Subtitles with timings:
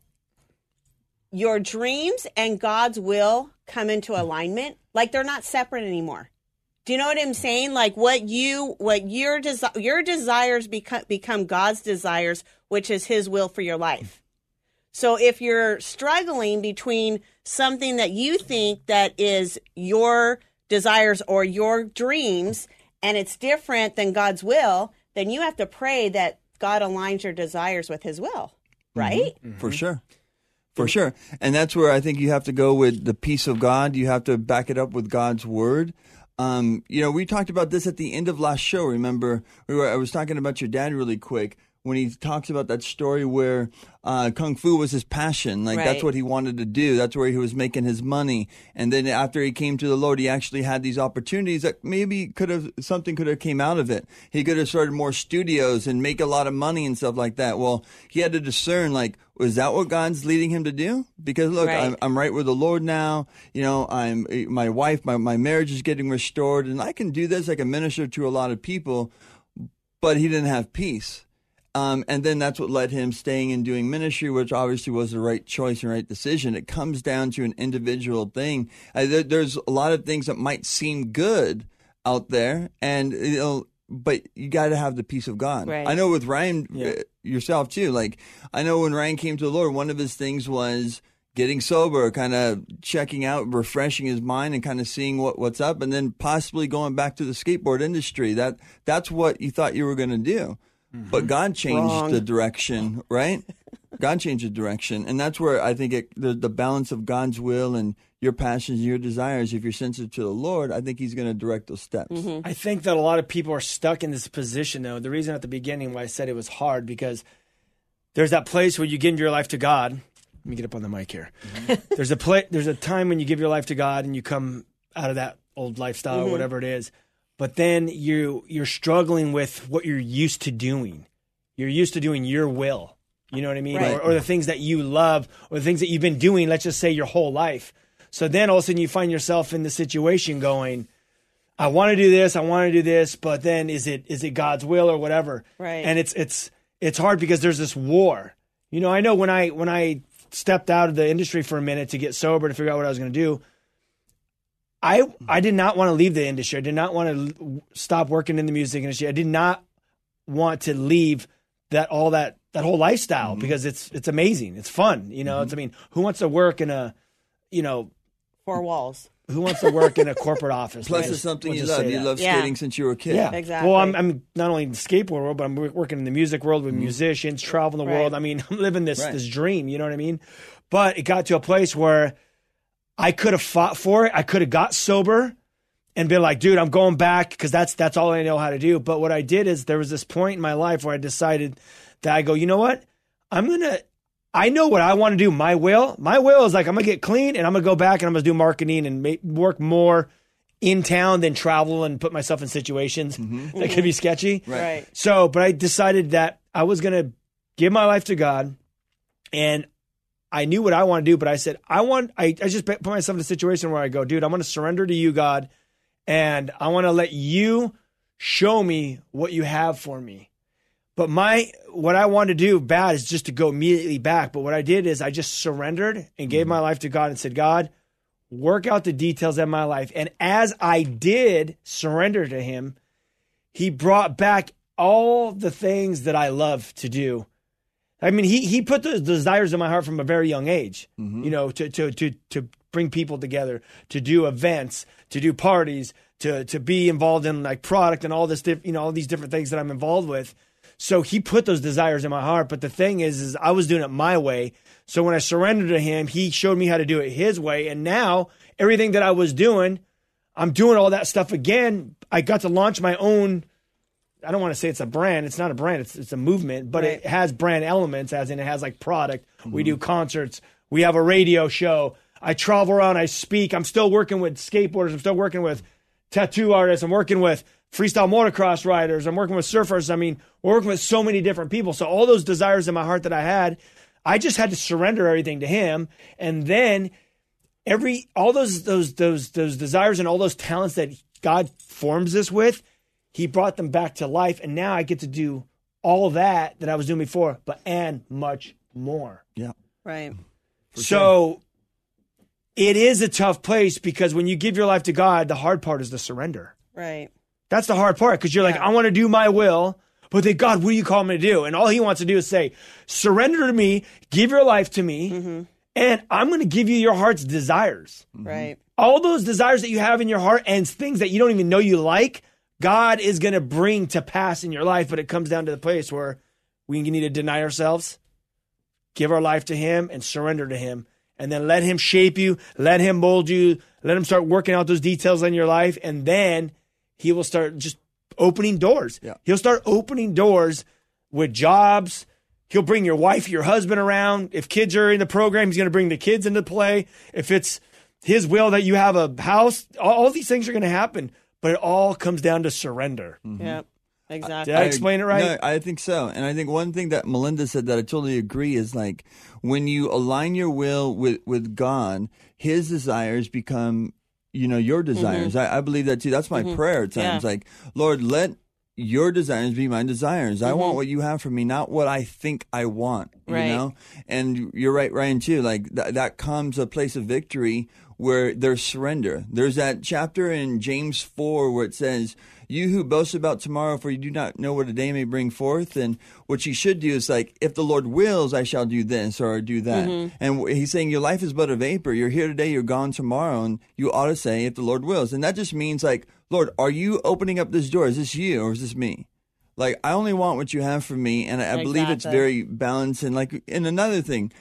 [1.32, 4.78] your dreams and God's will come into alignment?
[4.94, 6.30] Like they're not separate anymore.
[6.86, 7.74] Do you know what I'm saying?
[7.74, 13.28] Like what you what your desi- your desires become become God's desires, which is His
[13.28, 14.24] will for your life.
[14.98, 20.40] So if you're struggling between something that you think that is your
[20.70, 22.68] desires or your dreams
[23.04, 27.32] and it's different than God's will, then you have to pray that God aligns your
[27.32, 28.54] desires with his will.
[28.96, 29.38] Right?
[29.60, 30.02] for sure.
[30.76, 31.14] For sure.
[31.40, 33.96] And that's where I think you have to go with the peace of God.
[33.96, 35.94] You have to back it up with God's word.
[36.40, 38.86] Um, you know, we talked about this at the end of last show.
[38.86, 41.56] Remember, we were, I was talking about your dad really quick
[41.88, 43.70] when he talks about that story where
[44.04, 45.66] uh, kung fu was his passion.
[45.66, 46.96] Like that's what he wanted to do.
[46.96, 48.48] That's where he was making his money.
[48.76, 52.28] And then after he came to the Lord, he actually had these opportunities that maybe
[52.28, 54.08] could have something could have came out of it.
[54.30, 57.36] He could have started more studios and make a lot of money and stuff like
[57.36, 57.60] that.
[57.60, 61.06] Well, he had to discern like was that what God's leading him to do?
[61.24, 61.84] Because look, Right.
[61.84, 63.28] I'm, I'm right with the Lord now.
[63.54, 67.28] You know, I'm my wife, my my marriage is getting restored, and I can do
[67.28, 67.50] this.
[67.50, 69.12] I can minister to a lot of people,
[70.02, 71.26] but he didn't have peace.
[71.76, 75.20] Um, and then that's what led him staying and doing ministry, which obviously was the
[75.20, 76.56] right choice and right decision.
[76.56, 78.70] It comes down to an individual thing.
[78.96, 81.68] Uh, there, there's a lot of things that might seem good
[82.06, 85.68] out there, and you know, but you got to have the peace of God.
[85.68, 85.88] Right.
[85.88, 86.88] I know with Ryan Yeah.
[86.90, 86.94] uh,
[87.24, 87.92] yourself too.
[87.92, 88.18] Like
[88.54, 91.02] I know when Ryan came to the Lord, one of his things was
[91.36, 95.62] getting sober, kind of checking out, refreshing his mind, and kind of seeing what, what's
[95.62, 98.34] up, and then possibly going back to the skateboard industry.
[98.34, 100.58] That that's what you thought you were going to do,
[100.98, 101.10] Mm-hmm.
[101.10, 102.12] but God changed Wrong.
[102.12, 103.44] the direction, right?
[104.00, 107.40] God changed the direction, and that's where I think it, the the balance of God's
[107.40, 109.54] will and your passions and your desires.
[109.54, 112.12] If you're sensitive to the Lord, I think He's going to direct those steps.
[112.12, 112.48] Mm-hmm.
[112.48, 115.00] I think that a lot of people are stuck in this position, though.
[115.00, 117.24] The reason at the beginning why I said it was hard because
[118.14, 119.94] there's that place where you give your life to God.
[119.94, 121.32] Let me get up on the mic here.
[121.68, 121.96] Mm-hmm.
[121.96, 124.22] there's a pla- There's a time when you give your life to God and you
[124.22, 124.66] come
[124.96, 126.92] out of that old lifestyle or whatever it is,
[127.38, 131.06] but then you you're struggling with what you're used to doing.
[131.56, 132.96] You're used to doing your will.
[133.32, 133.78] You know what I mean?
[133.78, 133.96] Right.
[133.96, 136.48] Or, or the things that you love, or the things that you've been doing.
[136.48, 137.74] Let's just say your whole life.
[138.10, 140.88] So then all of a sudden you find yourself in the situation going.
[141.60, 144.24] I want to do this, I want to do this, but then is it is
[144.24, 145.44] it God's will or whatever?
[145.58, 145.84] Right.
[145.86, 148.36] And it's it's it's hard because there's this war.
[148.70, 150.02] You know, I know when I when I
[150.32, 152.86] stepped out of the industry for a minute to get sober to figure out what
[152.86, 153.42] I was going to do,
[154.82, 156.58] I I did not want to leave the industry.
[156.58, 159.08] I did not want to stop working in the music industry.
[159.08, 159.64] I did not
[160.28, 161.28] want to leave
[161.72, 163.42] that all that that whole lifestyle mm-hmm.
[163.42, 164.56] because it's it's amazing.
[164.58, 165.10] It's fun.
[165.12, 165.58] You know, it's I mm-hmm.
[165.60, 166.94] mean, who wants to work in a
[167.50, 167.92] you know,
[168.46, 169.10] Four walls.
[169.30, 170.88] who wants to work in a corporate office?
[170.88, 171.86] Plus, Let's- it's something let's you just love.
[171.86, 172.06] say You that.
[172.06, 172.34] love Yeah.
[172.38, 173.16] skating since you were a kid.
[173.16, 173.70] Yeah, Exactly.
[173.70, 176.44] Well, I'm, I'm not only in the skateboard world, but I'm working in the music
[176.44, 176.84] world with mm-hmm.
[176.84, 178.00] musicians, traveling the Right.
[178.00, 178.14] world.
[178.14, 179.14] I mean, I'm living this Right.
[179.14, 179.68] this dream.
[179.70, 180.20] You know what I mean?
[180.70, 182.16] But it got to a place where
[182.98, 184.12] I could have fought for it.
[184.16, 185.36] I could have got sober
[185.96, 188.60] and been like, dude, I'm going back because that's that's all I know how to
[188.60, 188.80] do.
[188.80, 191.60] But what I did is there was this point in my life where I decided
[192.02, 192.84] that I go, you know what?
[193.32, 193.80] I'm gonna.
[194.34, 195.32] I know what I want to do.
[195.32, 198.02] My will, my will is like I'm gonna get clean and I'm gonna go back
[198.02, 200.10] and I'm gonna do marketing and make, work more
[200.62, 203.58] in town than travel and put myself in situations mm-hmm.
[203.60, 204.44] that could be sketchy.
[204.46, 204.86] Right.
[204.94, 207.12] So, but I decided that I was gonna
[207.58, 208.56] give my life to God,
[209.34, 209.66] and
[210.32, 211.18] I knew what I want to do.
[211.18, 212.12] But I said I want.
[212.18, 214.86] I, I just put myself in a situation where I go, dude, I'm gonna surrender
[214.86, 215.50] to you, God,
[216.06, 217.74] and I want to let you
[218.18, 220.30] show me what you have for me.
[220.96, 224.34] But my what I wanted to do bad is just to go immediately back.
[224.34, 226.50] But what I did is I just surrendered and gave mm-hmm.
[226.50, 227.70] my life to God and said, God,
[228.32, 229.92] work out the details of my life.
[229.96, 232.76] And as I did surrender to Him,
[233.54, 237.28] He brought back all the things that I love to do.
[238.02, 240.88] I mean, he he put those desires in my heart from a very young age.
[241.00, 241.24] Mm-hmm.
[241.24, 245.94] You know, to to to to bring people together, to do events, to do parties,
[246.20, 249.08] to to be involved in like product and all this, diff, you know, all these
[249.08, 250.36] different things that I'm involved with.
[250.78, 252.50] So he put those desires in my heart.
[252.50, 254.54] But the thing is, is I was doing it my way.
[254.86, 257.68] So when I surrendered to him, he showed me how to do it his way.
[257.68, 259.80] And now everything that I was doing,
[260.36, 261.96] I'm doing all that stuff again.
[262.12, 263.44] I got to launch my own.
[264.28, 265.26] I don't want to say it's a brand.
[265.26, 265.82] It's not a brand.
[265.82, 269.26] It's it's a movement, but it has brand elements, as in it has like product.
[269.46, 269.84] We do mm-hmm.
[269.84, 270.42] concerts.
[270.70, 271.96] We have a radio show.
[272.22, 272.98] I travel around.
[272.98, 273.54] I speak.
[273.54, 274.92] I'm still working with skateboarders.
[274.92, 275.64] I'm still working with
[276.12, 276.84] tattoo artists.
[276.84, 279.08] I'm working with freestyle motocross riders.
[279.08, 279.90] I'm working with surfers.
[279.90, 281.72] I mean, we're working with so many different people.
[281.72, 283.58] So all those desires in my heart that I had,
[284.06, 285.88] I just had to surrender everything to him,
[286.20, 286.92] and then
[287.66, 290.90] every all those those those those desires and all those talents that
[291.22, 292.62] God forms us with,
[293.18, 295.44] He brought them back to life, and now I get to do
[295.82, 299.26] all that that I was doing before, but and much more.
[299.36, 299.54] Yeah.
[299.84, 300.14] Right.
[300.76, 301.42] so
[302.56, 305.64] it is a tough place because when you give your life to God, the hard
[305.64, 306.56] part is the surrender.
[306.76, 307.10] Right.
[307.50, 309.80] That's the hard part because you're like, I want to do my will,
[310.12, 311.46] but then God, what do you call me to do?
[311.46, 312.52] And all He wants to do is say,
[312.86, 315.42] surrender to me, give your life to me, mm-hmm.
[315.76, 318.06] and I'm going to give you your heart's desires.
[318.14, 318.58] Right.
[318.78, 321.50] all those desires that you have in your heart and things that you don't even
[321.50, 322.22] know you like,
[322.62, 324.90] God is going to bring to pass in your life.
[324.90, 326.20] But it comes down to the place where
[326.68, 328.00] we need to deny ourselves,
[328.96, 330.88] give our life to Him and surrender to Him.
[331.20, 334.68] And then let Him shape you, let Him mold you, let Him start working out
[334.68, 335.78] those details in your life.
[335.84, 336.52] And then
[336.98, 337.78] He will start just
[338.18, 339.00] opening doors.
[339.02, 339.16] Yeah.
[339.24, 340.66] He'll start opening doors
[341.12, 342.06] with jobs.
[342.50, 344.30] He'll bring your wife, your husband around.
[344.32, 346.88] If kids are in the program, he's going to bring the kids into play.
[347.14, 347.60] If it's
[348.04, 351.12] his will that you have a house, all, all these things are going to happen.
[351.42, 353.20] But it all comes down to surrender.
[353.26, 353.46] Mm-hmm.
[353.46, 353.62] Yeah,
[354.10, 354.54] Exactly.
[354.54, 355.24] Did I explain it right?
[355.24, 356.08] No, I think so.
[356.08, 359.04] And I think one thing that Melinda said that I totally agree is like
[359.42, 363.94] when you align your will with, with God, his desires become,
[364.32, 364.94] you know, your mm-hmm.
[364.94, 365.36] desires.
[365.36, 366.12] I, I believe that too.
[366.12, 366.56] That's my mm-hmm.
[366.56, 367.24] prayer at times.
[367.24, 367.30] Yeah.
[367.30, 368.32] Like, Lord, let
[368.78, 370.42] your desires be my desires.
[370.42, 373.48] I want what you have for me, not what I think I want, Right.
[373.48, 373.74] you know?
[374.08, 375.42] And you're right, Ryan, too.
[375.42, 377.68] Like th- that comes a place of victory
[377.98, 379.26] where there's surrender.
[379.30, 382.16] There's that chapter in James 4 where it says,
[382.48, 385.30] you who boast about tomorrow, for you do not know what a day may bring
[385.30, 385.76] forth.
[385.76, 389.20] And what you should do is like, if the Lord wills, I shall do this
[389.20, 389.90] or do that.
[389.90, 390.16] Mm-hmm.
[390.20, 391.92] And he's saying your life is but a vapor.
[391.92, 393.44] You're here today, you're gone tomorrow.
[393.44, 395.12] And you ought to say, if the Lord wills.
[395.12, 397.88] And that just means like, Lord, are you opening up this door?
[397.88, 399.08] Is this you or is this me?
[399.58, 401.26] Like, I only want what you have for me.
[401.26, 403.04] And I, I believe it's very balanced.
[403.04, 404.32] And like, and another thing,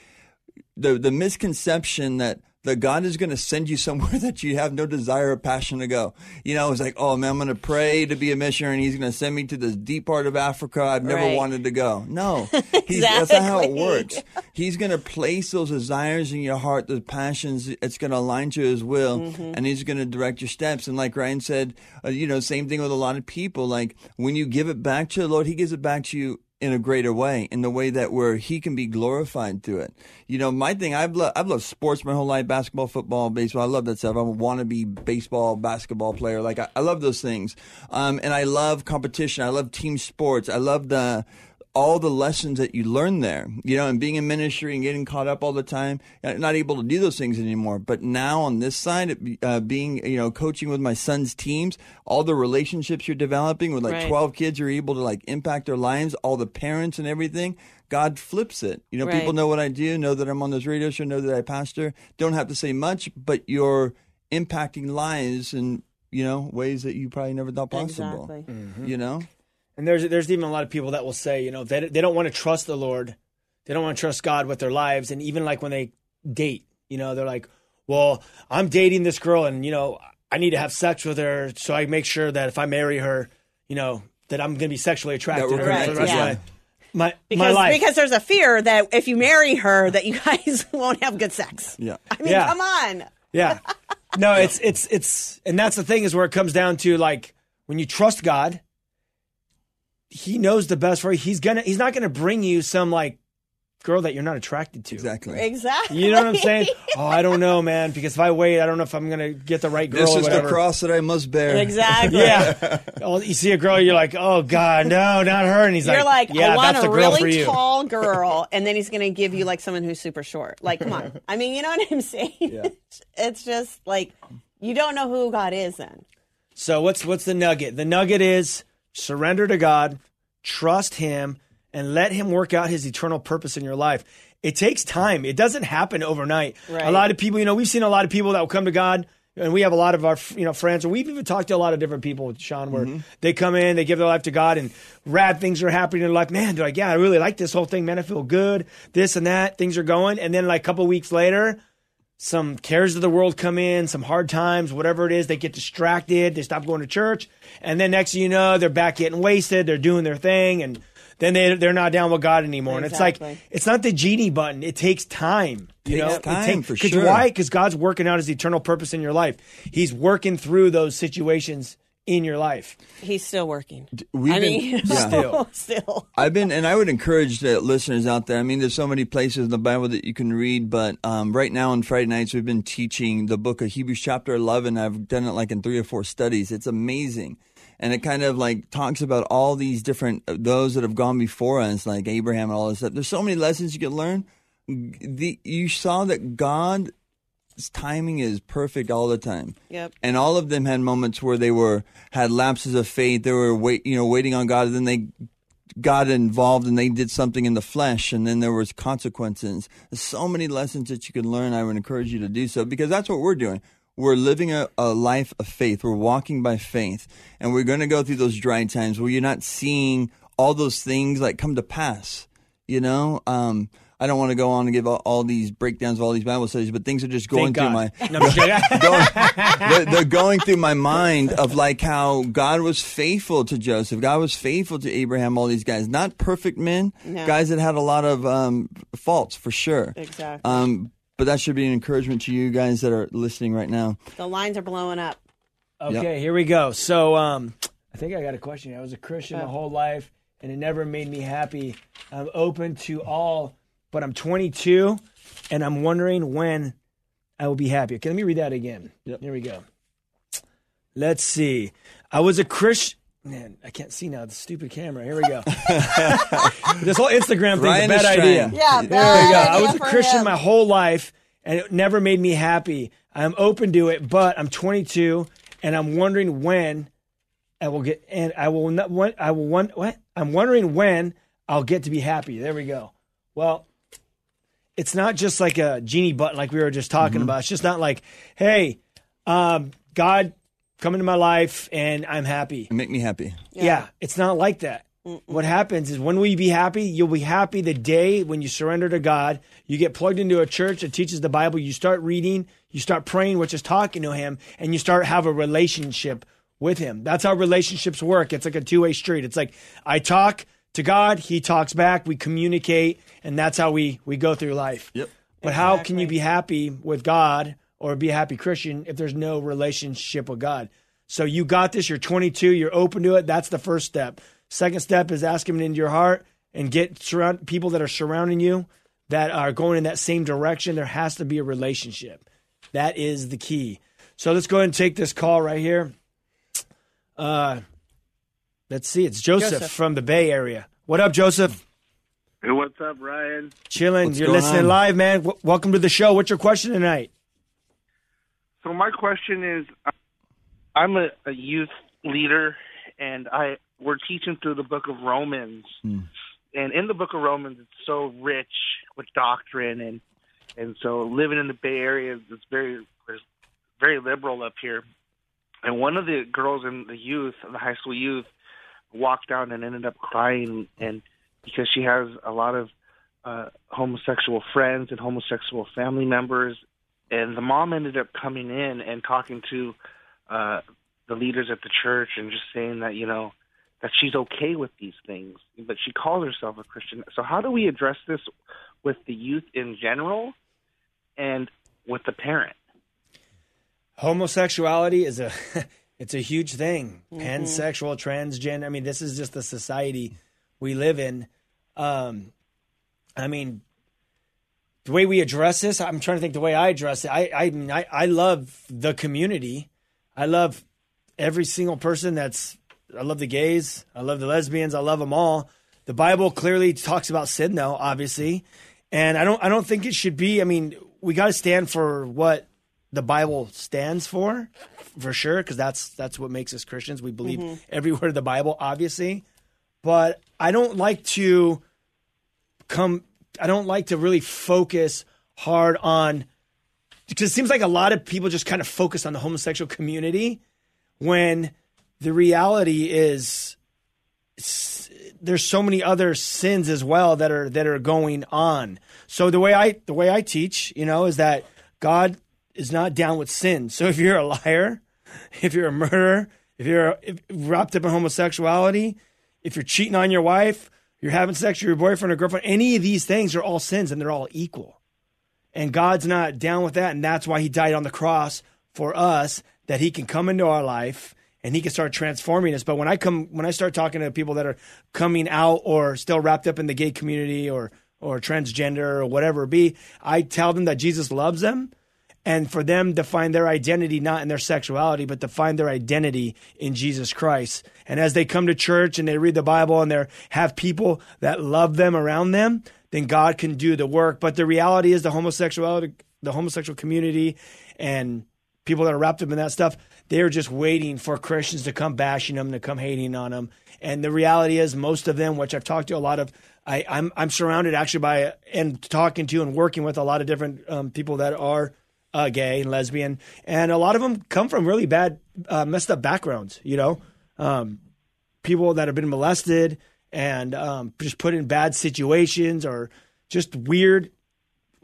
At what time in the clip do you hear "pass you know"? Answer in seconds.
221.63-223.23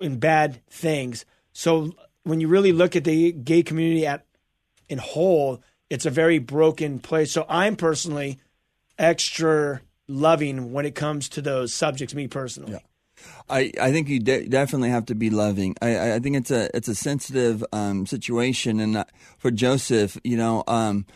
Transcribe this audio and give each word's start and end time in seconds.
and 0.01 0.21
bad 0.21 0.61
things. 0.69 1.25
So 1.53 1.95
when 2.25 2.41
you 2.41 2.49
really 2.49 2.73
look 2.73 2.97
at 2.97 3.05
the 3.05 3.33
gay 3.33 3.63
community 3.63 4.07
at 4.07 4.27
in 4.89 4.99
whole, 4.99 5.63
it's 5.89 6.07
a 6.07 6.11
very 6.11 6.39
broken 6.39 6.99
place. 6.99 7.33
So 7.33 7.47
I'm 7.49 7.77
personally 7.77 8.39
extra 8.99 9.81
loving 10.09 10.73
when 10.73 10.87
it 10.87 10.95
comes 10.95 11.29
to 11.31 11.43
those 11.43 11.73
subjects. 11.73 12.15
Me 12.15 12.29
personally. 12.29 12.73
I, 13.51 13.73
I 13.81 13.93
think 13.93 14.09
you 14.09 14.21
de- 14.21 14.47
definitely 14.49 14.91
have 14.91 15.07
to 15.07 15.15
be 15.15 15.31
loving. 15.31 15.77
I, 15.83 16.15
I- 16.15 16.19
think 16.21 16.37
it's 16.37 16.51
a 16.51 16.75
it's 16.77 16.89
a 16.89 16.95
sensitive 16.95 17.65
um, 17.73 18.07
situation, 18.07 18.81
and 18.81 18.97
uh, 18.99 19.05
for 19.39 19.51
Joseph, 19.51 20.19
you 20.25 20.37
know, 20.37 20.65
um, 20.67 21.07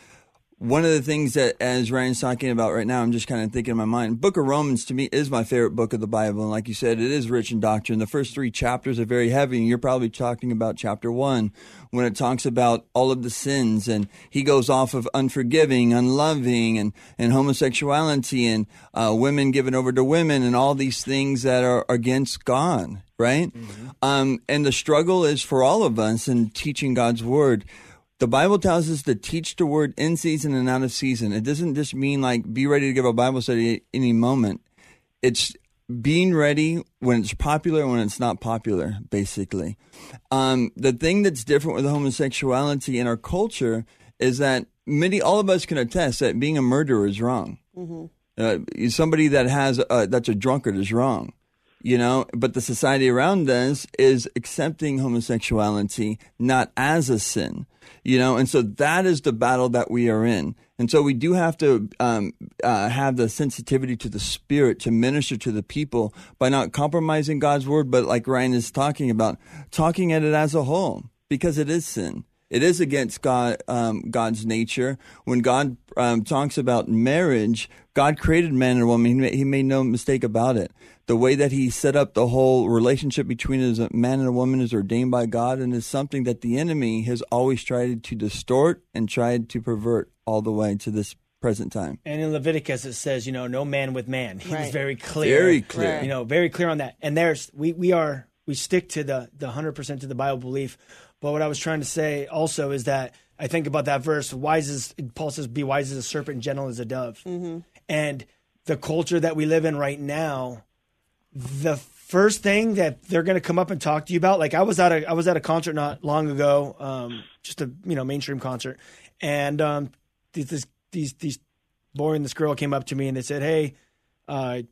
one 0.58 0.86
of 0.86 0.90
the 0.90 1.02
things 1.02 1.34
that 1.34 1.54
as 1.60 1.92
Ryan's 1.92 2.18
talking 2.18 2.50
about 2.50 2.72
right 2.72 2.86
now, 2.86 3.02
I'm 3.02 3.12
just 3.12 3.26
kind 3.26 3.44
of 3.44 3.52
thinking 3.52 3.72
in 3.72 3.76
my 3.76 3.84
mind. 3.84 4.22
Book 4.22 4.38
of 4.38 4.46
Romans 4.46 4.86
to 4.86 4.94
me 4.94 5.04
is 5.12 5.30
my 5.30 5.44
favorite 5.44 5.72
book 5.72 5.92
of 5.92 6.00
the 6.00 6.06
Bible, 6.06 6.40
and 6.40 6.50
like 6.50 6.66
you 6.66 6.72
said, 6.72 6.98
it 6.98 7.10
is 7.10 7.30
rich 7.30 7.52
in 7.52 7.60
doctrine. 7.60 7.98
The 7.98 8.06
first 8.06 8.32
three 8.32 8.50
chapters 8.50 8.98
are 8.98 9.04
very 9.04 9.28
heavy, 9.28 9.58
and 9.58 9.68
you're 9.68 9.76
probably 9.76 10.08
talking 10.08 10.50
about 10.50 10.76
chapter 10.76 11.12
one 11.12 11.52
when 11.90 12.06
it 12.06 12.16
talks 12.16 12.46
about 12.46 12.86
all 12.94 13.10
of 13.10 13.22
the 13.22 13.28
sins, 13.28 13.86
and 13.86 14.08
he 14.30 14.42
goes 14.42 14.70
off 14.70 14.94
of 14.94 15.06
unforgiving, 15.12 15.92
unloving, 15.92 16.78
and 16.78 16.94
and 17.18 17.32
homosexuality, 17.34 18.46
and 18.46 18.66
uh, 18.94 19.14
women 19.14 19.50
given 19.50 19.74
over 19.74 19.92
to 19.92 20.02
women, 20.02 20.42
and 20.42 20.56
all 20.56 20.74
these 20.74 21.04
things 21.04 21.42
that 21.42 21.64
are 21.64 21.84
against 21.90 22.46
God, 22.46 23.02
right? 23.18 23.52
Um, 24.00 24.38
and 24.48 24.64
the 24.64 24.72
struggle 24.72 25.22
is 25.26 25.42
for 25.42 25.62
all 25.62 25.82
of 25.82 25.98
us 25.98 26.28
in 26.28 26.48
teaching 26.48 26.94
God's 26.94 27.22
word. 27.22 27.66
The 28.18 28.28
Bible 28.28 28.58
tells 28.58 28.90
us 28.90 29.02
to 29.02 29.14
teach 29.14 29.56
the 29.56 29.66
word 29.66 29.92
in 29.98 30.16
season 30.16 30.54
and 30.54 30.68
out 30.68 30.82
of 30.82 30.90
season. 30.90 31.32
It 31.32 31.44
doesn't 31.44 31.74
just 31.74 31.94
mean 31.94 32.22
like 32.22 32.52
be 32.52 32.66
ready 32.66 32.88
to 32.88 32.92
give 32.94 33.04
a 33.04 33.12
Bible 33.12 33.42
study 33.42 33.76
at 33.76 33.82
any 33.92 34.12
moment. 34.14 34.62
It's 35.20 35.54
being 36.00 36.34
ready 36.34 36.82
when 37.00 37.20
it's 37.20 37.34
popular 37.34 37.86
when 37.86 38.00
it's 38.00 38.18
not 38.18 38.40
popular, 38.40 38.98
basically. 39.10 39.76
Um, 40.30 40.72
the 40.76 40.92
thing 40.92 41.22
that's 41.22 41.44
different 41.44 41.76
with 41.76 41.84
homosexuality 41.84 42.98
in 42.98 43.06
our 43.06 43.18
culture 43.18 43.84
is 44.18 44.38
that 44.38 44.66
many, 44.86 45.20
all 45.20 45.38
of 45.38 45.50
us 45.50 45.66
can 45.66 45.76
attest 45.76 46.20
that 46.20 46.40
being 46.40 46.56
a 46.56 46.62
murderer 46.62 47.06
is 47.06 47.20
wrong. 47.20 47.58
Uh, 48.38 48.58
somebody 48.88 49.28
that 49.28 49.46
has 49.46 49.82
uh, 49.90 50.06
that's 50.06 50.28
a 50.28 50.34
drunkard 50.34 50.76
is 50.76 50.92
wrong 50.92 51.32
you 51.82 51.98
know 51.98 52.26
but 52.32 52.54
the 52.54 52.60
society 52.60 53.08
around 53.08 53.48
us 53.48 53.86
is 53.98 54.28
accepting 54.36 54.98
homosexuality 54.98 56.18
not 56.38 56.72
as 56.76 57.10
a 57.10 57.18
sin 57.18 57.66
you 58.02 58.18
know 58.18 58.36
and 58.36 58.48
so 58.48 58.62
that 58.62 59.06
is 59.06 59.20
the 59.22 59.32
battle 59.32 59.68
that 59.68 59.90
we 59.90 60.08
are 60.08 60.24
in 60.24 60.54
and 60.78 60.90
so 60.90 61.00
we 61.00 61.14
do 61.14 61.32
have 61.32 61.56
to 61.56 61.88
um, 62.00 62.32
uh, 62.62 62.88
have 62.88 63.16
the 63.16 63.28
sensitivity 63.28 63.96
to 63.96 64.08
the 64.08 64.20
spirit 64.20 64.78
to 64.78 64.90
minister 64.90 65.36
to 65.36 65.50
the 65.50 65.62
people 65.62 66.14
by 66.38 66.48
not 66.48 66.72
compromising 66.72 67.38
god's 67.38 67.66
word 67.66 67.90
but 67.90 68.04
like 68.04 68.26
ryan 68.26 68.54
is 68.54 68.70
talking 68.70 69.10
about 69.10 69.38
talking 69.70 70.12
at 70.12 70.22
it 70.22 70.34
as 70.34 70.54
a 70.54 70.64
whole 70.64 71.04
because 71.28 71.58
it 71.58 71.68
is 71.68 71.86
sin 71.86 72.24
it 72.48 72.62
is 72.62 72.80
against 72.80 73.22
God, 73.22 73.56
um, 73.66 74.02
God's 74.10 74.46
nature. 74.46 74.98
When 75.24 75.40
God 75.40 75.76
um, 75.96 76.22
talks 76.22 76.56
about 76.56 76.88
marriage, 76.88 77.68
God 77.94 78.18
created 78.18 78.52
man 78.52 78.76
and 78.76 78.86
woman. 78.86 79.06
He 79.06 79.14
made, 79.14 79.34
he 79.34 79.44
made 79.44 79.64
no 79.64 79.82
mistake 79.82 80.22
about 80.22 80.56
it. 80.56 80.70
The 81.06 81.16
way 81.16 81.34
that 81.36 81.52
He 81.52 81.70
set 81.70 81.94
up 81.94 82.14
the 82.14 82.28
whole 82.28 82.68
relationship 82.68 83.28
between 83.28 83.60
as 83.60 83.78
a 83.78 83.88
man 83.92 84.18
and 84.18 84.28
a 84.28 84.32
woman 84.32 84.60
is 84.60 84.74
ordained 84.74 85.10
by 85.12 85.26
God, 85.26 85.58
and 85.60 85.72
is 85.72 85.86
something 85.86 86.24
that 86.24 86.40
the 86.40 86.58
enemy 86.58 87.02
has 87.02 87.22
always 87.30 87.62
tried 87.62 88.02
to 88.04 88.14
distort 88.14 88.82
and 88.92 89.08
tried 89.08 89.48
to 89.50 89.60
pervert 89.60 90.10
all 90.24 90.42
the 90.42 90.50
way 90.50 90.74
to 90.76 90.90
this 90.90 91.14
present 91.40 91.72
time. 91.72 92.00
And 92.04 92.20
in 92.20 92.32
Leviticus, 92.32 92.84
it 92.84 92.94
says, 92.94 93.24
you 93.26 93.32
know, 93.32 93.46
no 93.46 93.64
man 93.64 93.92
with 93.92 94.08
man. 94.08 94.40
He 94.40 94.48
was 94.48 94.58
Right. 94.62 94.72
very 94.72 94.96
clear. 94.96 95.38
Very 95.38 95.60
clear. 95.62 96.02
You 96.02 96.08
know, 96.08 96.24
very 96.24 96.50
clear 96.50 96.68
on 96.68 96.78
that. 96.78 96.96
And 97.00 97.16
there's, 97.16 97.50
we, 97.54 97.72
we 97.72 97.92
are, 97.92 98.26
we 98.46 98.54
stick 98.54 98.88
to 98.90 99.04
the, 99.04 99.30
the 99.36 99.48
100% 99.48 100.00
to 100.00 100.06
the 100.08 100.14
Bible 100.16 100.38
belief. 100.38 100.76
But 101.20 101.32
what 101.32 101.42
I 101.42 101.46
was 101.46 101.58
trying 101.58 101.80
to 101.80 101.86
say 101.86 102.26
also 102.26 102.72
is 102.72 102.84
that 102.84 103.14
I 103.38 103.46
think 103.46 103.66
about 103.68 103.84
that 103.84 104.02
verse, 104.02 104.32
wise 104.32 104.68
as, 104.70 104.94
Paul 105.14 105.30
says, 105.30 105.46
be 105.46 105.62
wise 105.62 105.92
as 105.92 105.98
a 105.98 106.02
serpent, 106.02 106.40
gentle 106.40 106.68
as 106.68 106.80
a 106.80 106.84
dove. 106.84 107.20
Mm-hmm. 107.24 107.58
And 107.88 108.24
the 108.64 108.76
culture 108.76 109.20
that 109.20 109.36
we 109.36 109.46
live 109.46 109.64
in 109.64 109.76
right 109.76 110.00
now, 110.00 110.64
the 111.36 111.76
first 111.76 112.42
thing 112.42 112.74
that 112.74 113.02
they're 113.04 113.22
going 113.22 113.34
to 113.36 113.40
come 113.40 113.58
up 113.58 113.70
and 113.70 113.80
talk 113.80 114.06
to 114.06 114.12
you 114.12 114.18
about, 114.18 114.38
like 114.38 114.54
I 114.54 114.62
was 114.62 114.80
at 114.80 114.92
a, 114.92 115.08
I 115.08 115.12
was 115.12 115.28
at 115.28 115.36
a 115.36 115.40
concert 115.40 115.74
not 115.74 116.02
long 116.02 116.30
ago, 116.30 116.74
um, 116.78 117.24
just 117.42 117.60
a, 117.60 117.70
you 117.84 117.94
know, 117.94 118.04
mainstream 118.04 118.40
concert. 118.40 118.78
And, 119.20 119.60
um, 119.60 119.90
these, 120.32 120.66
these, 120.92 121.12
these, 121.14 121.38
boy 121.94 122.12
and 122.12 122.24
this 122.24 122.34
girl 122.34 122.54
came 122.54 122.74
up 122.74 122.84
to 122.84 122.94
me 122.94 123.08
and 123.08 123.16
they 123.16 123.22
said, 123.22 123.42
Hey, 123.42 123.74
uh, 124.28 124.62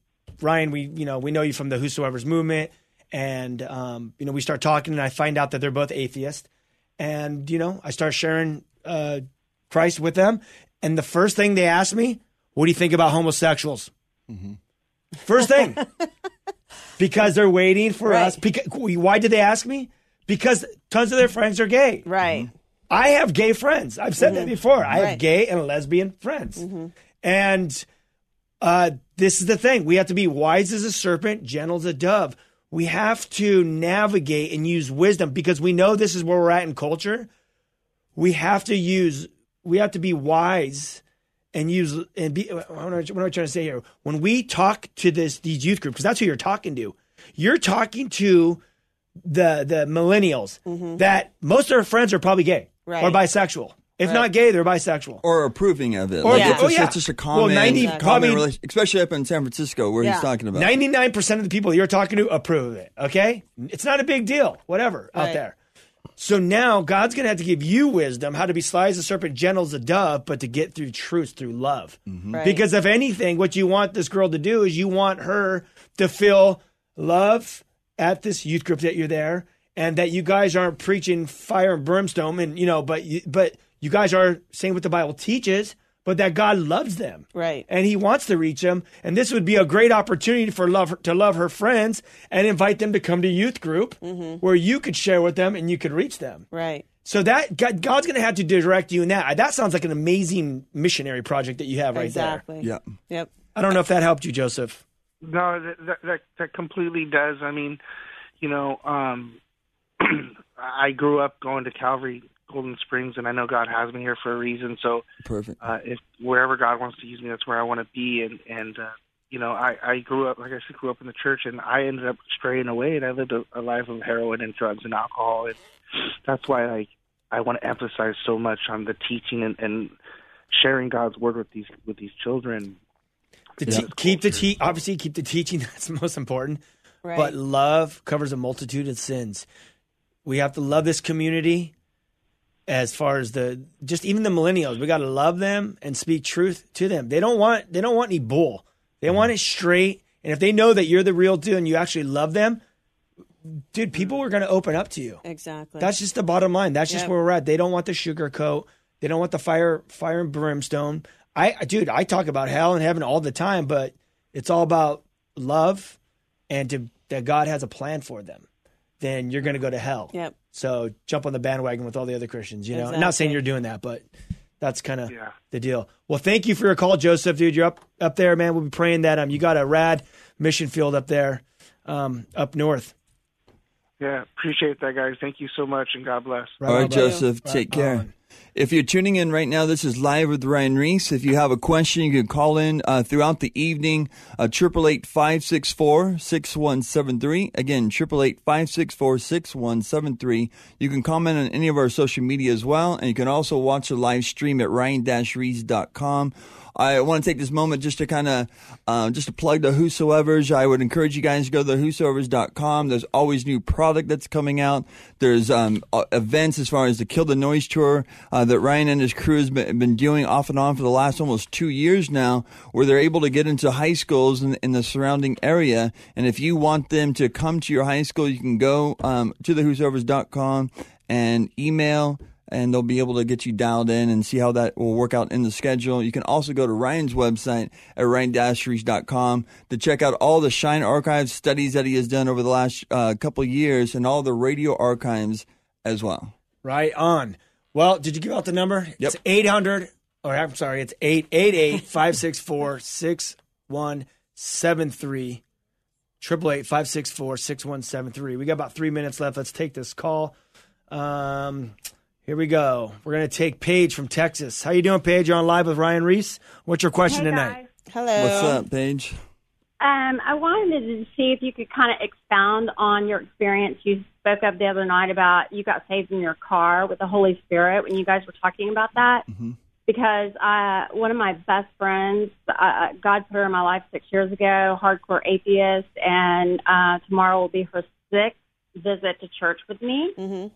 Ryan, 0.41 0.71
we, 0.71 0.83
you 0.83 1.07
know, 1.07 1.19
we 1.19 1.31
know 1.31 1.43
you 1.43 1.53
from 1.53 1.71
the 1.71 1.77
Whosoevers 1.77 2.25
movement. 2.25 2.71
And, 3.13 3.63
um, 3.63 4.13
you 4.19 4.27
know, 4.27 4.33
we 4.33 4.41
start 4.41 4.61
talking 4.61 4.93
and 4.93 5.01
I 5.01 5.09
find 5.09 5.39
out 5.39 5.53
that 5.53 5.61
they're 5.61 5.71
both 5.71 5.91
atheists. 5.91 6.49
And, 6.99 7.49
you 7.49 7.59
know, 7.59 7.81
I 7.83 7.91
start 7.91 8.15
sharing, 8.15 8.65
uh, 8.85 9.21
Christ 9.71 10.01
with 10.01 10.15
them. 10.15 10.41
And 10.83 10.97
the 10.99 11.03
first 11.03 11.35
thing 11.35 11.55
they 11.55 11.67
asked 11.67 11.95
me, 11.95 12.21
what 12.53 12.67
do 12.67 12.71
you 12.71 12.75
think 12.75 12.93
about 12.93 13.11
homosexuals? 13.13 13.91
First 15.15 15.49
thing. 15.49 15.77
because 16.99 17.35
they're 17.35 17.51
waiting 17.51 17.93
for 17.93 18.11
Right. 18.11 18.27
us. 18.27 18.37
Because, 18.37 18.67
why 18.69 19.19
did 19.19 19.31
they 19.31 19.41
ask 19.41 19.67
me? 19.67 19.91
Because 20.27 20.65
tons 20.91 21.13
of 21.13 21.19
their 21.19 21.29
friends 21.29 21.61
are 21.61 21.67
gay. 21.67 22.03
Right. 22.07 22.47
Mm-hmm. 22.47 22.57
I 22.91 23.09
have 23.11 23.33
gay 23.33 23.53
friends. 23.53 23.99
I've 23.99 24.17
said 24.17 24.35
that 24.35 24.41
mm-hmm. 24.41 24.51
before. 24.51 24.85
I 24.85 24.99
have 24.99 25.19
gay 25.19 25.47
and 25.49 25.67
lesbian 25.67 26.13
friends. 26.21 26.63
Mm-hmm. 26.63 26.87
And 27.23 27.85
uh, 28.61 28.93
this 29.17 29.41
is 29.41 29.47
the 29.47 29.57
thing. 29.57 29.85
We 29.85 29.97
have 29.97 30.07
to 30.07 30.15
be 30.15 30.27
wise 30.27 30.73
as 30.73 30.85
a 30.85 30.93
serpent, 30.93 31.43
gentle 31.43 31.77
as 31.77 31.85
a 31.85 31.95
dove. 31.95 32.37
We 32.71 32.87
have 32.87 33.29
to 33.31 33.65
navigate 33.65 34.53
and 34.53 34.67
use 34.67 34.91
wisdom 34.91 35.31
because 35.31 35.61
we 35.61 35.73
know 35.73 35.97
this 35.97 36.15
is 36.15 36.25
where 36.25 36.39
we're 36.39 36.51
at 36.51 36.65
in 36.65 36.75
culture. 36.75 37.29
We 38.17 38.33
have 38.33 38.65
to 38.65 38.77
use, 38.77 39.29
we 39.63 39.79
have 39.79 39.93
to 39.93 39.99
be 39.99 40.13
wise 40.13 41.03
and 41.55 41.71
use, 41.71 41.97
and 42.17 42.35
be, 42.35 42.49
what 42.49 42.69
am 42.71 42.77
I, 42.79 42.97
what 42.97 43.11
am 43.11 43.19
I 43.19 43.31
trying 43.31 43.47
to 43.47 43.49
say 43.49 43.63
here? 43.63 43.83
When 44.03 44.21
we 44.21 44.43
talk 44.43 44.89
to 44.97 45.11
this, 45.11 45.39
these 45.41 45.65
youth 45.65 45.81
groups, 45.81 45.95
because 45.95 46.05
that's 46.05 46.21
who 46.21 46.27
you're 46.27 46.37
talking 46.37 46.75
to, 46.77 46.95
you're 47.35 47.59
talking 47.59 48.09
to 48.11 48.61
the, 49.25 49.65
the 49.67 49.87
millennials 49.87 50.59
mm-hmm. 50.67 50.97
that 50.99 51.33
most 51.41 51.71
of 51.71 51.79
our 51.79 51.85
friends 51.85 52.13
are 52.13 52.19
probably 52.19 52.45
gay 52.45 52.69
Right. 52.87 53.03
or 53.03 53.11
bisexual. 53.11 53.73
If 53.97 54.13
not 54.13 54.33
gay, 54.33 54.51
they're 54.51 54.65
bisexual. 54.65 55.21
Or 55.23 55.45
approving 55.45 55.95
of 55.95 56.13
it. 56.13 56.25
Or- 56.25 56.33
like 56.33 56.41
Yeah. 56.41 56.51
it's, 56.55 56.63
oh, 56.65 56.69
yeah. 56.69 56.85
it's 56.85 56.95
just 56.95 57.09
a 57.09 57.13
Well, 57.17 57.37
common, 57.43 57.55
90 57.55 57.85
common 57.87 58.01
probably- 58.01 58.29
relation- 58.31 58.61
especially 58.69 59.01
up 59.03 59.13
in 59.13 59.25
San 59.25 59.43
Francisco 59.43 59.91
where 59.93 60.03
Yeah. 60.03 60.15
he's 60.15 60.21
talking 60.21 60.49
about. 60.49 60.61
99% 60.61 61.39
of 61.39 61.45
the 61.45 61.49
people 61.49 61.73
you're 61.73 61.87
talking 61.87 62.19
to 62.19 62.27
approve 62.27 62.73
of 62.73 62.77
it. 62.77 62.93
Okay. 62.99 63.45
It's 63.69 63.85
not 63.85 64.01
a 64.01 64.05
big 64.05 64.27
deal, 64.27 64.59
whatever, 64.67 65.11
out 65.15 65.33
there. 65.33 65.57
So 66.17 66.39
now 66.39 66.81
God's 66.81 67.15
going 67.15 67.25
to 67.25 67.29
have 67.29 67.39
to 67.39 67.45
give 67.45 67.63
you 67.63 67.89
wisdom 67.89 68.35
how 68.35 68.47
to 68.47 68.55
be 68.55 68.61
sly 68.61 68.89
as 68.89 68.99
a 68.99 69.03
serpent, 69.03 69.35
gentle 69.35 69.65
as 69.65 69.75
a 69.75 69.79
dove, 69.79 70.25
but 70.25 70.41
to 70.41 70.49
get 70.49 70.75
through 70.75 70.93
truth 70.93 71.33
through 71.33 71.53
love. 71.53 71.99
Mm-hmm. 72.09 72.35
Right. 72.35 72.45
Because 72.45 72.73
if 72.73 72.87
anything, 72.87 73.37
what 73.37 73.57
you 73.57 73.67
want 73.67 73.95
this 73.95 74.09
girl 74.09 74.29
to 74.29 74.39
do 74.39 74.63
is 74.63 74.77
you 74.77 74.89
want 74.89 75.21
her 75.21 75.65
to 75.99 76.09
feel 76.09 76.63
love 76.97 77.65
at 77.99 78.23
this 78.23 78.47
youth 78.47 78.65
group 78.65 78.81
that 78.81 78.97
you're 78.97 79.09
there 79.09 79.47
and 79.77 79.97
that 79.97 80.11
you 80.11 80.23
guys 80.23 80.55
aren't 80.55 80.79
preaching 80.79 81.27
fire 81.27 81.75
and 81.75 81.85
brimstone 81.85 82.39
and, 82.39 82.59
you 82.59 82.67
know, 82.67 82.83
but 82.83 83.05
you, 83.05 83.21
but 83.27 83.57
you 83.81 83.91
guys 83.91 84.15
are 84.15 84.41
saying 84.53 84.75
what 84.75 84.83
the 84.83 84.91
Bible 84.91 85.15
teaches, 85.15 85.75
but 86.05 86.17
that 86.19 86.35
God 86.35 86.59
loves 86.59 86.97
them 86.97 87.27
Right. 87.35 87.67
and 87.69 87.87
he 87.87 87.97
wants 87.97 88.27
to 88.27 88.37
reach 88.39 88.61
them. 88.61 88.85
And 89.03 89.17
this 89.17 89.33
would 89.33 89.45
be 89.45 89.57
a 89.57 89.65
great 89.65 89.91
opportunity 89.91 90.51
for 90.51 90.69
love 90.69 91.03
to 91.03 91.15
love 91.15 91.37
her 91.37 91.49
friends 91.49 92.03
and 92.31 92.47
invite 92.47 92.79
them 92.79 92.93
to 92.93 93.01
come 93.01 93.23
to 93.23 93.29
youth 93.29 93.61
group 93.61 93.95
where 94.41 94.55
you 94.55 94.81
could 94.81 94.97
share 94.97 95.23
with 95.23 95.37
them 95.37 95.57
and 95.57 95.71
you 95.71 95.79
could 95.79 95.93
reach 95.93 96.19
them. 96.19 96.47
Right. 96.51 96.85
So 97.07 97.23
that 97.23 97.57
God, 97.57 97.83
God's 97.83 98.07
going 98.07 98.17
to 98.17 98.23
have 98.23 98.37
to 98.37 98.45
direct 98.45 98.91
you 98.93 99.03
in 99.03 99.09
that. 99.09 99.37
That 99.37 99.53
sounds 99.53 99.75
like 99.75 99.85
an 99.85 99.93
amazing 99.93 100.65
missionary 100.73 101.23
project 101.23 101.59
that 101.59 101.67
you 101.67 101.81
have 101.81 101.97
right 101.97 102.07
exactly. 102.07 102.61
Yeah. 102.63 102.79
Yep. 102.79 102.85
there. 103.09 103.27
I 103.57 103.63
don't 103.63 103.75
know 103.75 103.81
if 103.81 103.89
that 103.89 104.03
helped 104.03 104.25
you, 104.25 104.33
Joseph. 104.33 104.87
No, 105.21 105.61
that, 105.61 105.87
that 105.87 105.99
that 106.03 106.21
that 106.39 106.53
completely 106.55 107.05
does. 107.05 107.37
I 107.43 107.51
mean, 107.51 107.79
you 108.41 108.49
know, 108.49 108.79
um, 108.85 109.41
I 110.59 110.91
grew 110.91 111.21
up 111.21 111.41
going 111.41 111.65
to 111.65 111.71
Calvary 111.71 112.23
Golden 112.51 112.77
Springs, 112.81 113.15
and 113.17 113.27
I 113.27 113.33
know 113.33 113.47
God 113.47 113.69
has 113.69 113.93
me 113.93 114.01
here 114.01 114.17
for 114.23 114.33
a 114.33 114.37
reason. 114.37 114.77
So, 114.83 115.05
Perfect. 115.25 115.59
uh, 115.63 115.79
if 115.85 115.99
wherever 116.21 116.57
God 116.57 116.81
wants 116.81 116.99
to 117.01 117.07
use 117.07 117.21
me, 117.21 117.29
that's 117.29 117.47
where 117.47 117.59
I 117.59 117.63
want 117.63 117.81
to 117.81 117.87
be. 117.95 118.23
And 118.23 118.39
and 118.49 118.79
uh, 118.79 118.91
you 119.31 119.39
know, 119.39 119.53
I 119.53 119.77
I 119.83 119.99
grew 120.01 120.29
up, 120.29 120.39
like 120.39 120.53
I 120.53 120.59
said, 120.67 120.77
grew 120.77 120.91
up 120.91 121.01
in 121.01 121.07
the 121.07 121.13
church, 121.13 121.43
and 121.45 121.61
I 121.61 121.85
ended 121.85 122.07
up 122.07 122.17
straying 122.37 122.69
away, 122.69 122.97
and 122.97 123.05
I 123.05 123.11
lived 123.11 123.33
a, 123.33 123.45
a 123.53 123.61
life 123.61 123.89
of 123.89 124.03
heroin 124.03 124.41
and 124.41 124.55
drugs 124.55 124.85
and 124.85 124.95
alcohol, 124.95 125.47
and 125.47 125.57
that's 126.27 126.47
why 126.49 126.71
like 126.71 126.89
I 127.31 127.41
want 127.41 127.61
to 127.61 127.67
emphasize 127.67 128.15
so 128.25 128.39
much 128.39 128.61
on 128.69 128.85
the 128.85 128.95
teaching 129.09 129.43
and, 129.43 129.57
and 129.59 129.91
sharing 130.63 130.89
God's 130.89 131.19
word 131.19 131.37
with 131.37 131.51
these 131.51 131.67
with 131.87 131.97
these 131.97 132.13
children. 132.23 132.77
The 133.59 133.67
te- 133.67 133.87
keep 133.97 134.21
the 134.21 134.31
te- 134.31 134.57
obviously 134.61 134.97
keep 134.97 135.15
the 135.15 135.23
teaching. 135.23 135.59
That's 135.61 135.91
most 135.91 136.17
important. 136.17 136.61
Right. 137.03 137.17
But 137.17 137.35
love 137.35 138.05
covers 138.05 138.33
a 138.33 138.37
multitude 138.37 138.89
of 138.89 138.99
sins. 138.99 139.47
We 140.25 140.39
have 140.39 140.53
to 140.53 140.61
love 140.61 140.85
this 140.85 141.01
community. 141.01 141.75
As 142.67 142.95
far 142.95 143.19
as 143.19 143.33
the 143.33 143.63
just 143.85 144.05
even 144.07 144.23
the 144.23 144.31
millennials, 144.31 144.81
we 144.81 144.87
got 144.87 144.99
to 144.99 145.09
love 145.09 145.39
them 145.39 145.77
and 145.83 145.95
speak 145.97 146.25
truth 146.25 146.65
to 146.75 146.89
them. 146.89 147.09
They 147.11 147.21
don't 147.21 147.39
want 147.39 147.73
they 147.73 147.81
don't 147.83 147.95
want 147.97 148.11
any 148.11 148.19
bull. 148.21 148.65
They 149.01 149.11
want 149.11 149.33
it 149.33 149.39
straight 149.39 150.03
And 150.23 150.33
if 150.33 150.39
they 150.39 150.51
know 150.53 150.73
that 150.73 150.87
you're 150.87 151.03
the 151.03 151.13
real 151.13 151.37
deal 151.37 151.59
and 151.59 151.69
you 151.69 151.77
actually 151.77 152.05
love 152.05 152.33
them, 152.33 152.63
dude, 153.75 153.93
people 153.93 154.23
are 154.23 154.31
going 154.31 154.43
to 154.43 154.49
open 154.49 154.75
up 154.75 154.89
to 154.91 155.03
you. 155.03 155.21
Exactly. 155.25 155.79
That's 155.81 155.99
just 155.99 156.15
the 156.15 156.23
bottom 156.23 156.53
line. 156.55 156.73
That's 156.73 156.91
just 156.91 157.03
Yep. 157.05 157.11
where 157.11 157.19
we're 157.23 157.31
at. 157.33 157.45
They 157.45 157.59
don't 157.59 157.73
want 157.73 157.85
the 157.87 157.93
sugar 157.95 158.31
coat. 158.31 158.67
They 159.01 159.09
don't 159.09 159.21
want 159.21 159.33
the 159.33 159.39
fire, 159.39 159.83
fire 159.89 160.21
and 160.23 160.33
brimstone. 160.33 161.05
I, 161.37 161.55
I- 161.61 161.65
dude, 161.67 161.91
I 161.91 162.05
talk 162.05 162.27
about 162.29 162.49
hell 162.49 162.73
and 162.75 162.83
heaven 162.83 163.03
all 163.03 163.21
the 163.21 163.33
time, 163.33 163.67
but 163.67 163.95
it's 164.33 164.49
all 164.49 164.63
about 164.63 165.03
love 165.37 165.99
and 166.49 166.71
to, 166.71 166.89
that 167.11 167.27
God 167.27 167.47
has 167.49 167.63
a 167.63 167.67
plan 167.69 168.01
for 168.01 168.23
them. 168.23 168.49
Then 169.01 169.31
you're 169.31 169.43
going 169.43 169.55
to 169.55 169.61
go 169.61 169.69
to 169.69 169.79
hell. 169.79 170.11
Yep. 170.15 170.35
So 170.57 170.91
jump 171.07 171.27
on 171.27 171.33
the 171.33 171.41
bandwagon 171.41 171.85
with 171.85 171.97
all 171.97 172.07
the 172.07 172.15
other 172.15 172.29
Christians. 172.29 172.69
You 172.69 172.77
know, 172.77 172.93
I'm 172.93 173.01
not 173.01 173.15
saying 173.15 173.33
you're 173.33 173.43
doing 173.43 173.65
that, 173.65 173.83
but 173.83 174.03
that's 174.61 174.81
kind 174.83 175.01
of 175.01 175.11
Yeah. 175.11 175.31
the 175.51 175.59
deal. 175.59 175.89
Well, 176.07 176.21
thank 176.21 176.47
you 176.47 176.55
for 176.55 176.67
your 176.67 176.77
call, 176.77 176.97
Joseph, 176.97 177.37
dude. 177.37 177.57
You're 177.57 177.67
up 177.67 177.81
up 178.01 178.15
there, 178.15 178.37
man. 178.37 178.55
We'll 178.55 178.63
be 178.63 178.71
praying 178.71 179.03
that 179.03 179.19
um 179.19 179.31
you 179.31 179.39
got 179.39 179.57
a 179.57 179.67
rad 179.67 180.05
mission 180.39 180.69
field 180.69 180.95
up 180.95 181.09
there, 181.09 181.43
um 181.87 182.29
up 182.37 182.55
north. 182.55 182.95
Yeah, 184.01 184.23
appreciate 184.39 184.79
that, 184.81 184.95
guys. 184.95 185.17
Thank 185.21 185.41
you 185.41 185.49
so 185.57 185.67
much, 185.67 185.89
and 185.95 186.05
God 186.05 186.23
bless. 186.25 186.47
Right 186.61 186.69
All 186.69 186.75
on, 186.77 186.83
right. 186.83 186.91
Joseph, 186.91 187.43
take 187.43 187.71
Right 187.71 187.73
care. 187.73 187.95
on. 187.97 188.13
If 188.55 188.73
you're 188.73 188.85
tuning 188.85 189.17
in 189.17 189.33
right 189.33 189.49
now, 189.49 189.67
this 189.67 189.85
is 189.85 189.99
live 189.99 190.29
with 190.29 190.45
Ryan 190.45 190.79
Ries. 190.79 191.11
If 191.11 191.25
you 191.25 191.35
have 191.35 191.51
a 191.51 191.57
question, 191.57 192.05
you 192.05 192.13
can 192.13 192.29
call 192.29 192.57
in 192.57 192.83
uh, 192.85 193.03
throughout 193.03 193.41
the 193.41 193.51
evening. 193.61 194.09
uh, 194.39 194.47
Triple 194.47 194.87
eight 194.87 195.07
five 195.07 195.43
six 195.43 195.73
four 195.73 196.19
six 196.19 196.57
one 196.57 196.81
seven 196.83 197.19
three. 197.19 197.51
Again, 197.57 197.91
triple 197.91 198.23
eight 198.23 198.39
five 198.45 198.69
six 198.69 198.95
four 198.95 199.19
six 199.19 199.57
one 199.57 199.83
seven 199.83 200.17
three. 200.17 200.53
You 200.79 200.89
can 200.89 201.03
comment 201.03 201.37
on 201.37 201.49
any 201.49 201.67
of 201.67 201.77
our 201.77 201.89
social 201.89 202.23
media 202.23 202.53
as 202.53 202.65
well, 202.65 202.95
and 202.95 203.09
you 203.09 203.15
can 203.15 203.27
also 203.27 203.59
watch 203.59 203.89
the 203.89 203.97
live 203.97 204.25
stream 204.25 204.61
at 204.61 204.71
ryan-reese.com. 204.71 206.33
I 206.77 207.01
want 207.03 207.23
to 207.23 207.31
take 207.31 207.39
this 207.39 207.51
moment 207.51 207.83
just 207.83 207.99
to 207.99 208.07
kind 208.07 208.27
of 208.27 208.49
um, 208.89 209.13
just 209.13 209.29
to 209.29 209.33
plug 209.33 209.63
the 209.63 209.71
Whosoevers. 209.71 210.55
I 210.55 210.67
would 210.67 210.83
encourage 210.83 211.15
you 211.15 211.23
guys 211.23 211.47
to 211.47 211.51
go 211.53 211.63
to 211.63 211.65
the 211.65 211.77
Whosoevers.com. 211.77 212.89
There's 212.89 213.05
always 213.15 213.47
new 213.47 213.61
product 213.61 214.09
that's 214.09 214.27
coming 214.27 214.61
out. 214.61 214.85
There's 215.21 215.51
um, 215.51 215.85
uh, 215.93 216.05
events 216.11 216.59
as 216.59 216.69
far 216.69 216.87
as 216.87 216.99
the 216.99 217.05
Kill 217.05 217.25
the 217.25 217.37
Noise 217.37 217.69
tour 217.69 218.05
uh, 218.33 218.45
that 218.45 218.59
Ryan 218.59 218.89
and 218.89 219.01
his 219.01 219.15
crew 219.15 219.39
has 219.39 219.51
been, 219.51 219.79
been 219.79 219.95
doing 219.95 220.27
off 220.27 220.51
and 220.51 220.59
on 220.59 220.75
for 220.75 220.83
the 220.83 220.91
last 220.91 221.21
almost 221.21 221.53
two 221.53 221.69
years 221.69 222.11
now, 222.11 222.45
where 222.73 222.85
they're 222.85 222.99
able 222.99 223.21
to 223.21 223.31
get 223.31 223.47
into 223.47 223.71
high 223.71 223.93
schools 223.93 224.43
in, 224.43 224.55
in 224.57 224.73
the 224.73 224.83
surrounding 224.83 225.37
area. 225.43 225.93
And 226.17 226.27
if 226.27 226.41
you 226.41 226.57
want 226.57 226.89
them 226.89 227.15
to 227.15 227.29
come 227.29 227.61
to 227.61 227.73
your 227.73 227.85
high 227.85 228.03
school, 228.03 228.29
you 228.29 228.41
can 228.41 228.59
go 228.59 228.97
um, 229.05 229.33
to 229.45 229.55
the 229.55 229.63
Whosoevers.com 229.63 230.71
and 231.09 231.51
email 231.59 232.19
and 232.49 232.73
they'll 232.73 232.83
be 232.83 232.99
able 232.99 233.15
to 233.15 233.25
get 233.25 233.47
you 233.47 233.53
dialed 233.53 233.91
in 233.91 234.09
and 234.09 234.25
see 234.25 234.39
how 234.39 234.53
that 234.53 234.77
will 234.77 234.95
work 234.95 235.15
out 235.15 235.33
in 235.33 235.43
the 235.43 235.51
schedule. 235.51 236.03
You 236.03 236.13
can 236.13 236.23
also 236.25 236.53
go 236.53 236.67
to 236.67 236.73
Ryan's 236.73 237.15
website 237.15 237.71
at 237.97 238.07
ryan-reach.com 238.07 239.47
to 239.71 239.77
check 239.77 240.03
out 240.03 240.15
all 240.15 240.41
the 240.41 240.51
Shine 240.51 240.83
Archives 240.83 241.33
studies 241.33 241.73
that 241.73 241.87
he 241.87 241.95
has 241.95 242.09
done 242.09 242.29
over 242.29 242.43
the 242.43 242.49
last 242.49 242.85
uh, 242.91 243.15
couple 243.19 243.45
years 243.45 243.95
and 243.95 244.07
all 244.07 244.23
the 244.23 244.33
radio 244.33 244.77
archives 244.77 245.47
as 245.85 246.03
well. 246.03 246.35
Right 246.63 246.95
on. 246.95 247.37
Well, 247.73 247.99
did 247.99 248.15
you 248.15 248.23
give 248.23 248.33
out 248.33 248.45
the 248.45 248.53
number? 248.53 248.89
Yep. 248.99 249.15
It's 249.15 249.17
800, 249.25 249.89
or 250.23 250.37
I'm 250.37 250.55
sorry, 250.55 250.81
it's 250.81 250.95
888 251.03 251.85
564 251.85 252.81
6173. 252.81 255.43
888 256.27 256.67
564 256.67 257.37
6173. 257.37 258.37
We 258.37 258.45
got 258.45 258.55
about 258.55 258.73
three 258.73 258.91
minutes 258.91 259.21
left. 259.21 259.37
Let's 259.37 259.53
take 259.53 259.75
this 259.75 259.93
call. 259.93 260.35
Um, 260.89 261.75
here 262.27 262.37
we 262.37 262.47
go. 262.47 262.93
We're 263.05 263.13
going 263.13 263.29
to 263.29 263.37
take 263.37 263.61
Paige 263.61 263.95
from 263.95 264.09
Texas. 264.09 264.63
How 264.63 264.71
you 264.71 264.83
doing, 264.83 265.01
Paige? 265.01 265.29
You're 265.29 265.37
on 265.37 265.47
live 265.47 265.67
with 265.67 265.77
Ryan 265.79 266.05
Ries. 266.05 266.41
What's 266.65 266.83
your 266.83 266.93
question 266.93 267.25
Hey, 267.25 267.31
tonight? 267.31 267.69
Hello. 267.93 268.23
What's 268.23 268.43
up, 268.45 268.71
Paige? 268.71 269.15
Um, 269.81 270.21
I 270.27 270.33
wanted 270.35 270.81
to 270.81 271.05
see 271.17 271.33
if 271.33 271.43
you 271.43 271.53
could 271.53 271.69
kind 271.71 271.91
of 271.91 271.99
expound 272.01 272.71
on 272.79 273.07
your 273.07 273.21
experience. 273.21 273.79
You 273.83 274.03
spoke 274.21 274.43
of 274.43 274.59
the 274.59 274.67
other 274.67 274.87
night 274.87 275.11
about 275.11 275.53
you 275.53 275.63
got 275.63 275.85
saved 275.89 276.11
in 276.11 276.21
your 276.21 276.37
car 276.41 276.87
with 276.87 276.99
the 276.99 277.07
Holy 277.07 277.39
Spirit 277.45 277.85
when 277.85 277.95
you 277.95 278.05
guys 278.05 278.23
were 278.27 278.35
talking 278.41 278.71
about 278.71 278.95
that. 278.95 279.25
Because 279.87 280.33
uh, 280.37 280.87
one 280.97 281.11
of 281.11 281.19
my 281.19 281.35
best 281.35 281.69
friends, 281.77 282.31
uh, 282.49 282.89
God 283.03 283.27
put 283.29 283.35
her 283.35 283.45
in 283.45 283.53
my 283.53 283.61
life 283.61 283.83
six 283.93 284.07
years 284.11 284.33
ago, 284.33 284.79
hardcore 284.81 285.21
atheist, 285.27 285.89
and 286.03 286.63
uh, 286.65 287.01
tomorrow 287.07 287.39
will 287.43 287.49
be 287.49 287.65
her 287.65 287.85
sixth 288.11 288.41
visit 288.75 289.21
to 289.21 289.29
church 289.39 289.61
with 289.69 289.83
me. 289.83 290.15
Mhm. 290.19 290.51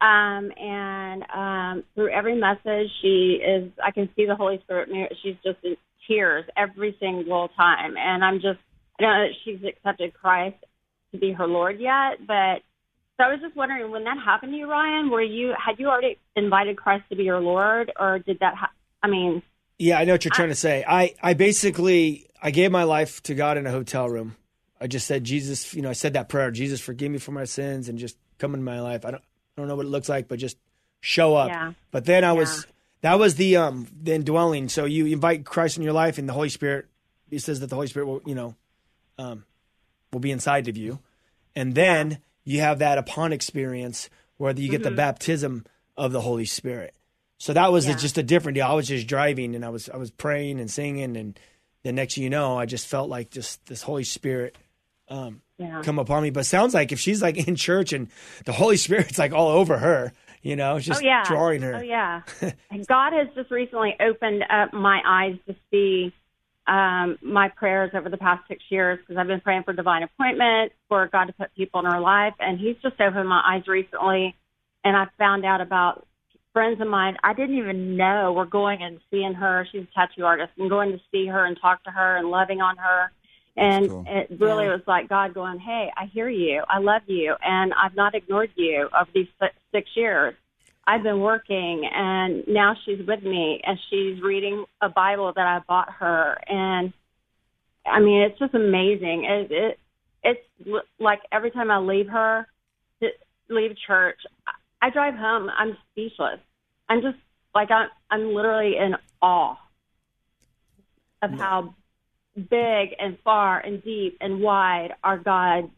Um, 0.00 0.50
and 0.58 1.24
um, 1.34 1.84
through 1.94 2.10
every 2.10 2.34
message, 2.34 2.88
she 3.02 3.40
is, 3.46 3.70
I 3.84 3.90
can 3.90 4.08
see 4.16 4.26
the 4.26 4.34
Holy 4.34 4.58
Spirit. 4.62 4.88
She's 5.22 5.36
just 5.44 5.58
in 5.62 5.76
tears 6.08 6.44
every 6.56 6.96
single 6.98 7.48
time. 7.56 7.96
And 7.98 8.24
I'm 8.24 8.36
just, 8.36 8.58
I 8.98 9.02
don't 9.02 9.12
know 9.12 9.26
that 9.28 9.34
she's 9.44 9.62
accepted 9.62 10.14
Christ 10.14 10.56
to 11.12 11.18
be 11.18 11.32
her 11.32 11.46
Lord 11.46 11.80
yet, 11.80 12.26
but 12.26 12.62
so 13.16 13.24
I 13.26 13.32
was 13.32 13.40
just 13.42 13.54
wondering 13.56 13.90
when 13.90 14.04
that 14.04 14.16
happened 14.24 14.52
to 14.52 14.58
you, 14.58 14.70
Ryan, 14.70 15.10
were 15.10 15.20
you, 15.22 15.52
had 15.62 15.78
you 15.78 15.88
already 15.88 16.16
invited 16.36 16.78
Christ 16.78 17.04
to 17.10 17.16
be 17.16 17.24
your 17.24 17.40
Lord 17.40 17.92
or 17.98 18.18
did 18.20 18.38
that, 18.40 18.54
ha- 18.54 18.72
I 19.02 19.08
mean, 19.08 19.42
Yeah, 19.78 19.98
I 19.98 20.04
know 20.04 20.12
what 20.12 20.24
you're 20.24 20.32
trying 20.32 20.48
to 20.48 20.54
say. 20.54 20.84
I, 20.88 21.14
I 21.22 21.34
basically 21.34 22.26
I 22.42 22.50
gave 22.50 22.70
my 22.70 22.84
life 22.84 23.22
to 23.24 23.34
God 23.34 23.58
in 23.58 23.66
a 23.66 23.70
hotel 23.70 24.08
room. 24.08 24.36
I 24.80 24.86
just 24.86 25.06
said, 25.06 25.24
Jesus, 25.24 25.74
you 25.74 25.82
know, 25.82 25.90
I 25.90 25.94
said 25.94 26.14
that 26.14 26.30
prayer, 26.30 26.50
Jesus, 26.50 26.80
forgive 26.80 27.12
me 27.12 27.18
for 27.18 27.32
my 27.32 27.44
sins 27.44 27.88
and 27.88 27.98
just 27.98 28.16
come 28.38 28.54
into 28.54 28.64
my 28.64 28.80
life. 28.80 29.04
I 29.04 29.10
don't 29.10 29.22
I 29.56 29.60
don't 29.60 29.68
know 29.68 29.76
what 29.76 29.86
it 29.86 29.90
looks 29.90 30.08
like, 30.08 30.28
but 30.28 30.38
just 30.38 30.56
show 31.00 31.34
up. 31.34 31.48
Yeah. 31.48 31.72
But 31.90 32.04
then 32.04 32.24
I 32.24 32.32
was 32.32 32.66
that 33.02 33.18
was 33.18 33.36
the 33.36 33.56
um 33.56 33.88
the 34.02 34.14
indwelling. 34.14 34.68
So 34.68 34.84
you 34.84 35.06
invite 35.06 35.44
Christ 35.44 35.76
in 35.76 35.82
your 35.82 35.92
life 35.92 36.18
and 36.18 36.28
the 36.28 36.32
Holy 36.32 36.48
Spirit 36.48 36.86
it 37.30 37.40
says 37.40 37.60
that 37.60 37.68
the 37.68 37.76
Holy 37.76 37.86
Spirit 37.86 38.06
will, 38.06 38.22
you 38.26 38.34
know, 38.34 38.54
um 39.18 39.44
will 40.12 40.20
be 40.20 40.30
inside 40.30 40.68
of 40.68 40.76
you. 40.76 40.98
And 41.54 41.74
then 41.74 42.18
you 42.44 42.60
have 42.60 42.78
that 42.80 42.98
upon 42.98 43.32
experience 43.32 44.10
where 44.36 44.54
you 44.54 44.68
get 44.68 44.82
the 44.82 44.90
baptism 44.90 45.64
of 45.96 46.12
the 46.12 46.20
Holy 46.20 46.44
Spirit. 46.46 46.94
So 47.38 47.52
that 47.52 47.72
was 47.72 47.86
Yeah. 47.86 47.96
just 47.96 48.18
a 48.18 48.22
different 48.22 48.56
deal. 48.56 48.66
I 48.66 48.72
was 48.74 48.88
just 48.88 49.06
driving 49.06 49.54
and 49.54 49.64
I 49.64 49.68
was 49.70 49.88
I 49.88 49.96
was 49.96 50.10
praying 50.10 50.60
and 50.60 50.70
singing 50.70 51.16
and 51.16 51.38
the 51.82 51.92
next 51.92 52.14
thing 52.14 52.24
you 52.24 52.30
know, 52.30 52.58
I 52.58 52.66
just 52.66 52.86
felt 52.86 53.08
like 53.08 53.30
just 53.30 53.64
this 53.66 53.82
Holy 53.82 54.04
Spirit 54.04 54.56
um, 55.10 55.42
yeah. 55.58 55.82
come 55.82 55.98
upon 55.98 56.22
me. 56.22 56.30
But 56.30 56.46
sounds 56.46 56.72
like 56.72 56.92
if 56.92 57.00
she's 57.00 57.20
like 57.20 57.48
in 57.48 57.56
church 57.56 57.92
and 57.92 58.08
the 58.44 58.52
Holy 58.52 58.76
Spirit's 58.76 59.18
like 59.18 59.32
all 59.32 59.48
over 59.48 59.76
her, 59.78 60.12
you 60.42 60.56
know, 60.56 60.76
it's 60.76 60.86
just 60.86 61.02
oh 61.02 61.04
yeah 61.04 61.24
drawing 61.24 61.62
her. 61.62 61.76
oh 61.76 61.80
yeah 61.80 62.22
and 62.70 62.86
god 62.86 63.12
has 63.12 63.28
just 63.34 63.50
recently 63.50 63.94
opened 64.00 64.42
up 64.48 64.72
my 64.72 65.00
eyes 65.04 65.36
to 65.46 65.54
see 65.70 66.12
um, 66.66 67.18
my 67.20 67.48
prayers 67.48 67.90
over 67.94 68.08
the 68.08 68.16
past 68.16 68.46
six 68.48 68.62
years 68.70 68.98
because 69.00 69.18
i've 69.18 69.26
been 69.26 69.40
praying 69.40 69.62
for 69.64 69.72
divine 69.72 70.02
appointments 70.02 70.74
for 70.88 71.08
god 71.08 71.24
to 71.24 71.32
put 71.32 71.54
people 71.54 71.80
in 71.80 71.86
her 71.86 72.00
life 72.00 72.34
and 72.38 72.58
he's 72.58 72.76
just 72.82 73.00
opened 73.00 73.28
my 73.28 73.42
eyes 73.44 73.66
recently 73.66 74.34
and 74.84 74.96
i 74.96 75.06
found 75.18 75.44
out 75.44 75.60
about 75.60 76.06
friends 76.52 76.80
of 76.80 76.86
mine 76.86 77.16
i 77.24 77.32
didn't 77.34 77.56
even 77.56 77.96
know 77.96 78.32
were 78.32 78.46
going 78.46 78.82
and 78.82 79.00
seeing 79.10 79.34
her 79.34 79.66
she's 79.70 79.82
a 79.82 79.94
tattoo 79.94 80.24
artist 80.24 80.52
and 80.58 80.70
going 80.70 80.92
to 80.92 81.00
see 81.10 81.26
her 81.26 81.44
and 81.44 81.58
talk 81.60 81.82
to 81.84 81.90
her 81.90 82.16
and 82.16 82.30
loving 82.30 82.60
on 82.60 82.76
her 82.76 83.10
and 83.60 83.88
cool. 83.90 84.04
it 84.06 84.40
really 84.40 84.68
was 84.68 84.80
like 84.86 85.08
God 85.08 85.34
going, 85.34 85.58
"Hey, 85.60 85.92
I 85.96 86.06
hear 86.06 86.28
you. 86.28 86.62
I 86.68 86.78
love 86.78 87.02
you, 87.06 87.34
and 87.44 87.72
I've 87.74 87.94
not 87.94 88.14
ignored 88.14 88.50
you 88.56 88.88
over 88.98 89.10
these 89.14 89.28
si- 89.40 89.48
six 89.72 89.88
years. 89.94 90.34
I've 90.86 91.02
been 91.02 91.20
working, 91.20 91.84
and 91.92 92.42
now 92.48 92.74
she's 92.84 93.06
with 93.06 93.22
me, 93.22 93.60
and 93.64 93.78
she's 93.90 94.22
reading 94.22 94.64
a 94.80 94.88
Bible 94.88 95.32
that 95.36 95.46
I 95.46 95.60
bought 95.68 95.90
her, 95.92 96.38
and 96.48 96.92
I 97.86 98.00
mean, 98.00 98.22
it's 98.22 98.38
just 98.38 98.54
amazing. 98.54 99.24
It, 99.24 99.52
it 99.52 99.78
it's 100.22 100.40
l- 100.66 100.82
like 100.98 101.20
every 101.30 101.50
time 101.50 101.70
I 101.70 101.78
leave 101.78 102.08
her, 102.08 102.46
to 103.02 103.08
leave 103.50 103.76
church, 103.86 104.20
I 104.46 104.52
I 104.86 104.90
drive 104.90 105.14
home. 105.14 105.50
I'm 105.50 105.76
speechless. 105.92 106.40
I'm 106.88 107.02
just 107.02 107.18
like 107.54 107.70
I'm 107.70 107.88
I'm 108.10 108.34
literally 108.34 108.76
in 108.78 108.94
awe 109.20 109.56
of 111.22 111.30
how 111.32 111.74
big 112.48 112.94
and 112.98 113.18
far 113.24 113.58
and 113.58 113.82
deep 113.82 114.18
and 114.20 114.40
wide 114.40 114.94
our 115.04 115.18
God, 115.18 115.70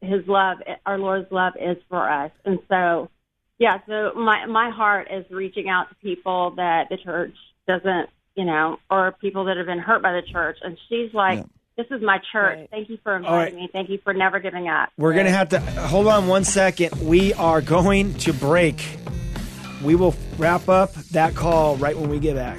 His 0.00 0.26
love, 0.26 0.58
our 0.84 0.98
Lord's 0.98 1.30
love 1.30 1.54
is 1.60 1.76
for 1.88 2.08
us. 2.10 2.30
And 2.44 2.58
so, 2.68 3.10
yeah, 3.58 3.78
so 3.86 4.12
my 4.14 4.46
my 4.46 4.70
heart 4.70 5.08
is 5.10 5.24
reaching 5.30 5.68
out 5.68 5.88
to 5.88 5.94
people 5.96 6.52
that 6.56 6.88
the 6.90 6.96
church 6.96 7.34
doesn't, 7.66 8.10
you 8.34 8.44
know, 8.44 8.78
or 8.90 9.12
people 9.20 9.44
that 9.46 9.56
have 9.56 9.66
been 9.66 9.78
hurt 9.78 10.02
by 10.02 10.12
the 10.12 10.22
church. 10.30 10.58
And 10.62 10.76
she's 10.88 11.14
like, 11.14 11.38
Yeah. 11.38 11.44
"This 11.76 11.86
is 11.90 12.02
my 12.02 12.18
church. 12.32 12.58
Right. 12.58 12.70
Thank 12.70 12.90
you 12.90 12.98
for 13.02 13.14
All 13.14 13.20
right. 13.20 13.48
inviting 13.48 13.56
me. 13.56 13.70
Thank 13.72 13.88
you 13.90 13.98
for 14.02 14.12
never 14.12 14.40
giving 14.40 14.68
up." 14.68 14.90
We're 14.98 15.14
going 15.14 15.26
to 15.26 15.32
have 15.32 15.50
to 15.50 15.60
hold 15.60 16.08
on 16.08 16.26
one 16.26 16.44
second. 16.44 17.00
We 17.00 17.32
are 17.34 17.60
going 17.60 18.14
to 18.18 18.32
break. 18.32 18.84
We 19.82 19.94
will 19.94 20.14
wrap 20.38 20.68
up 20.68 20.94
that 21.12 21.34
call 21.34 21.76
right 21.76 21.96
when 21.96 22.08
we 22.10 22.18
get 22.18 22.36
back. 22.36 22.58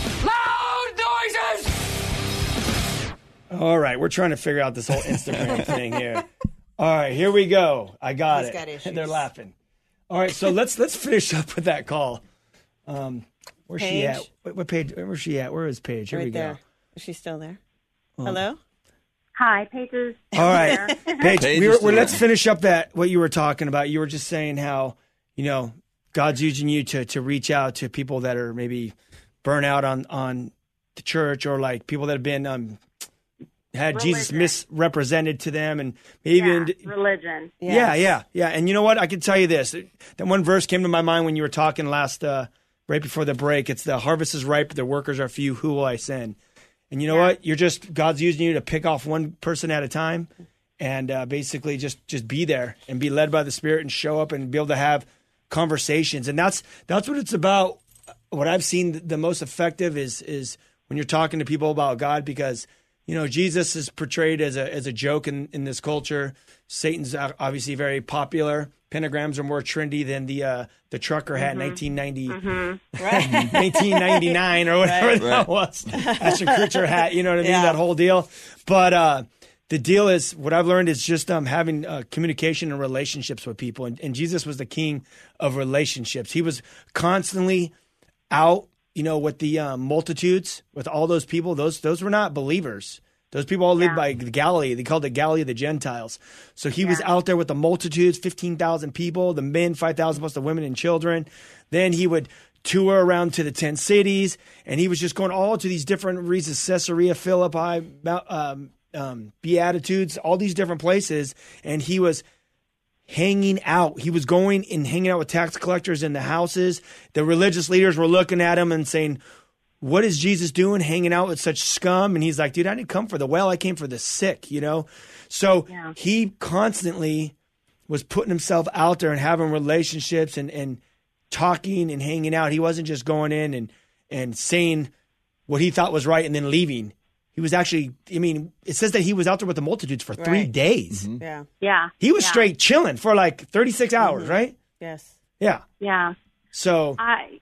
All 3.51 3.77
right, 3.77 3.99
we're 3.99 4.09
trying 4.09 4.29
to 4.29 4.37
figure 4.37 4.61
out 4.61 4.75
this 4.75 4.87
whole 4.87 5.01
Instagram 5.01 5.65
thing 5.65 5.93
here. 5.93 6.23
All 6.79 6.95
right, 6.95 7.11
here 7.13 7.31
we 7.31 7.47
go. 7.47 7.95
I 8.01 8.13
got 8.13 8.41
He's 8.45 8.49
it. 8.49 8.53
got 8.53 8.67
issues. 8.69 8.93
They're 8.93 9.07
laughing. 9.07 9.53
All 10.09 10.19
right, 10.19 10.31
so 10.31 10.49
let's 10.49 10.79
let's 10.79 10.95
finish 10.95 11.33
up 11.33 11.55
with 11.55 11.65
that 11.65 11.85
call. 11.85 12.23
Um, 12.87 13.25
where's 13.67 13.81
she 13.81 14.05
at? 14.05 14.21
What, 14.43 14.55
what 14.55 14.67
page? 14.67 14.93
Where's 14.95 15.19
she 15.19 15.39
at? 15.39 15.53
Where 15.53 15.67
is 15.67 15.79
Paige? 15.79 16.09
Here 16.09 16.19
we 16.19 16.25
right 16.25 16.33
go. 16.33 16.39
there. 16.39 16.59
Is 16.95 17.03
she 17.03 17.13
still 17.13 17.39
there? 17.39 17.59
Hello? 18.17 18.57
Hi, 19.37 19.65
Pages. 19.71 20.15
All 20.33 20.39
right, 20.39 20.87
Paige. 21.05 21.41
Paige 21.41 21.59
we 21.59 21.67
is 21.67 21.71
were, 21.71 21.77
still 21.77 21.91
let's 21.93 22.15
finish 22.15 22.47
up 22.47 22.61
that 22.61 22.95
what 22.95 23.09
you 23.09 23.19
were 23.19 23.29
talking 23.29 23.67
about. 23.67 23.89
You 23.89 23.99
were 23.99 24.05
just 24.07 24.27
saying 24.27 24.57
how 24.57 24.97
you 25.35 25.43
know 25.45 25.73
God's 26.13 26.41
using 26.41 26.69
you 26.69 26.83
to 26.85 27.05
to 27.05 27.21
reach 27.21 27.51
out 27.51 27.75
to 27.75 27.89
people 27.89 28.21
that 28.21 28.37
are 28.37 28.53
maybe 28.53 28.93
burnout 29.43 29.83
on 29.83 30.05
on 30.09 30.51
the 30.95 31.01
church 31.01 31.45
or 31.45 31.59
like 31.59 31.87
people 31.87 32.05
that 32.07 32.13
have 32.13 32.23
been 32.23 32.45
um 32.45 32.77
had 33.73 33.99
Jesus 33.99 34.31
misrepresented 34.31 35.39
to 35.41 35.51
them 35.51 35.79
and 35.79 35.93
maybe 36.25 36.47
Yeah, 36.47 36.65
even 36.67 36.89
religion. 36.89 37.51
Yeah, 37.59 37.93
yeah, 37.93 38.23
yeah. 38.33 38.49
And 38.49 38.67
you 38.67 38.73
know 38.73 38.81
what? 38.81 38.97
I 38.97 39.07
can 39.07 39.19
tell 39.21 39.37
you 39.37 39.47
this. 39.47 39.71
That 40.17 40.27
one 40.27 40.43
verse 40.43 40.65
came 40.65 40.81
to 40.83 40.89
my 40.89 41.01
mind 41.01 41.25
when 41.25 41.35
you 41.35 41.41
were 41.41 41.49
talking 41.49 41.85
last, 41.85 42.23
uh, 42.23 42.47
right 42.87 43.01
before 43.01 43.23
the 43.23 43.33
break. 43.33 43.69
It's 43.69 43.83
the 43.83 43.99
harvest 43.99 44.35
is 44.35 44.43
ripe, 44.43 44.73
the 44.73 44.85
workers 44.85 45.19
are 45.19 45.29
few. 45.29 45.55
Who 45.55 45.73
will 45.73 45.85
I 45.85 45.95
send? 45.95 46.35
And 46.91 47.01
you 47.01 47.07
know 47.07 47.15
what? 47.15 47.45
You're 47.45 47.55
just 47.55 47.93
God's 47.93 48.21
using 48.21 48.45
you 48.45 48.53
to 48.53 48.61
pick 48.61 48.85
off 48.85 49.05
one 49.05 49.37
person 49.39 49.71
at 49.71 49.81
a 49.81 49.87
time, 49.87 50.27
and 50.77 51.09
uh, 51.09 51.25
basically 51.25 51.77
just 51.77 52.05
just 52.05 52.27
be 52.27 52.43
there 52.43 52.75
and 52.89 52.99
be 52.99 53.09
led 53.09 53.31
by 53.31 53.43
the 53.43 53.51
Spirit 53.51 53.81
and 53.81 53.91
show 53.91 54.19
up 54.19 54.33
and 54.33 54.51
be 54.51 54.57
able 54.57 54.67
to 54.67 54.75
have 54.75 55.05
conversations. 55.49 56.27
And 56.27 56.37
that's 56.37 56.63
that's 56.87 57.07
what 57.07 57.17
it's 57.17 57.31
about. 57.31 57.79
What 58.29 58.49
I've 58.49 58.63
seen 58.63 59.07
the 59.07 59.17
most 59.17 59.41
effective 59.41 59.97
is 59.97 60.21
is 60.21 60.57
when 60.87 60.97
you're 60.97 61.05
talking 61.05 61.39
to 61.39 61.45
people 61.45 61.71
about 61.71 61.97
God 61.97 62.25
because 62.25 62.67
you 63.05 63.15
know 63.15 63.27
Jesus 63.27 63.75
is 63.75 63.89
portrayed 63.89 64.41
as 64.41 64.55
a 64.55 64.73
as 64.73 64.87
a 64.87 64.93
joke 64.93 65.27
in 65.27 65.49
in 65.51 65.63
this 65.63 65.79
culture. 65.79 66.33
Satan's 66.67 67.15
obviously 67.15 67.75
very 67.75 68.01
popular. 68.01 68.71
Pentagrams 68.91 69.39
are 69.39 69.43
more 69.43 69.61
trendy 69.61 70.05
than 70.05 70.25
the 70.25 70.43
uh, 70.43 70.65
the 70.89 70.99
trucker 70.99 71.37
hat 71.37 71.53
in 71.53 71.59
1990, 71.59 72.79
1999 73.01 74.67
or 74.69 74.77
whatever 74.77 75.25
that 75.25 75.47
was. 75.47 75.85
Ashton 75.93 76.47
Kutcher 76.47 76.85
hat, 76.85 77.13
you 77.13 77.23
know 77.23 77.29
what 77.29 77.39
I 77.39 77.43
mean? 77.43 77.51
Yeah. 77.51 77.63
That 77.63 77.75
whole 77.75 77.95
deal. 77.95 78.29
But 78.65 78.93
uh, 78.93 79.23
the 79.69 79.79
deal 79.79 80.09
is 80.09 80.35
what 80.35 80.51
I've 80.51 80.67
learned 80.67 80.89
is 80.89 81.01
just 81.01 81.31
um, 81.31 81.45
having 81.45 81.85
uh, 81.85 82.03
communication 82.11 82.73
and 82.73 82.81
relationships 82.81 83.47
with 83.47 83.55
people. 83.55 83.85
And, 83.85 83.97
and 84.01 84.13
Jesus 84.13 84.45
was 84.45 84.57
the 84.57 84.65
king 84.65 85.05
of 85.39 85.55
relationships. 85.55 86.33
He 86.33 86.41
was 86.41 86.61
constantly 86.93 87.73
out, 88.29 88.67
you 88.95 89.03
know, 89.03 89.17
with 89.17 89.39
the 89.39 89.59
um, 89.59 89.81
multitudes, 89.81 90.63
with 90.73 90.87
all 90.87 91.07
those 91.07 91.25
people. 91.25 91.55
Those 91.55 91.79
those 91.79 92.01
were 92.01 92.09
not 92.09 92.33
believers. 92.33 93.01
Those 93.31 93.45
people 93.45 93.65
all 93.65 93.75
lived 93.75 93.95
by 93.95 94.11
the 94.11 94.29
Galilee. 94.29 94.73
They 94.73 94.83
called 94.83 95.05
it 95.05 95.11
Galilee 95.11 95.41
of 95.41 95.47
the 95.47 95.53
Gentiles. 95.53 96.19
So 96.53 96.69
he 96.69 96.83
was 96.83 96.99
out 97.01 97.25
there 97.25 97.37
with 97.37 97.47
the 97.47 97.55
multitudes, 97.55 98.17
15,000 98.17 98.93
people, 98.93 99.33
the 99.33 99.41
men, 99.41 99.73
5,000 99.73 100.19
plus 100.19 100.33
the 100.33 100.41
women 100.41 100.65
and 100.65 100.75
children. 100.75 101.25
Then 101.69 101.93
he 101.93 102.07
would 102.07 102.27
tour 102.63 103.03
around 103.05 103.33
to 103.35 103.43
the 103.43 103.51
10 103.53 103.77
cities, 103.77 104.37
and 104.65 104.81
he 104.81 104.89
was 104.89 104.99
just 104.99 105.15
going 105.15 105.31
all 105.31 105.57
to 105.57 105.67
these 105.67 105.85
different 105.85 106.19
regions 106.19 106.63
Caesarea, 106.65 107.15
Philippi, 107.15 107.87
um, 108.05 108.71
um, 108.93 109.31
Beatitudes, 109.41 110.17
all 110.17 110.35
these 110.35 110.53
different 110.53 110.81
places. 110.81 111.33
And 111.63 111.81
he 111.81 112.01
was 112.01 112.23
hanging 113.07 113.61
out. 113.63 113.99
He 113.99 114.09
was 114.09 114.25
going 114.25 114.65
and 114.71 114.87
hanging 114.87 115.09
out 115.09 115.19
with 115.19 115.27
tax 115.27 115.57
collectors 115.57 116.03
in 116.03 116.13
the 116.13 116.21
houses. 116.21 116.81
The 117.13 117.23
religious 117.23 117.69
leaders 117.69 117.97
were 117.97 118.07
looking 118.07 118.41
at 118.41 118.57
him 118.57 118.71
and 118.71 118.87
saying, 118.87 119.19
What 119.79 120.03
is 120.03 120.17
Jesus 120.17 120.51
doing 120.51 120.81
hanging 120.81 121.13
out 121.13 121.27
with 121.27 121.39
such 121.39 121.61
scum? 121.61 122.15
And 122.15 122.23
he's 122.23 122.39
like, 122.39 122.53
Dude, 122.53 122.67
I 122.67 122.75
didn't 122.75 122.89
come 122.89 123.07
for 123.07 123.17
the 123.17 123.27
well, 123.27 123.49
I 123.49 123.57
came 123.57 123.75
for 123.75 123.87
the 123.87 123.99
sick, 123.99 124.49
you 124.51 124.61
know? 124.61 124.85
So 125.27 125.67
he 125.95 126.33
constantly 126.39 127.35
was 127.87 128.03
putting 128.03 128.29
himself 128.29 128.67
out 128.73 128.99
there 128.99 129.11
and 129.11 129.19
having 129.19 129.51
relationships 129.51 130.37
and, 130.37 130.49
and 130.49 130.79
talking 131.29 131.91
and 131.91 132.01
hanging 132.01 132.33
out. 132.33 132.51
He 132.51 132.59
wasn't 132.59 132.87
just 132.87 133.05
going 133.05 133.31
in 133.31 133.53
and, 133.53 133.73
and 134.09 134.37
saying 134.37 134.91
what 135.45 135.59
he 135.59 135.71
thought 135.71 135.91
was 135.91 136.07
right 136.07 136.25
and 136.25 136.33
then 136.33 136.49
leaving. 136.49 136.93
He 137.33 137.41
was 137.41 137.53
actually, 137.53 137.93
I 138.13 138.19
mean, 138.19 138.51
it 138.65 138.75
says 138.75 138.91
that 138.91 139.01
he 139.01 139.13
was 139.13 139.25
out 139.27 139.39
there 139.39 139.47
with 139.47 139.55
the 139.55 139.61
multitudes 139.61 140.03
for 140.03 140.13
three 140.13 140.39
Right. 140.39 140.51
days. 140.51 141.07
Yeah. 141.07 141.45
Yeah. 141.61 141.89
He 141.99 142.11
was 142.11 142.25
yeah, 142.25 142.29
straight 142.31 142.57
chilling 142.59 142.97
for 142.97 143.15
like 143.15 143.47
36 143.47 143.93
hours, 143.93 144.27
right? 144.27 144.57
Yes. 144.81 145.15
Yeah. 145.39 145.61
Yeah. 145.79 146.13
So, 146.51 146.95
I 146.99 147.39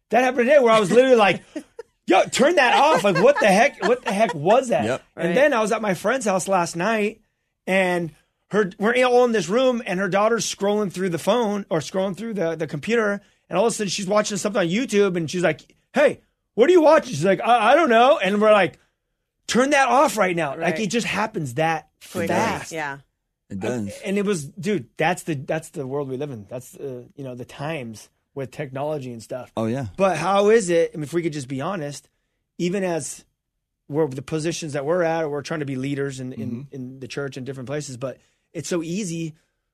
That 0.10 0.24
happened 0.24 0.48
today 0.48 0.60
where 0.60 0.74
I 0.74 0.80
was 0.80 0.92
literally 0.92 1.16
like, 1.16 1.42
yo, 2.08 2.24
turn 2.26 2.56
that 2.56 2.74
off. 2.76 3.04
Like, 3.04 3.22
what 3.24 3.40
the 3.40 3.48
heck? 3.48 3.86
What 3.88 4.04
the 4.04 4.12
heck 4.12 4.34
was 4.34 4.70
that? 4.70 4.84
Yep. 4.84 5.04
Right. 5.16 5.26
And 5.28 5.38
then 5.38 5.54
I 5.54 5.62
was 5.62 5.72
at 5.72 5.82
my 5.82 5.94
friend's 5.94 6.26
house 6.26 6.48
last 6.48 6.76
night 6.76 7.22
and 7.68 8.12
her 8.52 8.72
we're 8.80 9.02
all 9.06 9.26
in 9.26 9.32
this 9.32 9.48
room 9.48 9.82
and 9.86 10.00
her 10.00 10.10
daughter's 10.10 10.44
scrolling 10.54 10.92
through 10.92 11.10
the 11.10 11.20
phone 11.20 11.66
or 11.70 11.80
scrolling 11.80 12.18
through 12.18 12.34
the, 12.34 12.56
the 12.56 12.66
computer 12.68 13.22
and 13.48 13.58
all 13.58 13.66
of 13.68 13.72
a 13.72 13.76
sudden 13.76 13.90
she's 13.90 14.08
watching 14.08 14.38
something 14.38 14.60
on 14.62 14.68
YouTube 14.68 15.16
and 15.16 15.30
she's 15.30 15.44
like, 15.44 15.62
Hey, 15.94 16.22
what 16.56 16.68
are 16.70 16.74
you 16.74 16.82
watching? 16.82 17.12
She's 17.12 17.24
like, 17.26 17.42
I, 17.42 17.72
I 17.72 17.76
don't 17.76 17.90
know. 17.90 18.18
And 18.18 18.42
we're 18.42 18.52
like, 18.52 18.80
turn 19.50 19.72
that 19.72 19.88
off 19.90 20.18
right 20.18 20.36
now. 20.36 20.58
Like 20.58 20.80
it 20.80 20.88
just 20.88 21.08
happens 21.08 21.56
that 21.56 21.90
Quickly. 22.12 22.28
fast. 22.28 22.72
Yeah. 22.72 23.00
It 23.50 23.60
does. 23.60 23.92
And 24.06 24.18
it 24.18 24.26
was, 24.26 24.46
dude, 24.46 24.88
that's 24.98 25.24
the 25.24 25.34
that's 25.34 25.70
the 25.70 25.86
world 25.88 26.08
we 26.08 26.18
live 26.18 26.30
in. 26.32 26.46
That's 26.50 26.76
uh, 26.76 27.04
you 27.16 27.24
know 27.24 27.36
the 27.36 27.46
times 27.46 28.10
with 28.36 28.52
technology 28.52 29.12
and 29.12 29.22
stuff. 29.24 29.52
Oh 29.58 29.66
yeah. 29.66 29.88
But 29.98 30.18
how 30.18 30.50
is 30.50 30.70
it? 30.70 30.92
I 30.94 30.98
mean, 30.98 31.04
if 31.04 31.14
we 31.14 31.24
could 31.24 31.34
just 31.34 31.48
be 31.48 31.60
honest, 31.62 32.08
even 32.60 32.84
as 32.84 33.26
we're 33.88 34.08
the 34.08 34.22
positions 34.22 34.74
that 34.74 34.86
we're 34.86 35.02
at, 35.02 35.24
or 35.24 35.30
we're 35.30 35.42
trying 35.42 35.62
to 35.62 35.66
be 35.66 35.76
leaders 35.76 36.20
in, 36.20 36.32
in, 36.34 36.68
in 36.72 37.00
the 37.00 37.08
church 37.08 37.38
and 37.38 37.46
different 37.46 37.66
places, 37.68 37.98
but 37.98 38.20
it's 38.54 38.70
so 38.70 38.84
easy 38.84 39.34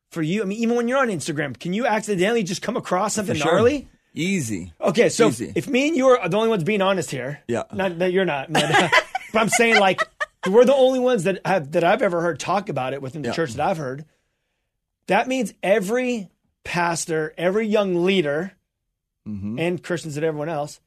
for 0.09 0.21
you. 0.21 0.41
I 0.41 0.45
mean, 0.45 0.59
even 0.59 0.77
when 0.77 0.87
you're 0.87 0.99
on 0.99 1.09
Instagram, 1.09 1.59
can 1.59 1.73
you 1.73 1.85
accidentally 1.85 2.43
just 2.43 2.61
come 2.61 2.77
across 2.77 3.13
something 3.13 3.35
sure. 3.35 3.51
gnarly? 3.51 3.89
Easy. 4.13 4.71
Okay, 4.79 5.09
so 5.09 5.27
Easy. 5.27 5.51
if 5.55 5.67
me 5.67 5.89
and 5.89 5.97
you 5.97 6.07
are 6.07 6.29
the 6.29 6.37
only 6.37 6.47
ones 6.47 6.63
being 6.63 6.81
honest 6.81 7.11
here, 7.11 7.41
Yeah. 7.49 7.63
not 7.73 7.99
that 7.99 8.13
you're 8.13 8.23
not, 8.23 8.51
but, 8.53 8.63
but 9.35 9.41
I'm 9.41 9.49
saying 9.49 9.79
like 9.79 10.01
we're 10.49 10.65
the 10.65 10.73
only 10.75 10.99
ones 10.99 11.23
that 11.25 11.39
have 11.45 11.71
that 11.73 11.83
I've 11.83 12.01
ever 12.01 12.21
heard 12.21 12.39
talk 12.39 12.69
about 12.69 12.93
it 12.93 13.01
within 13.01 13.21
the 13.21 13.29
Yeah. 13.29 13.35
church 13.35 13.53
that 13.53 13.67
I've 13.67 13.77
heard. 13.77 14.05
That 15.07 15.27
means 15.27 15.53
every 15.61 16.29
pastor, 16.63 17.33
every 17.37 17.67
young 17.67 18.03
leader, 18.05 18.53
Mm-hmm. 19.27 19.57
and 19.57 19.81
Christians 19.83 20.17
and 20.17 20.23
everyone 20.25 20.49
else 20.49 20.79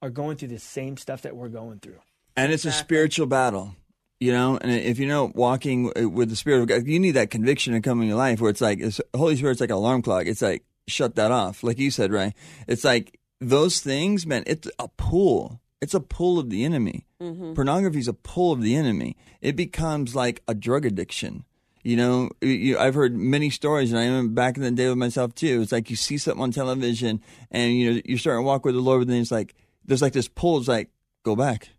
are 0.00 0.08
going 0.08 0.38
through 0.38 0.48
the 0.48 0.58
same 0.58 0.96
stuff 0.96 1.22
that 1.22 1.36
we're 1.36 1.50
going 1.50 1.78
through. 1.78 1.98
And 2.38 2.50
it's 2.50 2.64
a 2.64 2.72
spiritual 2.72 3.26
battle, 3.26 3.74
you 4.18 4.32
know. 4.32 4.56
And 4.56 4.70
if 4.72 4.98
you 4.98 5.06
know 5.06 5.30
walking 5.34 5.92
with 6.14 6.30
the 6.30 6.36
Spirit 6.36 6.62
of 6.62 6.68
God, 6.68 6.86
you 6.86 6.98
need 6.98 7.10
that 7.12 7.30
conviction 7.30 7.74
to 7.74 7.82
come 7.82 8.00
in 8.00 8.08
your 8.08 8.16
life 8.16 8.40
where 8.40 8.48
it's 8.50 8.62
like 8.62 8.80
it's, 8.80 8.98
Holy 9.14 9.36
Spirit's 9.36 9.60
like 9.60 9.68
an 9.68 9.76
alarm 9.76 10.00
clock. 10.00 10.24
It's 10.24 10.40
like 10.40 10.64
shut 10.88 11.16
that 11.16 11.30
off, 11.30 11.62
like 11.62 11.78
you 11.78 11.90
said, 11.90 12.12
right? 12.12 12.32
It's 12.66 12.82
like 12.82 13.20
those 13.42 13.80
things, 13.80 14.26
man. 14.26 14.44
It's 14.46 14.68
a 14.78 14.88
pull. 14.88 15.60
It's 15.82 15.92
a 15.94 16.00
pull 16.00 16.38
of 16.38 16.48
the 16.48 16.64
enemy. 16.64 17.06
Pornography 17.54 17.98
is 17.98 18.08
a 18.08 18.14
pull 18.14 18.52
of 18.52 18.62
the 18.62 18.74
enemy. 18.76 19.16
It 19.42 19.56
becomes 19.56 20.14
like 20.14 20.40
a 20.48 20.54
drug 20.54 20.86
addiction. 20.86 21.44
You 21.82 21.96
know, 21.96 22.30
you, 22.40 22.78
I've 22.78 22.94
heard 22.94 23.16
many 23.16 23.50
stories, 23.50 23.90
and 23.90 24.00
I 24.00 24.04
remember 24.06 24.32
back 24.32 24.56
in 24.56 24.62
the 24.62 24.70
day 24.70 24.88
with 24.88 24.96
myself 24.98 25.34
too. 25.34 25.60
It's 25.60 25.72
like 25.72 25.90
you 25.90 25.96
see 25.96 26.16
something 26.16 26.40
on 26.42 26.52
television, 26.52 27.20
and 27.50 27.74
you 27.74 27.94
know 27.94 28.00
you're 28.04 28.18
starting 28.18 28.44
to 28.44 28.46
walk 28.46 28.64
with 28.64 28.76
the 28.76 28.80
Lord, 28.80 29.00
but 29.00 29.08
then 29.08 29.20
it's 29.20 29.32
like 29.32 29.54
there's 29.84 30.00
like 30.00 30.12
this 30.12 30.28
pull. 30.28 30.58
It's 30.58 30.68
like 30.68 30.90
go 31.24 31.34
back, 31.34 31.70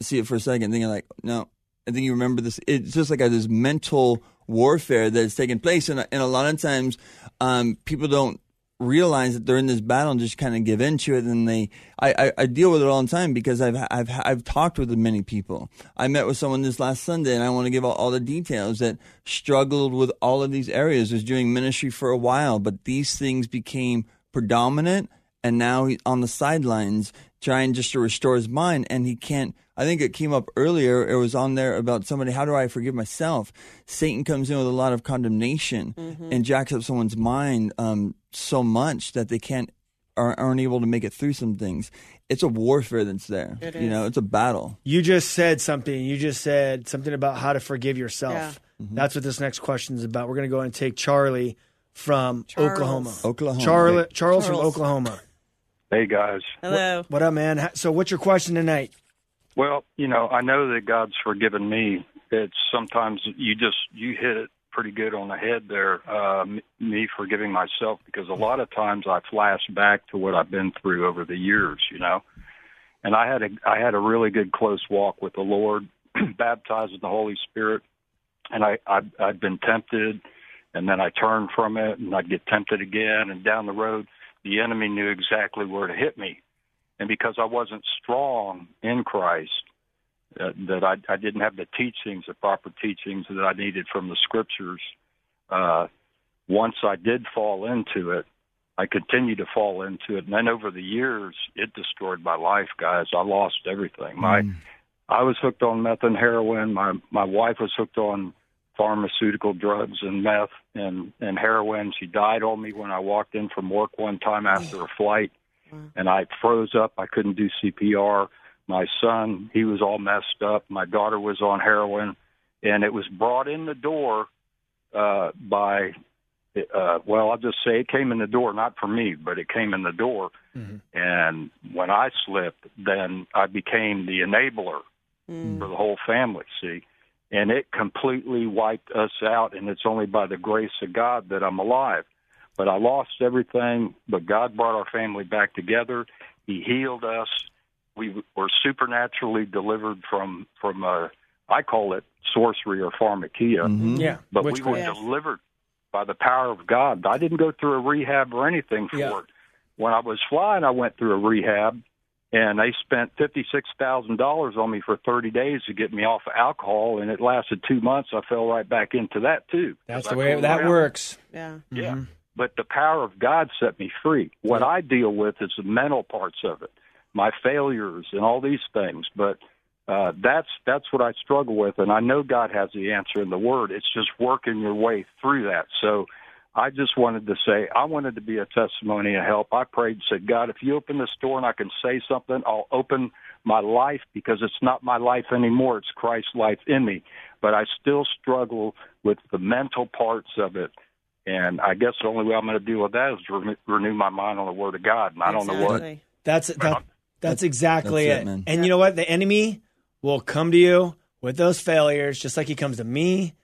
see 0.00 0.18
it 0.18 0.26
for 0.26 0.36
a 0.36 0.40
second, 0.40 0.70
then 0.70 0.80
you're 0.80 0.88
like, 0.90 1.04
no. 1.22 1.48
And 1.86 1.94
then 1.94 2.02
you 2.02 2.12
remember 2.12 2.40
this. 2.40 2.58
It's 2.66 2.92
just 2.92 3.10
like 3.10 3.20
a, 3.20 3.28
this 3.28 3.48
mental 3.48 4.22
warfare 4.46 5.10
that's 5.10 5.34
taking 5.34 5.58
place, 5.60 5.90
and 5.90 6.06
and 6.10 6.22
a 6.22 6.26
lot 6.26 6.46
of 6.46 6.58
times, 6.60 6.96
um, 7.38 7.76
people 7.84 8.08
don't 8.08 8.40
realize 8.80 9.34
that 9.34 9.44
they're 9.44 9.56
in 9.56 9.66
this 9.66 9.80
battle 9.80 10.12
and 10.12 10.20
just 10.20 10.38
kind 10.38 10.54
of 10.54 10.64
give 10.64 10.80
into 10.80 11.14
it. 11.14 11.24
And 11.24 11.48
they, 11.48 11.70
I, 11.98 12.14
I, 12.18 12.32
I 12.38 12.46
deal 12.46 12.70
with 12.70 12.82
it 12.82 12.88
all 12.88 13.02
the 13.02 13.08
time 13.08 13.32
because 13.32 13.60
I've, 13.60 13.76
I've, 13.90 14.10
I've 14.24 14.44
talked 14.44 14.78
with 14.78 14.90
many 14.90 15.22
people. 15.22 15.70
I 15.96 16.08
met 16.08 16.26
with 16.26 16.36
someone 16.36 16.62
this 16.62 16.78
last 16.78 17.02
Sunday, 17.02 17.34
and 17.34 17.42
I 17.42 17.50
want 17.50 17.66
to 17.66 17.70
give 17.70 17.84
all, 17.84 17.92
all 17.92 18.10
the 18.10 18.20
details 18.20 18.78
that 18.78 18.98
struggled 19.24 19.92
with 19.92 20.12
all 20.22 20.42
of 20.42 20.52
these 20.52 20.68
areas. 20.68 21.12
Was 21.12 21.24
doing 21.24 21.52
ministry 21.52 21.90
for 21.90 22.10
a 22.10 22.16
while, 22.16 22.58
but 22.58 22.84
these 22.84 23.18
things 23.18 23.46
became 23.46 24.04
predominant, 24.32 25.10
and 25.42 25.58
now 25.58 25.86
he's 25.86 25.98
on 26.06 26.20
the 26.20 26.28
sidelines 26.28 27.12
trying 27.40 27.72
just 27.72 27.92
to 27.92 28.00
restore 28.00 28.36
his 28.36 28.48
mind, 28.48 28.86
and 28.90 29.06
he 29.06 29.16
can't. 29.16 29.54
I 29.78 29.84
think 29.84 30.00
it 30.00 30.12
came 30.12 30.32
up 30.32 30.50
earlier. 30.56 31.06
It 31.08 31.14
was 31.14 31.36
on 31.36 31.54
there 31.54 31.76
about 31.76 32.04
somebody. 32.04 32.32
How 32.32 32.44
do 32.44 32.54
I 32.54 32.66
forgive 32.66 32.94
myself? 32.94 33.52
Satan 33.86 34.24
comes 34.24 34.50
in 34.50 34.58
with 34.58 34.66
a 34.66 34.70
lot 34.70 34.92
of 34.92 35.04
condemnation 35.04 35.94
and 36.32 36.44
jacks 36.44 36.72
up 36.72 36.82
someone's 36.82 37.16
mind 37.16 37.72
um, 37.78 38.16
so 38.32 38.64
much 38.64 39.12
that 39.12 39.28
they 39.28 39.38
can't 39.38 39.70
are, 40.16 40.34
aren't 40.38 40.60
able 40.60 40.80
to 40.80 40.86
make 40.86 41.04
it 41.04 41.12
through 41.12 41.32
some 41.32 41.54
things. 41.56 41.92
It's 42.28 42.42
a 42.42 42.48
warfare 42.48 43.04
that's 43.04 43.28
there. 43.28 43.56
you 43.62 43.88
know, 43.88 44.04
it's 44.04 44.16
a 44.16 44.22
battle. 44.22 44.78
You 44.82 45.00
just 45.00 45.30
said 45.30 45.60
something. 45.60 45.94
You 45.98 46.18
just 46.18 46.42
said 46.42 46.88
something 46.88 47.14
about 47.14 47.38
how 47.38 47.52
to 47.52 47.60
forgive 47.60 47.96
yourself. 47.96 48.34
Yeah. 48.80 48.86
That's 48.90 49.14
what 49.14 49.22
this 49.22 49.38
next 49.38 49.60
question 49.60 49.96
is 49.96 50.02
about. 50.04 50.28
We're 50.28 50.34
going 50.34 50.50
to 50.50 50.54
go 50.54 50.60
and 50.60 50.74
take 50.74 50.96
Charlie 50.96 51.56
from 51.92 52.44
Charles. 52.48 52.72
Oklahoma. 52.72 53.14
Oklahoma. 53.24 53.64
Charlie, 53.64 54.06
Charles, 54.12 54.46
from 54.46 54.56
Oklahoma. 54.56 55.20
Hey 55.90 56.06
guys. 56.06 56.42
Hello. 56.62 57.04
What 57.08 57.22
up, 57.22 57.32
man? 57.32 57.70
So, 57.74 57.90
what's 57.90 58.10
your 58.10 58.20
question 58.20 58.56
tonight? 58.56 58.92
Well, 59.58 59.82
you 59.96 60.06
know, 60.06 60.28
I 60.28 60.40
know 60.40 60.72
that 60.72 60.86
God's 60.86 61.14
forgiven 61.24 61.68
me. 61.68 62.06
It's 62.30 62.54
sometimes 62.72 63.20
you 63.36 63.56
just 63.56 63.76
you 63.92 64.10
hit 64.12 64.36
it 64.36 64.50
pretty 64.70 64.92
good 64.92 65.14
on 65.14 65.26
the 65.26 65.36
head 65.36 65.64
there, 65.68 66.08
uh, 66.08 66.44
me 66.78 67.08
forgiving 67.16 67.50
myself, 67.50 67.98
because 68.06 68.28
a 68.28 68.34
lot 68.34 68.60
of 68.60 68.70
times 68.70 69.06
I 69.08 69.18
flash 69.28 69.62
back 69.70 70.06
to 70.10 70.16
what 70.16 70.36
I've 70.36 70.48
been 70.48 70.70
through 70.80 71.08
over 71.08 71.24
the 71.24 71.36
years, 71.36 71.80
you 71.90 71.98
know. 71.98 72.22
And 73.02 73.16
I 73.16 73.26
had 73.26 73.42
a 73.42 73.48
I 73.66 73.80
had 73.80 73.94
a 73.94 73.98
really 73.98 74.30
good 74.30 74.52
close 74.52 74.84
walk 74.88 75.20
with 75.20 75.32
the 75.32 75.40
Lord, 75.40 75.88
baptized 76.38 76.92
with 76.92 77.00
the 77.00 77.08
Holy 77.08 77.34
Spirit, 77.50 77.82
and 78.52 78.62
I 78.62 78.78
I'd, 78.86 79.10
I'd 79.18 79.40
been 79.40 79.58
tempted, 79.58 80.20
and 80.72 80.88
then 80.88 81.00
I 81.00 81.10
turned 81.10 81.48
from 81.56 81.76
it, 81.78 81.98
and 81.98 82.14
I'd 82.14 82.30
get 82.30 82.46
tempted 82.46 82.80
again, 82.80 83.28
and 83.28 83.42
down 83.42 83.66
the 83.66 83.72
road, 83.72 84.06
the 84.44 84.60
enemy 84.60 84.86
knew 84.86 85.08
exactly 85.08 85.66
where 85.66 85.88
to 85.88 85.94
hit 85.94 86.16
me, 86.16 86.42
and 86.98 87.08
because 87.08 87.34
I 87.38 87.44
wasn't 87.44 87.84
strong 88.02 88.68
in 88.82 89.04
Christ, 89.04 89.50
uh, 90.38 90.50
that 90.68 90.84
I, 90.84 90.96
I 91.12 91.16
didn't 91.16 91.40
have 91.40 91.56
the 91.56 91.66
teachings, 91.76 92.24
the 92.26 92.34
proper 92.34 92.70
teachings 92.82 93.26
that 93.28 93.42
I 93.42 93.52
needed 93.52 93.86
from 93.90 94.08
the 94.08 94.16
scriptures. 94.22 94.80
Uh, 95.50 95.86
once 96.48 96.74
I 96.82 96.96
did 96.96 97.26
fall 97.34 97.66
into 97.70 98.10
it, 98.12 98.26
I 98.76 98.86
continued 98.86 99.38
to 99.38 99.46
fall 99.52 99.82
into 99.82 100.16
it, 100.16 100.24
and 100.24 100.32
then 100.32 100.46
over 100.46 100.70
the 100.70 100.82
years, 100.82 101.34
it 101.56 101.74
destroyed 101.74 102.22
my 102.22 102.36
life, 102.36 102.68
guys. 102.78 103.06
I 103.12 103.22
lost 103.22 103.56
everything. 103.68 104.20
My, 104.20 104.42
I 105.08 105.22
was 105.24 105.36
hooked 105.42 105.62
on 105.62 105.82
meth 105.82 106.02
and 106.02 106.16
heroin. 106.16 106.74
My 106.74 106.92
my 107.10 107.24
wife 107.24 107.56
was 107.60 107.72
hooked 107.76 107.98
on 107.98 108.34
pharmaceutical 108.76 109.52
drugs 109.52 109.98
and 110.02 110.22
meth 110.22 110.50
and 110.74 111.12
and 111.20 111.38
heroin. 111.38 111.92
She 111.98 112.06
died 112.06 112.44
on 112.44 112.62
me 112.62 112.72
when 112.72 112.92
I 112.92 113.00
walked 113.00 113.34
in 113.34 113.48
from 113.48 113.68
work 113.68 113.98
one 113.98 114.20
time 114.20 114.46
after 114.46 114.82
a 114.82 114.88
flight, 114.96 115.32
and 115.96 116.08
I 116.08 116.26
froze 116.40 116.74
up. 116.74 116.92
I 116.98 117.06
couldn't 117.06 117.36
do 117.36 117.48
CPR. 117.62 118.28
My 118.66 118.86
son, 119.00 119.50
he 119.54 119.64
was 119.64 119.80
all 119.80 119.98
messed 119.98 120.42
up. 120.44 120.64
My 120.68 120.84
daughter 120.84 121.18
was 121.18 121.40
on 121.40 121.60
heroin, 121.60 122.16
and 122.62 122.84
it 122.84 122.92
was 122.92 123.06
brought 123.08 123.48
in 123.48 123.66
the 123.66 123.74
door 123.74 124.26
uh, 124.94 125.30
by. 125.40 125.92
Uh, 126.74 126.98
well, 127.06 127.30
I'll 127.30 127.38
just 127.38 127.58
say 127.64 127.80
it 127.80 127.88
came 127.88 128.10
in 128.10 128.18
the 128.18 128.26
door, 128.26 128.52
not 128.52 128.74
for 128.80 128.88
me, 128.88 129.14
but 129.14 129.38
it 129.38 129.48
came 129.48 129.74
in 129.74 129.84
the 129.84 129.92
door. 129.92 130.30
And 130.92 131.50
when 131.72 131.88
I 131.90 132.10
slipped, 132.26 132.66
then 132.76 133.28
I 133.32 133.46
became 133.46 134.06
the 134.06 134.20
enabler 134.20 134.80
for 135.60 135.68
the 135.68 135.76
whole 135.76 135.98
family. 136.04 136.46
See, 136.60 136.82
and 137.30 137.50
it 137.52 137.70
completely 137.70 138.46
wiped 138.46 138.90
us 138.90 139.12
out. 139.22 139.54
And 139.56 139.68
it's 139.68 139.82
only 139.84 140.06
by 140.06 140.26
the 140.26 140.36
grace 140.38 140.70
of 140.82 140.92
God 140.92 141.28
that 141.28 141.44
I'm 141.44 141.58
alive. 141.60 142.04
But 142.58 142.68
I 142.68 142.76
lost 142.76 143.10
everything. 143.22 143.94
But 144.08 144.26
God 144.26 144.54
brought 144.56 144.76
our 144.76 144.84
family 144.92 145.24
back 145.24 145.54
together. 145.54 146.04
He 146.46 146.62
healed 146.66 147.04
us. 147.04 147.28
We 147.96 148.22
were 148.36 148.48
supernaturally 148.62 149.46
delivered 149.46 150.02
from 150.10 150.46
from 150.60 150.82
a, 150.84 151.10
I 151.48 151.62
call 151.62 151.94
it 151.94 152.04
sorcery 152.34 152.82
or 152.82 152.90
pharmakeia. 152.90 153.60
Mm-hmm. 153.66 153.96
Yeah, 153.96 154.18
But 154.30 154.44
we 154.44 154.52
witchcraft. 154.52 154.88
were 154.88 154.94
delivered 154.94 155.38
by 155.92 156.04
the 156.04 156.14
power 156.14 156.50
of 156.50 156.66
God. 156.66 157.06
I 157.06 157.16
didn't 157.16 157.38
go 157.38 157.50
through 157.58 157.72
a 157.74 157.80
rehab 157.80 158.34
or 158.34 158.46
anything 158.46 158.88
for 158.88 158.98
Yeah. 158.98 159.18
it. 159.18 159.24
When 159.76 159.92
I 159.94 160.00
was 160.00 160.20
flying, 160.28 160.64
I 160.64 160.70
went 160.70 160.96
through 160.98 161.12
a 161.12 161.18
rehab, 161.18 161.80
and 162.32 162.58
they 162.58 162.74
spent 162.80 163.12
fifty 163.16 163.46
six 163.52 163.68
thousand 163.78 164.16
dollars 164.18 164.56
on 164.56 164.70
me 164.70 164.80
for 164.84 164.96
thirty 164.98 165.30
days 165.30 165.62
to 165.68 165.72
get 165.74 165.92
me 165.92 166.04
off 166.04 166.22
of 166.26 166.32
alcohol, 166.36 167.00
and 167.00 167.10
it 167.10 167.20
lasted 167.20 167.62
two 167.66 167.80
months. 167.80 168.10
I 168.12 168.20
fell 168.28 168.46
right 168.46 168.68
back 168.68 168.94
into 168.94 169.20
that 169.20 169.48
too. 169.48 169.76
That's 169.86 170.08
the 170.08 170.14
I 170.14 170.16
way 170.16 170.40
that 170.40 170.60
around. 170.60 170.68
works. 170.68 171.16
Yeah. 171.32 171.58
Yeah. 171.70 171.92
Mm-hmm. 171.92 172.02
But 172.38 172.52
the 172.56 172.64
power 172.64 173.02
of 173.02 173.18
God 173.18 173.50
set 173.60 173.80
me 173.80 173.90
free. 174.00 174.30
What 174.42 174.62
I 174.62 174.80
deal 174.80 175.12
with 175.12 175.34
is 175.40 175.52
the 175.56 175.64
mental 175.64 176.04
parts 176.04 176.38
of 176.44 176.62
it, 176.62 176.70
my 177.12 177.32
failures 177.42 178.06
and 178.12 178.22
all 178.22 178.40
these 178.40 178.60
things. 178.72 179.06
But 179.16 179.38
uh, 179.88 180.12
that's 180.22 180.46
that's 180.64 180.84
what 180.92 181.02
I 181.02 181.12
struggle 181.20 181.56
with, 181.56 181.78
and 181.78 181.90
I 181.90 181.98
know 181.98 182.22
God 182.22 182.50
has 182.52 182.70
the 182.72 182.92
answer 182.92 183.22
in 183.22 183.30
the 183.30 183.38
Word. 183.38 183.72
It's 183.72 183.92
just 183.92 184.10
working 184.20 184.60
your 184.60 184.74
way 184.74 185.04
through 185.20 185.48
that. 185.48 185.66
So 185.80 186.06
I 186.54 186.70
just 186.70 186.96
wanted 186.96 187.26
to 187.26 187.34
say 187.44 187.68
I 187.74 187.86
wanted 187.86 188.14
to 188.14 188.20
be 188.20 188.38
a 188.38 188.46
testimony 188.46 189.16
of 189.16 189.24
help. 189.24 189.48
I 189.52 189.64
prayed 189.64 189.96
and 189.96 190.02
said, 190.08 190.28
God, 190.28 190.48
if 190.48 190.56
you 190.62 190.76
open 190.76 190.98
this 190.98 191.10
door 191.20 191.38
and 191.38 191.46
I 191.46 191.52
can 191.52 191.70
say 191.84 192.00
something, 192.08 192.42
I'll 192.46 192.68
open 192.70 193.10
my 193.44 193.60
life 193.60 194.02
because 194.14 194.38
it's 194.42 194.62
not 194.62 194.84
my 194.84 194.98
life 194.98 195.26
anymore. 195.34 195.78
It's 195.78 195.88
Christ's 195.96 196.34
life 196.36 196.58
in 196.68 196.84
me. 196.84 197.02
But 197.42 197.54
I 197.54 197.64
still 197.80 198.06
struggle 198.20 198.74
with 199.02 199.18
the 199.32 199.38
mental 199.38 199.86
parts 199.86 200.30
of 200.38 200.54
it. 200.54 200.70
And 201.28 201.60
I 201.60 201.74
guess 201.74 201.92
the 202.00 202.08
only 202.08 202.24
way 202.24 202.34
I'm 202.34 202.46
going 202.46 202.58
to 202.58 202.64
deal 202.64 202.82
with 202.82 202.92
that 202.92 203.12
is 203.12 203.24
to 203.26 203.38
re- 203.38 203.56
renew 203.66 203.92
my 203.94 204.08
mind 204.08 204.38
on 204.38 204.46
the 204.46 204.52
Word 204.52 204.74
of 204.74 204.82
God. 204.82 205.12
And 205.14 205.22
I 205.22 205.30
don't 205.30 205.46
know 205.46 205.54
what. 205.54 205.76
Exactly. 205.82 206.02
That's 206.24 206.46
that, 206.48 206.82
that's 207.20 207.42
exactly 207.42 208.06
that's 208.06 208.20
it. 208.20 208.22
it, 208.22 208.24
man. 208.24 208.44
And 208.46 208.64
you 208.64 208.70
know 208.70 208.78
what? 208.78 208.96
The 208.96 209.08
enemy 209.08 209.60
will 210.00 210.20
come 210.20 210.52
to 210.52 210.58
you 210.58 210.94
with 211.20 211.36
those 211.36 211.60
failures, 211.60 212.18
just 212.18 212.36
like 212.36 212.46
he 212.48 212.54
comes 212.54 212.76
to 212.78 212.84
me, 212.84 213.34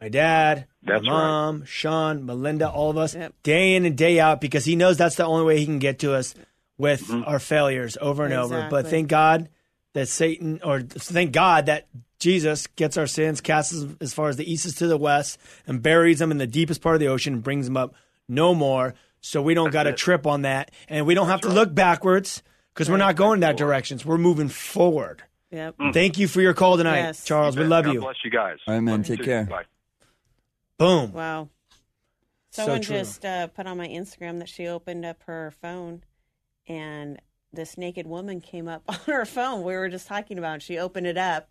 my 0.00 0.08
dad, 0.08 0.66
That's 0.82 1.04
my 1.04 1.10
mom, 1.10 1.64
Sean, 1.64 2.24
Melinda, 2.24 2.68
all 2.70 2.90
of 2.90 2.96
us, 2.96 3.14
Yep. 3.14 3.34
day 3.42 3.74
in 3.74 3.84
and 3.84 3.96
day 3.96 4.18
out, 4.18 4.40
because 4.40 4.64
he 4.64 4.76
knows 4.76 4.96
that's 4.96 5.16
the 5.16 5.24
only 5.26 5.44
way 5.44 5.58
he 5.58 5.64
can 5.66 5.78
get 5.78 5.98
to 6.00 6.14
us 6.14 6.34
with 6.76 7.02
Mm-hmm. 7.08 7.24
our 7.28 7.38
failures 7.38 7.96
over 8.00 8.24
and 8.24 8.32
over. 8.34 8.68
But 8.70 8.86
thank 8.86 9.08
God 9.08 9.48
that 9.94 10.08
Satan, 10.08 10.60
or 10.64 10.80
thank 10.80 11.32
God 11.32 11.66
that 11.66 11.86
Jesus 12.18 12.66
gets 12.66 12.96
our 12.96 13.06
sins, 13.06 13.40
casts 13.40 13.74
us 13.74 13.86
as 14.00 14.12
far 14.12 14.28
as 14.28 14.36
the 14.36 14.50
east 14.50 14.66
is 14.66 14.74
to 14.76 14.86
the 14.86 14.96
west, 14.96 15.38
and 15.66 15.82
buries 15.82 16.18
them 16.18 16.30
in 16.30 16.38
the 16.38 16.46
deepest 16.46 16.80
part 16.82 16.94
of 16.96 17.00
the 17.00 17.06
ocean 17.08 17.34
and 17.34 17.42
brings 17.42 17.66
them 17.66 17.76
up 17.76 17.94
no 18.28 18.54
more. 18.54 18.94
So 19.20 19.40
we 19.42 19.54
don't 19.54 19.70
got 19.72 19.84
to 19.84 19.92
trip 19.92 20.26
on 20.26 20.42
that, 20.42 20.70
and 20.88 21.06
we 21.06 21.14
don't 21.14 21.28
have 21.28 21.40
to 21.42 21.48
look 21.48 21.74
backwards 21.74 22.42
because 22.74 22.88
we're 22.90 22.96
not 22.96 23.16
going 23.16 23.40
that 23.40 23.56
directions. 23.56 24.04
We're 24.04 24.18
moving 24.18 24.48
forward. 24.48 25.22
Yep. 25.50 25.76
Thank 25.92 26.18
you 26.18 26.28
for 26.28 26.40
your 26.40 26.54
call 26.54 26.76
tonight, 26.76 26.98
Yes. 26.98 27.24
Charles. 27.24 27.56
We 27.56 27.64
love 27.64 27.84
God 27.86 27.94
you. 27.94 28.00
bless 28.00 28.16
you 28.24 28.30
guys. 28.30 28.58
All 28.66 28.74
right, 28.74 28.80
man. 28.80 28.98
Love 28.98 29.08
you 29.08 29.16
Take 29.16 29.24
too. 29.24 29.30
care. 29.30 29.44
Bye. 29.44 29.64
Boom. 30.78 31.12
Wow. 31.12 31.48
So 32.50 32.62
Someone 32.64 32.82
true. 32.82 32.96
just 32.98 33.24
uh, 33.24 33.46
put 33.48 33.66
on 33.66 33.76
my 33.76 33.88
Instagram 33.88 34.38
that 34.40 34.48
she 34.48 34.66
opened 34.66 35.04
up 35.04 35.22
her 35.26 35.52
phone 35.60 36.02
and 36.66 37.20
this 37.52 37.76
naked 37.78 38.06
woman 38.06 38.40
came 38.40 38.68
up 38.68 38.82
on 38.88 38.96
her 39.06 39.24
phone. 39.24 39.62
We 39.64 39.74
were 39.74 39.88
just 39.88 40.06
talking 40.06 40.38
about 40.38 40.56
it. 40.56 40.62
She 40.62 40.78
opened 40.78 41.06
it 41.06 41.16
up 41.18 41.48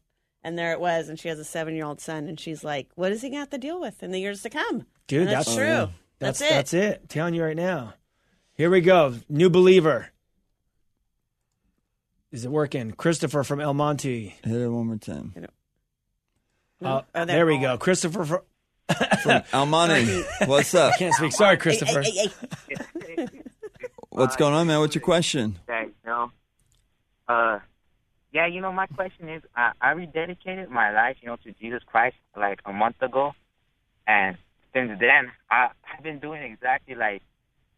and 0.47 0.57
there 0.57 0.71
it 0.71 0.79
was. 0.79 1.09
And 1.09 1.19
she 1.19 1.27
has 1.29 1.37
a 1.39 1.43
seven 1.43 1.75
year 1.75 1.85
old 1.85 1.99
son. 2.01 2.27
And 2.27 2.39
she's 2.39 2.63
like, 2.63 2.87
what 2.95 3.11
is 3.11 3.21
he 3.21 3.27
going 3.29 3.35
to 3.35 3.39
have 3.39 3.49
to 3.51 3.57
deal 3.57 3.79
with 3.79 4.01
in 4.01 4.11
the 4.11 4.19
years 4.19 4.41
to 4.43 4.49
come? 4.49 4.85
Dude, 5.07 5.21
And 5.23 5.29
that's, 5.29 5.45
that's- 5.45 5.55
true. 5.55 5.65
Oh, 5.65 5.69
yeah. 5.69 5.87
That's, 6.19 6.39
That's 6.39 6.41
it. 6.41 6.55
that's 6.55 6.73
it. 7.03 7.09
telling 7.09 7.35
you 7.35 7.43
right 7.43 7.55
now. 7.55 7.93
Here 8.53 8.71
we 8.71 8.81
go. 8.81 9.13
New 9.29 9.51
believer. 9.51 10.07
Is 12.31 12.43
it 12.43 12.51
working? 12.51 12.91
Christopher 12.91 13.43
from 13.43 13.61
El 13.61 13.73
Monte. 13.75 14.35
Hit 14.43 14.51
it 14.61 14.67
one 14.67 14.87
more 14.87 14.97
time. 14.97 15.33
Uh, 16.83 17.01
Oh, 17.15 17.25
there 17.25 17.45
we 17.45 17.57
go. 17.59 17.77
Christopher 17.77 18.25
from. 19.23 19.43
El 19.53 19.65
Monte. 19.67 20.23
what's 20.45 20.73
up? 20.75 20.93
Can't 20.97 21.13
speak. 21.13 21.31
Sorry, 21.33 21.57
Christopher. 21.57 22.01
Hey, 22.01 22.27
hey, 22.67 22.75
hey. 23.15 23.27
What's 24.09 24.35
going 24.35 24.53
on, 24.53 24.67
man? 24.67 24.79
What's 24.79 24.93
your 24.95 25.01
question? 25.03 25.57
that, 25.67 25.85
you 25.87 25.93
know. 26.05 26.31
Uh, 27.27 27.59
yeah, 28.37 28.45
you 28.45 28.61
know, 28.61 28.71
my 28.71 28.85
question 28.85 29.29
is, 29.29 29.41
I, 29.55 29.71
I 29.81 29.95
rededicated 29.95 30.69
my 30.69 30.91
life, 30.91 31.17
you 31.21 31.27
know, 31.27 31.37
to 31.37 31.51
Jesus 31.53 31.81
Christ 31.87 32.17
like 32.35 32.59
a 32.67 32.71
month 32.71 33.01
ago, 33.01 33.31
and 34.05 34.37
since 34.73 34.91
then, 34.99 35.31
I, 35.49 35.69
I've 35.89 36.03
been 36.03 36.19
doing 36.19 36.43
exactly 36.43 36.93
like, 36.93 37.23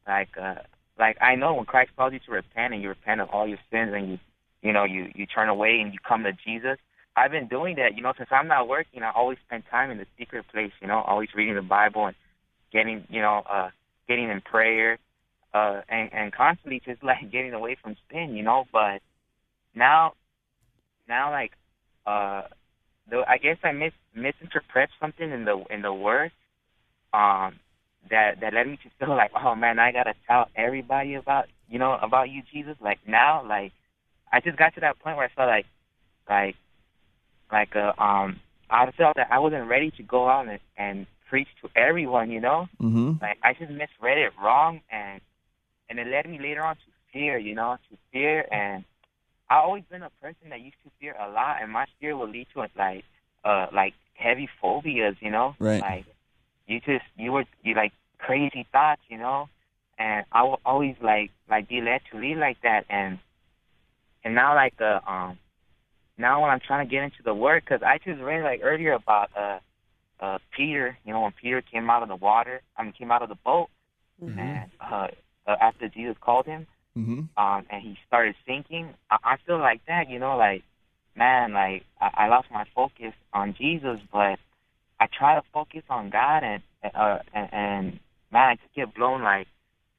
like, 0.06 0.28
uh, 0.38 0.56
like 1.00 1.16
I 1.22 1.36
know 1.36 1.54
when 1.54 1.64
Christ 1.64 1.92
calls 1.96 2.12
you 2.12 2.20
to 2.26 2.32
repent 2.34 2.74
and 2.74 2.84
you 2.84 2.90
repent 2.90 3.22
of 3.22 3.30
all 3.30 3.48
your 3.48 3.60
sins 3.72 3.92
and 3.96 4.10
you, 4.12 4.20
you 4.62 4.74
know, 4.74 4.84
you 4.84 5.08
you 5.16 5.26
turn 5.26 5.48
away 5.48 5.80
and 5.80 5.94
you 5.94 6.00
come 6.06 6.24
to 6.24 6.34
Jesus. 6.34 6.78
I've 7.16 7.32
been 7.32 7.48
doing 7.48 7.78
that, 7.78 7.96
you 7.96 8.04
know, 8.04 8.12
since 8.18 8.28
I'm 8.30 8.50
not 8.50 8.68
working. 8.68 9.02
I 9.02 9.12
always 9.16 9.38
spend 9.48 9.64
time 9.72 9.92
in 9.92 9.98
the 9.98 10.08
secret 10.18 10.44
place, 10.52 10.74
you 10.82 10.90
know, 10.90 11.00
always 11.08 11.30
reading 11.34 11.56
the 11.56 11.62
Bible 11.62 12.08
and 12.08 12.16
getting, 12.74 13.06
you 13.10 13.22
know, 13.22 13.44
uh, 13.50 13.70
getting 14.10 14.30
in 14.30 14.42
prayer, 14.42 14.98
uh, 15.54 15.80
and 15.88 16.10
and 16.12 16.34
constantly 16.34 16.82
just 16.86 17.02
like 17.02 17.32
getting 17.32 17.54
away 17.54 17.78
from 17.82 17.96
sin, 18.12 18.36
you 18.36 18.44
know. 18.44 18.66
But 18.74 19.00
now, 19.74 20.16
now 21.10 21.32
like, 21.32 21.52
uh, 22.06 22.44
though 23.10 23.24
I 23.28 23.38
guess 23.38 23.58
I 23.64 23.72
mis 23.72 23.94
misinterpret 24.16 24.90
something 25.00 25.30
in 25.30 25.46
the 25.46 25.64
in 25.70 25.82
the 25.82 25.94
word, 25.94 26.32
um, 27.14 27.60
that 28.10 28.40
that 28.42 28.54
led 28.54 28.68
me 28.68 28.78
to 28.84 28.90
feel 29.06 29.16
like, 29.16 29.32
oh 29.36 29.56
man, 29.56 29.80
I 29.80 29.92
gotta 29.92 30.14
tell 30.28 30.48
everybody 30.56 31.16
about 31.16 31.46
you 31.68 31.80
know 31.80 31.98
about 32.02 32.30
you, 32.30 32.44
Jesus. 32.54 32.78
Like 32.82 33.00
now, 33.08 33.46
like 33.48 33.74
I 34.32 34.40
just 34.40 34.58
got 34.58 34.76
to 34.76 34.82
that 34.82 35.00
point 35.00 35.18
where 35.18 35.26
I 35.26 35.36
felt 35.36 35.50
like, 35.50 35.66
like, 36.30 36.56
like 37.52 37.76
uh, 37.76 38.02
um, 38.02 38.40
I 38.70 38.92
felt 38.92 39.16
that 39.18 39.28
I 39.32 39.40
wasn't 39.40 39.68
ready 39.68 39.92
to 39.98 40.04
go 40.04 40.30
out 40.30 40.48
and, 40.48 40.60
and 40.78 41.08
preach 41.30 41.48
to 41.62 41.70
everyone, 41.76 42.30
you 42.32 42.40
know 42.40 42.70
Mm-hmm. 42.82 43.22
like 43.22 43.38
I 43.44 43.54
just 43.54 43.72
misread 43.72 44.18
it 44.18 44.32
wrong 44.42 44.82
and 44.92 45.22
and 45.90 46.00
it 46.00 46.08
led 46.08 46.30
me 46.30 46.40
later 46.40 46.64
on 46.64 46.76
to 46.76 46.82
fear, 47.12 47.38
you 47.38 47.56
know, 47.56 47.78
to 47.90 47.98
fear 48.12 48.46
and 48.52 48.84
I've 49.50 49.64
always 49.64 49.84
been 49.90 50.04
a 50.04 50.12
person 50.22 50.50
that 50.50 50.62
used 50.62 50.78
to 50.84 50.92
fear 51.00 51.16
a 51.20 51.30
lot 51.30 51.58
and 51.62 51.72
my 51.72 51.86
fear 52.00 52.16
would 52.16 52.30
lead 52.30 52.48
to 52.54 52.66
like 52.78 53.04
uh 53.44 53.68
like 53.74 53.94
heavy 54.14 54.50
phobias, 54.62 55.16
you 55.22 55.32
know? 55.32 55.56
Right. 55.60 55.82
Like 55.82 56.06
you 56.68 56.80
just 56.80 57.06
you 57.18 57.32
were 57.32 57.46
you 57.64 57.76
like 57.76 57.94
crazy 58.18 58.66
thoughts, 58.72 59.02
you 59.10 59.18
know? 59.18 59.50
And 59.98 60.26
I 60.32 60.44
will 60.44 60.60
always 60.66 60.96
like 61.02 61.32
like 61.50 61.68
be 61.68 61.82
led 61.82 62.02
to 62.12 62.20
lead 62.20 62.38
like 62.38 62.62
that 62.64 62.86
and 62.90 63.20
and 64.24 64.36
now 64.36 64.56
like 64.56 64.80
uh 64.80 65.00
um 65.08 65.38
now 66.18 66.42
when 66.42 66.52
I'm 66.52 66.60
trying 66.60 66.88
to 66.88 66.92
get 66.92 67.04
into 67.04 67.24
the 67.24 67.34
word 67.34 67.66
cuz 67.66 67.82
I 67.82 67.98
just 67.98 68.22
read 68.22 68.44
like 68.44 68.62
earlier 68.64 68.94
about 68.94 69.30
uh 69.36 69.60
uh, 70.20 70.38
Peter, 70.56 70.98
you 71.06 71.14
know, 71.14 71.22
when 71.22 71.32
Peter 71.32 71.62
came 71.62 71.90
out 71.90 72.04
of 72.04 72.10
the 72.10 72.16
water, 72.16 72.62
I 72.76 72.84
mean, 72.84 72.92
came 72.92 73.10
out 73.10 73.22
of 73.22 73.30
the 73.30 73.36
boat, 73.36 73.70
and 74.40 74.70
uh, 74.82 75.08
uh, 75.48 75.56
after 75.62 75.88
Jesus 75.88 76.18
called 76.20 76.46
him, 76.46 76.68
hmm 77.06 77.22
um, 77.38 77.66
and 77.70 77.82
he 77.82 77.98
started 78.08 78.36
sinking, 78.46 78.94
I, 79.10 79.18
I 79.24 79.36
feel 79.46 79.60
like 79.60 79.82
that, 79.88 80.10
you 80.10 80.20
know, 80.20 80.36
like, 80.36 80.64
man, 81.16 81.54
like, 81.54 81.86
I, 82.02 82.26
I 82.26 82.28
lost 82.28 82.48
my 82.52 82.66
focus 82.76 83.14
on 83.34 83.56
Jesus, 83.58 84.00
but 84.12 84.38
I 85.00 85.08
try 85.18 85.36
to 85.36 85.42
focus 85.54 85.84
on 85.90 86.10
God, 86.10 86.44
and, 86.44 86.62
uh, 86.94 87.20
and, 87.34 87.50
and 87.54 88.00
man, 88.32 88.50
I 88.50 88.56
just 88.56 88.76
get 88.76 88.94
blown, 88.94 89.22
like, 89.24 89.48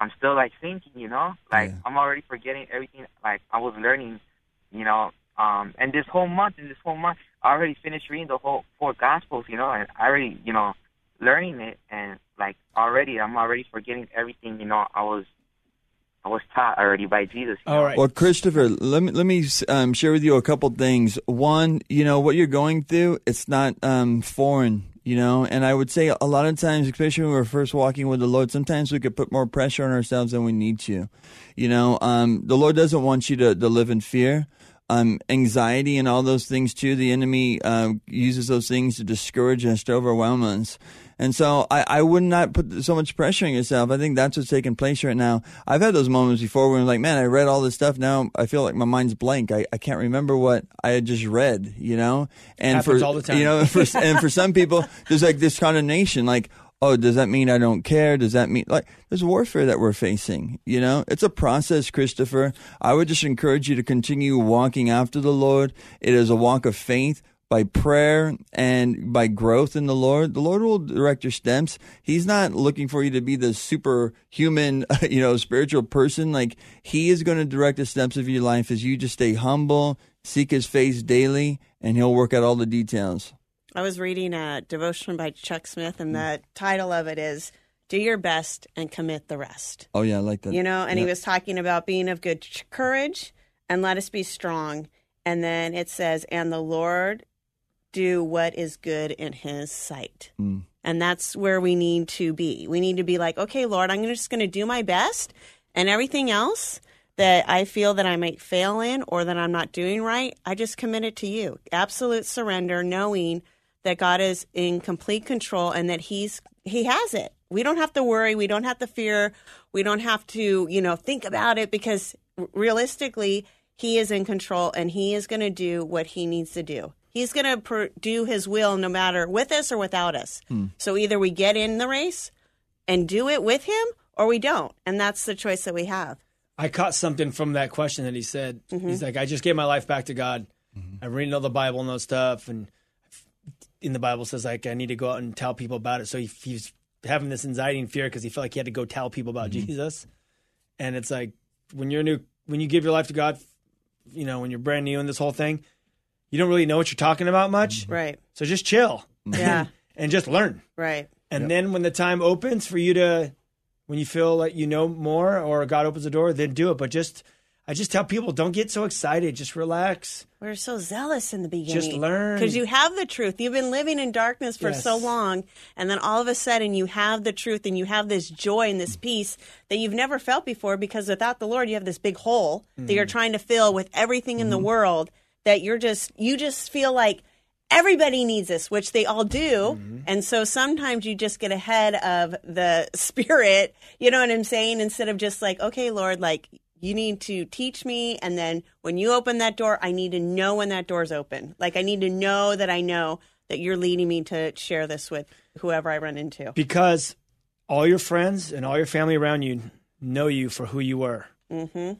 I'm 0.00 0.10
still, 0.18 0.34
like, 0.34 0.52
sinking, 0.60 0.92
you 0.94 1.08
know? 1.08 1.34
Like, 1.50 1.70
Yeah. 1.70 1.76
I'm 1.86 1.96
already 1.96 2.22
forgetting 2.28 2.66
everything, 2.72 3.06
like, 3.24 3.40
I 3.50 3.58
was 3.58 3.74
learning, 3.80 4.20
you 4.70 4.84
know, 4.84 5.12
um, 5.38 5.74
and 5.78 5.92
this 5.92 6.04
whole 6.12 6.28
month, 6.28 6.56
in 6.58 6.68
this 6.68 6.76
whole 6.84 6.96
month, 6.96 7.18
I 7.42 7.52
already 7.52 7.76
finished 7.82 8.10
reading 8.10 8.28
the 8.28 8.36
whole 8.36 8.64
four 8.78 8.92
Gospels, 8.92 9.46
you 9.48 9.56
know, 9.56 9.70
and 9.70 9.86
I 9.98 10.08
already, 10.08 10.38
you 10.44 10.52
know, 10.52 10.74
learning 11.20 11.60
it, 11.60 11.78
and 11.90 12.18
like 12.38 12.56
already, 12.76 13.18
I'm 13.18 13.36
already 13.36 13.64
forgetting 13.70 14.08
everything, 14.14 14.60
you 14.60 14.66
know, 14.66 14.86
I 14.94 15.02
was, 15.02 15.24
I 16.24 16.28
was 16.28 16.42
taught 16.54 16.78
already 16.78 17.06
by 17.06 17.24
Jesus. 17.24 17.58
You 17.66 17.72
All 17.72 17.78
know? 17.78 17.84
right. 17.84 17.98
Well, 17.98 18.08
Christopher, 18.08 18.68
let 18.68 19.02
me 19.02 19.10
let 19.12 19.24
me 19.24 19.44
um, 19.68 19.94
share 19.94 20.12
with 20.12 20.22
you 20.22 20.36
a 20.36 20.42
couple 20.42 20.68
things. 20.70 21.18
One, 21.26 21.80
you 21.88 22.04
know 22.04 22.20
what 22.20 22.36
you're 22.36 22.46
going 22.46 22.84
through, 22.84 23.20
it's 23.26 23.48
not 23.48 23.74
um, 23.82 24.20
foreign, 24.20 24.84
you 25.02 25.16
know. 25.16 25.46
And 25.46 25.64
I 25.64 25.72
would 25.72 25.90
say 25.90 26.08
a 26.08 26.26
lot 26.26 26.44
of 26.44 26.58
times, 26.58 26.88
especially 26.88 27.24
when 27.24 27.32
we're 27.32 27.44
first 27.44 27.72
walking 27.72 28.06
with 28.08 28.20
the 28.20 28.26
Lord, 28.26 28.50
sometimes 28.50 28.92
we 28.92 29.00
could 29.00 29.16
put 29.16 29.32
more 29.32 29.46
pressure 29.46 29.84
on 29.84 29.92
ourselves 29.92 30.32
than 30.32 30.44
we 30.44 30.52
need 30.52 30.78
to. 30.80 31.08
You 31.56 31.68
know, 31.68 31.98
um, 32.02 32.42
the 32.44 32.56
Lord 32.56 32.76
doesn't 32.76 33.02
want 33.02 33.30
you 33.30 33.36
to, 33.36 33.54
to 33.54 33.68
live 33.68 33.88
in 33.88 34.00
fear. 34.00 34.46
Um, 34.90 35.20
anxiety 35.28 35.98
and 35.98 36.08
all 36.08 36.24
those 36.24 36.46
things 36.46 36.74
too. 36.74 36.96
The 36.96 37.12
enemy 37.12 37.62
uh, 37.62 37.92
uses 38.08 38.48
those 38.48 38.66
things 38.66 38.96
to 38.96 39.04
discourage 39.04 39.64
us, 39.64 39.84
to 39.84 39.92
overwhelm 39.92 40.42
us. 40.42 40.80
And 41.20 41.34
so 41.34 41.66
I, 41.70 41.84
I 41.86 42.02
would 42.02 42.22
not 42.22 42.54
put 42.54 42.82
so 42.82 42.94
much 42.94 43.14
pressure 43.14 43.44
on 43.44 43.52
yourself. 43.52 43.90
I 43.90 43.98
think 43.98 44.16
that's 44.16 44.38
what's 44.38 44.48
taking 44.48 44.74
place 44.74 45.04
right 45.04 45.16
now. 45.16 45.42
I've 45.66 45.82
had 45.82 45.92
those 45.92 46.08
moments 46.08 46.40
before 46.40 46.70
where 46.70 46.80
I'm 46.80 46.86
like, 46.86 46.98
man, 46.98 47.18
I 47.18 47.24
read 47.24 47.46
all 47.46 47.60
this 47.60 47.74
stuff. 47.74 47.98
Now 47.98 48.30
I 48.36 48.46
feel 48.46 48.62
like 48.62 48.74
my 48.74 48.86
mind's 48.86 49.12
blank. 49.12 49.52
I, 49.52 49.66
I 49.70 49.76
can't 49.76 49.98
remember 49.98 50.34
what 50.34 50.64
I 50.82 50.92
had 50.92 51.04
just 51.04 51.26
read, 51.26 51.74
you 51.76 51.98
know? 51.98 52.30
And 52.56 52.76
Happens 52.76 53.00
for, 53.00 53.04
all 53.04 53.12
the 53.12 53.20
time. 53.20 53.36
you 53.36 53.44
know, 53.44 53.66
for, 53.66 53.84
and 53.98 54.18
for 54.18 54.30
some 54.30 54.52
people, 54.54 54.82
there's 55.10 55.22
like 55.22 55.40
this 55.40 55.58
condemnation, 55.58 56.24
like, 56.24 56.48
oh, 56.80 56.96
does 56.96 57.16
that 57.16 57.28
mean 57.28 57.50
I 57.50 57.58
don't 57.58 57.82
care? 57.82 58.16
Does 58.16 58.32
that 58.32 58.48
mean 58.48 58.64
like 58.66 58.86
there's 59.10 59.22
warfare 59.22 59.66
that 59.66 59.78
we're 59.78 59.92
facing? 59.92 60.58
You 60.64 60.80
know, 60.80 61.04
it's 61.06 61.22
a 61.22 61.28
process, 61.28 61.90
Christopher. 61.90 62.54
I 62.80 62.94
would 62.94 63.08
just 63.08 63.24
encourage 63.24 63.68
you 63.68 63.76
to 63.76 63.82
continue 63.82 64.38
walking 64.38 64.88
after 64.88 65.20
the 65.20 65.32
Lord. 65.34 65.74
It 66.00 66.14
is 66.14 66.30
a 66.30 66.36
walk 66.36 66.64
of 66.64 66.74
faith 66.74 67.20
by 67.50 67.64
prayer 67.64 68.36
and 68.52 69.12
by 69.12 69.26
growth 69.26 69.74
in 69.74 69.86
the 69.86 69.94
Lord. 69.94 70.34
The 70.34 70.40
Lord 70.40 70.62
will 70.62 70.78
direct 70.78 71.24
your 71.24 71.32
steps. 71.32 71.78
He's 72.00 72.24
not 72.24 72.52
looking 72.52 72.86
for 72.86 73.02
you 73.02 73.10
to 73.10 73.20
be 73.20 73.34
the 73.34 73.52
superhuman, 73.52 74.86
you 75.02 75.20
know, 75.20 75.36
spiritual 75.36 75.82
person. 75.82 76.32
Like 76.32 76.56
He 76.82 77.10
is 77.10 77.24
going 77.24 77.38
to 77.38 77.44
direct 77.44 77.76
the 77.76 77.84
steps 77.84 78.16
of 78.16 78.28
your 78.28 78.42
life 78.42 78.70
as 78.70 78.84
you 78.84 78.96
just 78.96 79.14
stay 79.14 79.34
humble, 79.34 79.98
seek 80.24 80.52
His 80.52 80.64
face 80.64 81.02
daily, 81.02 81.58
and 81.80 81.96
He'll 81.96 82.14
work 82.14 82.32
out 82.32 82.44
all 82.44 82.56
the 82.56 82.66
details. 82.66 83.34
I 83.74 83.82
was 83.82 84.00
reading 84.00 84.32
a 84.32 84.62
devotion 84.62 85.16
by 85.16 85.30
Chuck 85.30 85.66
Smith, 85.66 86.00
and 86.00 86.10
hmm. 86.10 86.14
the 86.14 86.40
title 86.54 86.92
of 86.92 87.08
it 87.08 87.18
is 87.18 87.50
"Do 87.88 87.98
Your 87.98 88.16
Best 88.16 88.68
and 88.76 88.92
Commit 88.92 89.26
the 89.26 89.38
Rest." 89.38 89.88
Oh 89.92 90.02
yeah, 90.02 90.18
I 90.18 90.20
like 90.20 90.42
that. 90.42 90.54
You 90.54 90.62
know, 90.62 90.86
and 90.86 90.98
he 90.98 91.04
was 91.04 91.20
talking 91.20 91.58
about 91.58 91.84
being 91.84 92.08
of 92.08 92.20
good 92.20 92.46
courage 92.70 93.34
and 93.68 93.82
let 93.82 93.96
us 93.96 94.08
be 94.08 94.22
strong. 94.22 94.88
And 95.26 95.44
then 95.44 95.74
it 95.74 95.88
says, 95.88 96.24
"And 96.30 96.52
the 96.52 96.60
Lord 96.60 97.24
do 97.92 98.22
what 98.22 98.58
is 98.58 98.76
good 98.76 99.12
in 99.12 99.32
His 99.32 99.70
sight." 99.70 100.32
Mm. 100.40 100.62
And 100.82 101.00
that's 101.00 101.36
where 101.36 101.60
we 101.60 101.74
need 101.74 102.08
to 102.08 102.32
be. 102.32 102.66
We 102.66 102.80
need 102.80 102.96
to 102.96 103.04
be 103.04 103.18
like, 103.18 103.36
okay, 103.36 103.66
Lord, 103.66 103.90
I'm 103.90 104.02
just 104.04 104.30
going 104.30 104.40
to 104.40 104.46
do 104.46 104.64
my 104.64 104.82
best, 104.82 105.34
and 105.74 105.88
everything 105.88 106.30
else 106.30 106.80
that 107.16 107.44
I 107.50 107.66
feel 107.66 107.92
that 107.94 108.06
I 108.06 108.16
might 108.16 108.40
fail 108.40 108.80
in 108.80 109.04
or 109.06 109.26
that 109.26 109.36
I'm 109.36 109.52
not 109.52 109.72
doing 109.72 110.02
right, 110.02 110.34
I 110.46 110.54
just 110.54 110.78
commit 110.78 111.04
it 111.04 111.16
to 111.16 111.26
you. 111.26 111.58
Absolute 111.70 112.24
surrender, 112.24 112.82
knowing 112.82 113.42
that 113.82 113.98
God 113.98 114.22
is 114.22 114.46
in 114.54 114.80
complete 114.80 115.26
control 115.26 115.70
and 115.70 115.90
that 115.90 116.00
He's 116.00 116.40
He 116.64 116.84
has 116.84 117.12
it. 117.12 117.34
We 117.50 117.62
don't 117.62 117.76
have 117.76 117.92
to 117.94 118.02
worry. 118.02 118.34
We 118.34 118.46
don't 118.46 118.64
have 118.64 118.78
to 118.78 118.86
fear. 118.86 119.34
We 119.72 119.82
don't 119.82 120.00
have 120.00 120.26
to, 120.28 120.66
you 120.70 120.80
know, 120.80 120.96
think 120.96 121.26
about 121.26 121.58
it 121.58 121.70
because 121.70 122.16
realistically, 122.54 123.46
He 123.76 123.98
is 123.98 124.10
in 124.10 124.24
control 124.24 124.72
and 124.74 124.90
He 124.90 125.14
is 125.14 125.26
going 125.26 125.40
to 125.40 125.50
do 125.50 125.84
what 125.84 126.06
He 126.06 126.24
needs 126.24 126.52
to 126.52 126.62
do. 126.62 126.94
He's 127.10 127.32
going 127.32 127.46
to 127.46 127.60
per- 127.60 127.90
do 128.00 128.24
His 128.24 128.48
will 128.48 128.76
no 128.76 128.88
matter 128.88 129.28
with 129.28 129.52
us 129.52 129.70
or 129.70 129.78
without 129.78 130.14
us. 130.14 130.40
So 130.78 130.96
either 130.96 131.18
we 131.18 131.30
get 131.30 131.56
in 131.56 131.78
the 131.78 131.86
race 131.88 132.30
and 132.88 133.08
do 133.08 133.28
it 133.28 133.42
with 133.42 133.64
Him 133.64 133.86
or 134.16 134.26
we 134.26 134.38
don't. 134.38 134.72
And 134.86 134.98
that's 135.00 135.24
the 135.24 135.34
choice 135.34 135.64
that 135.64 135.74
we 135.74 135.86
have. 135.86 136.18
I 136.56 136.68
caught 136.68 136.94
something 136.94 137.32
from 137.32 137.54
that 137.54 137.70
question 137.70 138.04
that 138.04 138.14
he 138.14 138.22
said. 138.22 138.60
Mm-hmm. 138.70 138.88
He's 138.88 139.02
like, 139.02 139.16
I 139.16 139.24
just 139.26 139.42
gave 139.42 139.56
my 139.56 139.64
life 139.64 139.86
back 139.86 140.06
to 140.06 140.14
God. 140.14 140.46
I'm 141.02 141.12
reading 141.12 141.34
all 141.34 141.40
the 141.40 141.50
Bible 141.50 141.80
and 141.80 141.88
those 141.88 142.02
stuff, 142.04 142.48
and 142.48 142.68
in 143.80 143.92
the 143.92 143.98
Bible 143.98 144.24
says 144.24 144.44
like 144.44 144.66
I 144.66 144.74
need 144.74 144.88
to 144.88 144.96
go 144.96 145.10
out 145.10 145.18
and 145.18 145.36
tell 145.36 145.52
people 145.54 145.76
about 145.76 146.00
it. 146.00 146.06
So 146.06 146.18
he, 146.18 146.26
he's 146.26 146.72
having 147.02 147.28
this 147.28 147.44
anxiety 147.44 147.80
and 147.80 147.90
fear 147.90 148.04
because 148.06 148.22
he 148.22 148.28
felt 148.28 148.44
like 148.44 148.54
he 148.54 148.60
had 148.60 148.66
to 148.66 148.70
go 148.70 148.84
tell 148.84 149.10
people 149.10 149.30
about 149.30 149.50
Mm-hmm. 149.50 149.66
Jesus. 149.66 150.06
And 150.78 150.94
it's 150.96 151.10
like 151.10 151.32
when 151.74 151.90
you're 151.90 152.02
new, 152.02 152.20
when 152.46 152.60
you 152.60 152.66
give 152.68 152.84
your 152.84 152.92
life 152.92 153.08
to 153.08 153.14
God, 153.14 153.38
you 154.12 154.24
know, 154.24 154.40
when 154.40 154.50
you're 154.50 154.60
brand 154.60 154.84
new 154.84 155.00
in 155.00 155.06
this 155.06 155.18
whole 155.18 155.32
thing, 155.32 155.64
you 156.30 156.38
don't 156.38 156.48
really 156.48 156.66
know 156.66 156.76
what 156.76 156.90
you're 156.90 156.96
talking 156.96 157.28
about 157.28 157.50
much. 157.50 157.82
Mm-hmm. 157.82 157.92
Right. 157.92 158.20
So 158.34 158.44
just 158.44 158.64
chill. 158.64 159.04
Yeah. 159.26 159.66
and 159.96 160.10
just 160.10 160.26
learn. 160.26 160.62
Right. 160.76 161.08
And 161.30 161.50
then 161.50 161.72
when 161.72 161.82
the 161.82 161.90
time 161.90 162.22
opens 162.22 162.66
for 162.66 162.78
you 162.78 162.94
to, 162.94 163.32
when 163.86 163.98
you 163.98 164.06
feel 164.06 164.34
like 164.34 164.54
you 164.56 164.66
know 164.66 164.88
more 164.88 165.38
or 165.38 165.64
God 165.66 165.86
opens 165.86 166.04
the 166.04 166.10
door, 166.10 166.32
then 166.32 166.54
do 166.54 166.70
it. 166.70 166.78
But 166.78 166.90
just, 166.90 167.22
I 167.68 167.74
just 167.74 167.92
tell 167.92 168.04
people, 168.04 168.32
don't 168.32 168.52
get 168.52 168.70
so 168.70 168.84
excited. 168.84 169.36
Just 169.36 169.54
relax. 169.54 170.26
We're 170.40 170.54
so 170.54 170.78
zealous 170.78 171.34
in 171.34 171.42
the 171.42 171.48
beginning. 171.48 171.74
Just 171.74 171.92
learn. 171.92 172.36
Because 172.36 172.56
you 172.56 172.64
have 172.64 172.96
the 172.96 173.04
truth. 173.04 173.40
You've 173.40 173.52
been 173.52 173.70
living 173.70 173.98
in 173.98 174.10
darkness 174.10 174.56
for 174.56 174.70
Yes. 174.70 174.82
so 174.82 174.96
long. 174.96 175.44
And 175.76 175.90
then 175.90 175.98
all 175.98 176.20
of 176.20 176.26
a 176.26 176.34
sudden 176.34 176.72
you 176.72 176.86
have 176.86 177.22
the 177.22 177.32
truth 177.32 177.66
and 177.66 177.76
you 177.76 177.84
have 177.84 178.08
this 178.08 178.30
joy 178.30 178.70
and 178.70 178.80
this 178.80 178.96
peace 178.96 179.36
that 179.68 179.76
you've 179.76 179.92
never 179.92 180.18
felt 180.18 180.46
before 180.46 180.78
because 180.78 181.08
without 181.08 181.38
the 181.38 181.46
Lord, 181.46 181.68
you 181.68 181.74
have 181.74 181.84
this 181.84 181.98
big 181.98 182.16
hole 182.16 182.64
that 182.76 182.92
you're 182.92 183.04
mm. 183.04 183.10
trying 183.10 183.32
to 183.32 183.38
fill 183.38 183.74
with 183.74 183.90
everything 183.92 184.40
in 184.40 184.48
the 184.48 184.56
mm-hmm. 184.56 184.66
world 184.66 185.10
that 185.44 185.62
you're 185.62 185.78
just, 185.78 186.12
you 186.16 186.36
just 186.36 186.70
feel 186.70 186.92
like 186.92 187.22
everybody 187.70 188.24
needs 188.24 188.48
this, 188.48 188.70
which 188.70 188.92
they 188.92 189.06
all 189.06 189.24
do. 189.24 189.78
And 190.06 190.24
so 190.24 190.44
sometimes 190.44 191.06
you 191.06 191.14
just 191.14 191.38
get 191.38 191.52
ahead 191.52 191.94
of 191.94 192.32
the 192.42 192.88
spirit, 192.94 193.74
you 193.98 194.10
know 194.10 194.20
what 194.20 194.30
I'm 194.30 194.44
saying? 194.44 194.80
Instead 194.80 195.08
of 195.08 195.16
just 195.16 195.40
like, 195.40 195.60
okay, 195.60 195.90
Lord, 195.90 196.20
like, 196.20 196.48
you 196.82 196.94
need 196.94 197.20
to 197.22 197.44
teach 197.44 197.84
me. 197.84 198.16
And 198.18 198.38
then 198.38 198.62
when 198.80 198.96
you 198.96 199.12
open 199.12 199.38
that 199.38 199.56
door, 199.56 199.78
I 199.82 199.92
need 199.92 200.12
to 200.12 200.20
know 200.20 200.54
when 200.54 200.70
that 200.70 200.86
door's 200.86 201.12
open. 201.12 201.54
Like, 201.58 201.76
I 201.76 201.82
need 201.82 202.00
to 202.00 202.08
know 202.08 202.56
that 202.56 202.70
I 202.70 202.80
know 202.80 203.20
that 203.48 203.58
you're 203.58 203.76
leading 203.76 204.08
me 204.08 204.22
to 204.24 204.52
share 204.56 204.86
this 204.86 205.10
with 205.10 205.26
whoever 205.58 205.90
I 205.90 205.98
run 205.98 206.16
into. 206.16 206.52
Because 206.52 207.16
all 207.68 207.86
your 207.86 207.98
friends 207.98 208.50
and 208.52 208.64
all 208.64 208.78
your 208.78 208.86
family 208.86 209.16
around 209.16 209.42
you 209.42 209.60
know 210.00 210.26
you 210.26 210.48
for 210.48 210.66
who 210.66 210.80
you 210.80 210.96
were. 210.98 211.26
hmm 211.50 211.92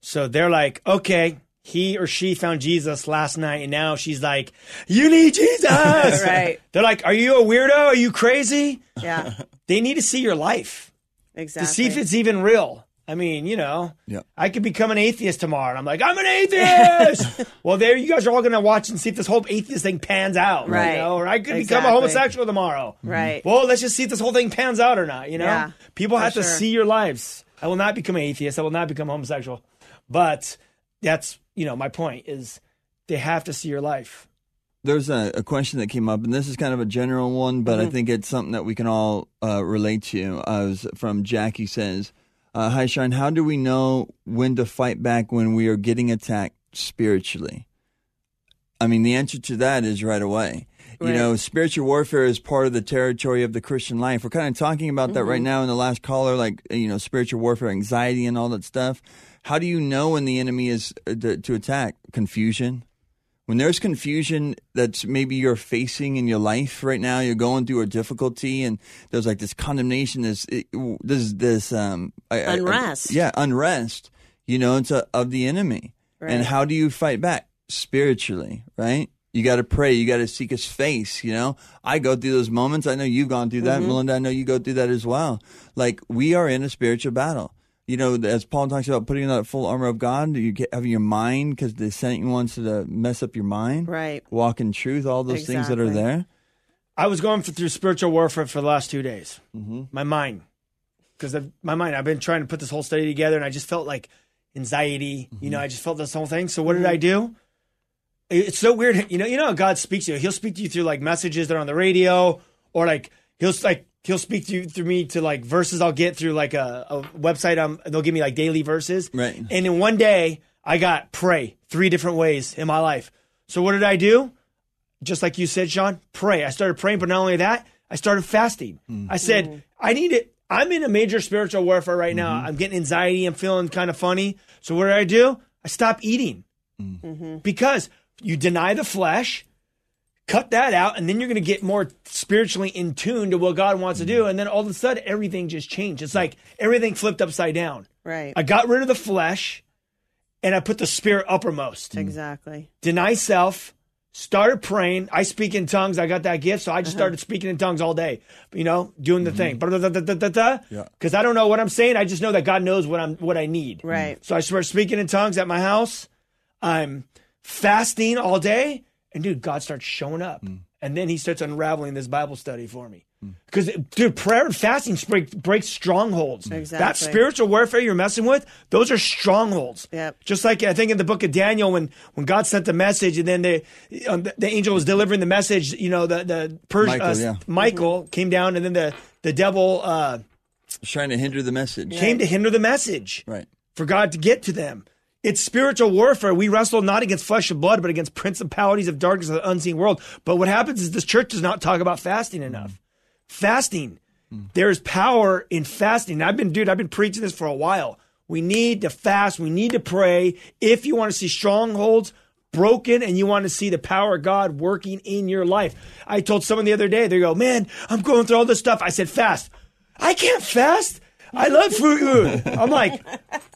So 0.00 0.28
they're 0.28 0.50
like, 0.50 0.82
okay, 0.86 1.38
he 1.66 1.98
or 1.98 2.06
she 2.06 2.36
found 2.36 2.60
Jesus 2.60 3.08
last 3.08 3.36
night, 3.36 3.62
and 3.62 3.72
now 3.72 3.96
she's 3.96 4.22
like, 4.22 4.52
you 4.86 5.10
need 5.10 5.34
Jesus. 5.34 5.66
Right. 6.22 6.60
They're 6.70 6.82
like, 6.84 7.04
are 7.04 7.12
you 7.12 7.40
a 7.40 7.44
weirdo? 7.44 7.76
Are 7.76 7.94
you 7.96 8.12
crazy? 8.12 8.80
Yeah, 9.02 9.34
They 9.66 9.80
need 9.80 9.94
to 9.94 10.02
see 10.02 10.20
your 10.20 10.36
life 10.36 10.92
exactly. 11.34 11.66
to 11.66 11.72
see 11.74 11.86
if 11.86 11.96
it's 11.96 12.14
even 12.14 12.40
real. 12.42 12.84
I 13.08 13.16
mean, 13.16 13.46
you 13.46 13.56
know, 13.56 13.92
Yeah. 14.06 14.20
I 14.36 14.48
could 14.48 14.62
become 14.62 14.92
an 14.92 14.98
atheist 14.98 15.40
tomorrow, 15.40 15.70
and 15.70 15.78
I'm 15.78 15.84
like, 15.84 16.02
I'm 16.02 16.16
an 16.16 16.26
atheist. 16.26 17.44
well, 17.64 17.78
there 17.78 17.96
you 17.96 18.08
guys 18.08 18.28
are 18.28 18.30
all 18.30 18.42
going 18.42 18.52
to 18.52 18.60
watch 18.60 18.88
and 18.88 19.00
see 19.00 19.08
if 19.10 19.16
this 19.16 19.26
whole 19.26 19.44
atheist 19.48 19.82
thing 19.82 19.98
pans 19.98 20.36
out, 20.36 20.68
Right. 20.68 20.92
You 20.92 20.96
know? 20.98 21.16
Or 21.16 21.26
I 21.26 21.40
could 21.40 21.54
become 21.56 21.84
a 21.84 21.90
homosexual 21.90 22.46
tomorrow, 22.46 22.94
Right. 23.02 23.40
Mm-hmm. 23.40 23.48
Well, 23.48 23.66
let's 23.66 23.80
just 23.80 23.96
see 23.96 24.04
if 24.04 24.10
this 24.10 24.20
whole 24.20 24.32
thing 24.32 24.50
pans 24.50 24.78
out 24.78 24.98
or 25.00 25.06
not. 25.06 25.32
You 25.32 25.38
know, 25.38 25.44
Yeah, 25.46 25.70
people 25.96 26.16
for 26.16 26.22
have 26.22 26.34
to 26.34 26.42
sure. 26.42 26.50
see 26.58 26.70
your 26.70 26.84
lives. 26.84 27.44
I 27.60 27.66
will 27.66 27.76
not 27.76 27.96
become 27.96 28.14
an 28.16 28.22
atheist. 28.22 28.56
I 28.58 28.62
will 28.62 28.70
not 28.70 28.86
become 28.86 29.08
homosexual, 29.08 29.62
but 30.08 30.56
that's 31.02 31.38
you 31.56 31.64
know 31.64 31.74
my 31.74 31.88
point 31.88 32.26
is 32.28 32.60
they 33.08 33.16
have 33.16 33.44
to 33.44 33.52
see 33.52 33.68
your 33.68 33.80
life. 33.80 34.28
There's 34.84 35.10
a, 35.10 35.32
a 35.34 35.42
question 35.42 35.80
that 35.80 35.88
came 35.88 36.08
up, 36.08 36.22
and 36.22 36.32
this 36.32 36.46
is 36.46 36.54
kind 36.54 36.72
of 36.72 36.78
a 36.78 36.84
general 36.84 37.32
one, 37.32 37.62
but 37.62 37.80
I 37.80 37.86
think 37.86 38.08
it's 38.08 38.28
something 38.28 38.52
that 38.52 38.64
we 38.64 38.76
can 38.76 38.86
all 38.86 39.26
uh, 39.42 39.64
relate 39.64 40.04
to. 40.04 40.38
Uh, 40.46 40.66
was 40.66 40.86
from 40.94 41.24
Jackie 41.24 41.66
says, 41.66 42.12
uh, 42.54 42.70
"Hi, 42.70 42.86
Sean. 42.86 43.10
How 43.10 43.30
do 43.30 43.42
we 43.42 43.56
know 43.56 44.08
when 44.24 44.54
to 44.56 44.64
fight 44.64 45.02
back 45.02 45.32
when 45.32 45.54
we 45.54 45.66
are 45.66 45.76
getting 45.76 46.12
attacked 46.12 46.54
spiritually?" 46.72 47.66
I 48.80 48.86
mean, 48.86 49.02
the 49.02 49.14
answer 49.14 49.40
to 49.40 49.56
that 49.56 49.84
is 49.84 50.04
right 50.04 50.22
away. 50.22 50.68
You 51.00 51.12
know, 51.12 51.36
spiritual 51.36 51.86
warfare 51.86 52.24
is 52.24 52.38
part 52.38 52.66
of 52.66 52.72
the 52.72 52.80
territory 52.80 53.42
of 53.42 53.52
the 53.52 53.60
Christian 53.60 53.98
life. 53.98 54.24
We're 54.24 54.30
kind 54.30 54.48
of 54.48 54.58
talking 54.58 54.88
about 54.88 55.12
that 55.12 55.24
right 55.24 55.42
now 55.42 55.60
in 55.60 55.68
the 55.68 55.74
last 55.74 56.00
caller, 56.00 56.36
like 56.36 56.62
you 56.70 56.88
know, 56.88 56.96
spiritual 56.96 57.40
warfare, 57.40 57.68
anxiety, 57.68 58.24
and 58.24 58.38
all 58.38 58.48
that 58.50 58.64
stuff. 58.64 59.02
How 59.46 59.60
do 59.60 59.66
you 59.66 59.78
know 59.80 60.10
when 60.10 60.24
the 60.24 60.40
enemy 60.40 60.68
is 60.68 60.92
uh, 61.06 61.14
to, 61.14 61.36
to 61.36 61.54
attack? 61.54 61.94
Confusion 62.12 62.82
When 63.46 63.58
there's 63.58 63.78
confusion 63.78 64.56
that's 64.74 65.04
maybe 65.04 65.36
you're 65.36 65.54
facing 65.54 66.16
in 66.16 66.26
your 66.26 66.40
life 66.40 66.82
right 66.82 67.00
now, 67.00 67.20
you're 67.20 67.36
going 67.48 67.64
through 67.66 67.82
a 67.82 67.86
difficulty, 67.86 68.64
and 68.64 68.78
there's 69.10 69.24
like 69.26 69.38
this 69.38 69.54
condemnation, 69.54 70.22
this 70.22 70.46
this 71.00 71.32
this 71.32 71.72
um 71.72 72.12
I- 72.30 72.42
I- 72.42 72.44
I- 72.50 72.56
Unrest. 72.56 73.12
yeah, 73.12 73.30
unrest. 73.36 74.10
You 74.48 74.58
know, 74.58 74.76
it's 74.78 74.90
a, 74.90 75.06
of 75.14 75.30
the 75.30 75.46
enemy. 75.46 75.94
And 76.20 76.44
how 76.44 76.64
do 76.64 76.74
you 76.74 76.90
fight 76.90 77.20
back 77.20 77.46
spiritually? 77.68 78.64
Right. 78.76 79.08
You 79.32 79.44
got 79.44 79.56
to 79.56 79.64
pray. 79.64 79.92
You 79.92 80.06
got 80.06 80.16
to 80.16 80.26
seek 80.26 80.50
His 80.50 80.64
face. 80.66 81.22
You 81.22 81.32
know, 81.34 81.56
I 81.84 81.98
go 82.00 82.16
through 82.16 82.32
those 82.32 82.50
moments. 82.50 82.86
I 82.86 82.94
know 82.96 83.04
you've 83.04 83.28
gone 83.28 83.50
through 83.50 83.62
that, 83.62 83.78
Mm-hmm. 83.80 83.88
Melinda. 83.88 84.14
I 84.14 84.18
know 84.18 84.30
you 84.30 84.44
go 84.44 84.58
through 84.58 84.74
that 84.80 84.88
as 84.90 85.04
well. 85.06 85.40
Like 85.76 86.00
we 86.08 86.34
are 86.34 86.48
in 86.48 86.62
a 86.64 86.68
spiritual 86.70 87.12
battle. 87.12 87.52
You 87.86 87.96
know, 87.96 88.14
as 88.16 88.44
Paul 88.44 88.66
talks 88.66 88.88
about 88.88 89.06
putting 89.06 89.22
on 89.30 89.36
that 89.36 89.44
full 89.44 89.64
armor 89.64 89.86
of 89.86 89.98
God, 89.98 90.34
you 90.34 90.50
get 90.50 90.74
having 90.74 90.90
your 90.90 90.98
mind 90.98 91.54
because 91.54 91.74
the 91.74 91.92
Satan 91.92 92.30
wants 92.30 92.56
to 92.56 92.84
mess 92.86 93.22
up 93.22 93.36
your 93.36 93.44
mind. 93.44 93.86
Right. 93.88 94.24
Walk 94.28 94.60
in 94.60 94.72
truth. 94.72 95.06
All 95.06 95.22
those 95.22 95.46
things 95.46 95.68
that 95.68 95.78
are 95.78 95.90
there. 95.90 96.26
I 96.96 97.06
was 97.06 97.20
going 97.20 97.42
for, 97.42 97.52
through 97.52 97.68
spiritual 97.68 98.10
warfare 98.10 98.46
for 98.46 98.60
the 98.60 98.66
last 98.66 98.90
two 98.90 99.02
days. 99.02 99.38
Mm-hmm. 99.54 99.82
My 99.92 100.02
mind, 100.02 100.40
because 101.16 101.36
my 101.62 101.74
mind. 101.76 101.94
I've 101.94 102.04
been 102.04 102.18
trying 102.18 102.40
to 102.40 102.46
put 102.46 102.58
this 102.58 102.70
whole 102.70 102.82
study 102.82 103.06
together, 103.06 103.36
and 103.36 103.44
I 103.44 103.50
just 103.50 103.68
felt 103.68 103.86
like 103.86 104.08
anxiety. 104.56 105.28
You 105.40 105.50
know, 105.50 105.58
mm-hmm. 105.58 105.64
I 105.64 105.68
just 105.68 105.82
felt 105.82 105.98
this 105.98 106.12
whole 106.12 106.26
thing. 106.26 106.48
So 106.48 106.64
what 106.64 106.72
did 106.72 106.82
mm-hmm. 106.82 106.92
I 106.92 106.96
do? 106.96 107.34
It's 108.30 108.58
so 108.58 108.72
weird. 108.72 109.12
You 109.12 109.18
know, 109.18 109.26
you 109.26 109.36
know 109.36 109.46
how 109.46 109.52
God 109.52 109.78
speaks 109.78 110.06
to 110.06 110.12
you. 110.12 110.18
He'll 110.18 110.32
speak 110.32 110.56
to 110.56 110.62
you 110.62 110.68
through 110.68 110.82
like 110.82 111.00
messages 111.00 111.46
that 111.46 111.56
are 111.56 111.60
on 111.60 111.68
the 111.68 111.74
radio, 111.74 112.40
or 112.72 112.86
like 112.86 113.10
he'll 113.38 113.52
like 113.62 113.85
he'll 114.06 114.18
speak 114.18 114.46
to 114.46 114.54
you 114.54 114.64
through 114.64 114.84
me 114.84 115.04
to 115.06 115.20
like 115.20 115.44
verses 115.44 115.80
I'll 115.80 115.92
get 115.92 116.16
through 116.16 116.32
like 116.32 116.54
a, 116.54 116.86
a 116.88 117.02
website. 117.18 117.58
Um, 117.58 117.80
they'll 117.86 118.02
give 118.02 118.14
me 118.14 118.20
like 118.20 118.34
daily 118.34 118.62
verses. 118.62 119.10
Right. 119.12 119.36
And 119.36 119.66
in 119.66 119.78
one 119.78 119.96
day, 119.96 120.40
I 120.64 120.78
got 120.78 121.12
pray 121.12 121.56
three 121.68 121.88
different 121.88 122.16
ways 122.16 122.54
in 122.54 122.66
my 122.66 122.78
life. 122.78 123.12
So 123.48 123.62
what 123.62 123.72
did 123.72 123.82
I 123.82 123.96
do? 123.96 124.32
just 125.02 125.22
like 125.22 125.38
you 125.38 125.46
said, 125.46 125.70
Sean, 125.70 126.00
pray. 126.12 126.44
I 126.44 126.50
started 126.50 126.78
praying, 126.78 126.98
but 126.98 127.08
not 127.08 127.20
only 127.20 127.36
that, 127.36 127.66
I 127.90 127.96
started 127.96 128.24
fasting. 128.24 128.80
Mm. 128.90 129.06
I 129.10 129.16
said, 129.16 129.48
mm. 129.48 129.62
I 129.80 129.92
need 129.92 130.12
it. 130.12 130.34
I'm 130.48 130.70
in 130.72 130.84
a 130.84 130.88
major 130.88 131.20
spiritual 131.20 131.64
warfare 131.64 131.96
right 131.96 132.14
now. 132.14 132.36
Mm-hmm. 132.36 132.46
I'm 132.46 132.56
getting 132.56 132.76
anxiety. 132.76 133.26
I'm 133.26 133.34
feeling 133.34 133.68
kind 133.68 133.90
of 133.90 133.96
funny. 133.96 134.36
So 134.60 134.74
what 134.74 134.84
did 134.84 134.94
I 134.94 135.04
do? 135.04 135.40
I 135.64 135.68
stopped 135.68 136.04
eating 136.04 136.44
mm. 136.80 137.00
mm-hmm. 137.00 137.36
because 137.38 137.88
you 138.22 138.36
deny 138.36 138.74
the 138.74 138.84
flesh, 138.84 139.44
cut 140.26 140.50
that 140.50 140.74
out, 140.74 140.98
and 140.98 141.08
then 141.08 141.20
you're 141.20 141.28
going 141.28 141.36
to 141.36 141.40
get 141.40 141.62
more 141.62 141.88
spiritually 142.04 142.68
in 142.68 142.94
tune 142.94 143.30
to 143.30 143.38
what 143.38 143.56
God 143.56 143.80
wants 143.80 144.00
to 144.00 144.06
do. 144.06 144.20
Mm-hmm. 144.20 144.30
And 144.30 144.38
then 144.38 144.48
all 144.48 144.60
of 144.60 144.68
a 144.68 144.74
sudden, 144.74 145.02
everything 145.06 145.48
just 145.48 145.70
changed. 145.70 146.02
It's 146.02 146.14
like 146.14 146.36
everything 146.58 146.94
flipped 146.94 147.22
upside 147.22 147.54
down. 147.54 147.86
Right. 148.04 148.32
I 148.36 148.42
got 148.42 148.68
rid 148.68 148.82
of 148.82 148.88
the 148.88 148.94
flesh 148.94 149.64
and 150.42 150.54
I 150.54 150.60
put 150.60 150.78
the 150.78 150.86
spirit 150.86 151.26
uppermost 151.28 151.92
mm-hmm. 151.92 152.00
Exactly. 152.00 152.70
deny 152.80 153.14
self, 153.14 153.74
started 154.12 154.62
praying. 154.62 155.08
I 155.12 155.24
speak 155.24 155.54
in 155.54 155.66
tongues. 155.66 155.98
I 155.98 156.06
got 156.06 156.22
that 156.22 156.36
gift, 156.36 156.62
so 156.62 156.72
I 156.72 156.82
just 156.82 156.94
uh-huh. 156.94 157.00
started 157.00 157.20
speaking 157.20 157.50
in 157.50 157.58
tongues 157.58 157.80
all 157.80 157.94
day. 157.94 158.20
You 158.52 158.64
know, 158.64 158.92
doing 159.00 159.24
the 159.24 159.32
thing. 159.32 159.58
Mm-hmm. 159.58 160.74
Yeah. 160.74 160.88
Because 160.92 161.14
I 161.14 161.22
don't 161.22 161.34
know 161.34 161.48
what 161.48 161.60
I'm 161.60 161.68
saying. 161.68 161.96
I 161.96 162.04
just 162.04 162.22
know 162.22 162.32
that 162.32 162.44
God 162.44 162.62
knows 162.62 162.86
what 162.86 163.00
I'm 163.00 163.16
what 163.16 163.36
I 163.36 163.46
need. 163.46 163.80
Right. 163.82 164.24
So 164.24 164.36
I 164.36 164.40
started 164.40 164.64
speaking 164.64 164.98
in 164.98 165.06
tongues 165.06 165.38
at 165.38 165.48
my 165.48 165.60
house. 165.60 166.08
I'm 166.62 167.04
fasting 167.42 168.18
all 168.18 168.40
day, 168.40 168.84
and 169.16 169.24
dude, 169.24 169.40
God 169.42 169.62
starts 169.64 169.84
showing 169.84 170.22
up, 170.22 170.44
and 170.80 170.96
then 170.96 171.08
He 171.08 171.16
starts 171.16 171.40
unraveling 171.40 171.94
this 171.94 172.06
Bible 172.06 172.36
study 172.36 172.68
for 172.68 172.88
me. 172.88 173.02
Because, 173.46 173.70
dude, 173.90 174.14
prayer 174.14 174.44
and 174.44 174.54
fasting 174.54 174.96
break, 175.08 175.30
breaks 175.32 175.66
strongholds. 175.66 176.44
That 176.70 176.96
spiritual 176.96 177.48
warfare 177.48 177.80
you're 177.80 177.94
messing 177.94 178.24
with, 178.26 178.46
those 178.70 178.90
are 178.92 178.98
strongholds. 178.98 179.88
Yep. 179.90 180.22
Just 180.22 180.44
like 180.44 180.62
I 180.62 180.74
think 180.74 180.90
in 180.92 180.98
the 180.98 181.02
book 181.02 181.22
of 181.24 181.32
Daniel, 181.32 181.72
when 181.72 181.90
when 182.14 182.26
God 182.26 182.46
sent 182.46 182.66
the 182.66 182.72
message, 182.74 183.18
and 183.18 183.26
then 183.26 183.42
the 183.42 183.64
um, 184.06 184.22
the, 184.24 184.34
the 184.38 184.46
angel 184.48 184.74
was 184.74 184.84
delivering 184.84 185.18
the 185.20 185.26
message, 185.26 185.72
you 185.72 185.88
know, 185.88 186.06
the 186.06 186.22
the 186.24 186.58
Pers- 186.68 186.86
Michael, 186.88 187.06
uh, 187.08 187.14
yeah. 187.14 187.34
Michael 187.46 188.06
came 188.12 188.30
down, 188.30 188.54
and 188.54 188.64
then 188.64 188.74
the 188.74 188.94
the 189.22 189.32
devil 189.32 189.80
uh, 189.82 190.18
It's 190.66 190.78
trying 190.90 191.08
to 191.08 191.16
hinder 191.18 191.42
the 191.42 191.52
message. 191.52 191.96
came 191.96 192.18
to 192.18 192.26
hinder 192.26 192.50
the 192.50 192.60
message 192.60 193.24
Right. 193.26 193.46
for 193.74 193.86
God 193.86 194.12
to 194.12 194.18
get 194.18 194.42
to 194.42 194.52
them. 194.52 194.84
It's 195.26 195.40
spiritual 195.40 195.90
warfare. 195.90 196.32
We 196.32 196.48
wrestle 196.48 196.82
not 196.82 197.02
against 197.02 197.24
flesh 197.24 197.50
and 197.50 197.60
blood, 197.60 197.82
but 197.82 197.90
against 197.90 198.14
principalities 198.14 198.86
of 198.86 199.00
darkness 199.00 199.28
of 199.28 199.34
the 199.34 199.50
unseen 199.50 199.76
world. 199.76 200.00
But 200.24 200.36
what 200.36 200.46
happens 200.46 200.80
is 200.80 200.92
this 200.92 201.04
church 201.04 201.30
does 201.30 201.42
not 201.42 201.60
talk 201.60 201.80
about 201.80 201.98
fasting 201.98 202.42
enough. 202.42 202.80
Fasting. 203.28 203.98
There's 204.54 204.78
power 204.78 205.44
in 205.50 205.64
fasting. 205.64 206.22
I've 206.22 206.36
been, 206.36 206.52
dude, 206.52 206.68
I've 206.68 206.76
been 206.76 206.88
preaching 206.88 207.22
this 207.22 207.32
for 207.32 207.48
a 207.48 207.52
while. 207.52 207.98
We 208.28 208.40
need 208.40 208.82
to 208.82 208.88
fast. 208.88 209.40
We 209.40 209.50
need 209.50 209.72
to 209.72 209.80
pray. 209.80 210.38
If 210.60 210.86
you 210.86 210.94
want 210.94 211.10
to 211.10 211.18
see 211.18 211.26
strongholds 211.26 212.12
broken 212.52 213.02
and 213.02 213.18
you 213.18 213.26
want 213.26 213.42
to 213.44 213.48
see 213.48 213.68
the 213.68 213.78
power 213.78 214.14
of 214.14 214.22
God 214.22 214.60
working 214.60 215.00
in 215.00 215.28
your 215.28 215.44
life. 215.44 215.74
I 216.06 216.20
told 216.20 216.44
someone 216.44 216.66
the 216.66 216.72
other 216.72 216.86
day, 216.86 217.08
they 217.08 217.18
go, 217.18 217.34
man, 217.34 217.66
I'm 217.90 218.02
going 218.02 218.26
through 218.26 218.36
all 218.36 218.44
this 218.44 218.60
stuff. 218.60 218.80
I 218.80 218.90
said, 218.90 219.08
fast. 219.08 219.50
I 219.96 220.14
can't 220.14 220.42
fast. 220.42 221.00
I 221.34 221.48
love 221.48 221.72
food. 221.74 222.42
I'm 222.46 222.70
like, 222.70 223.04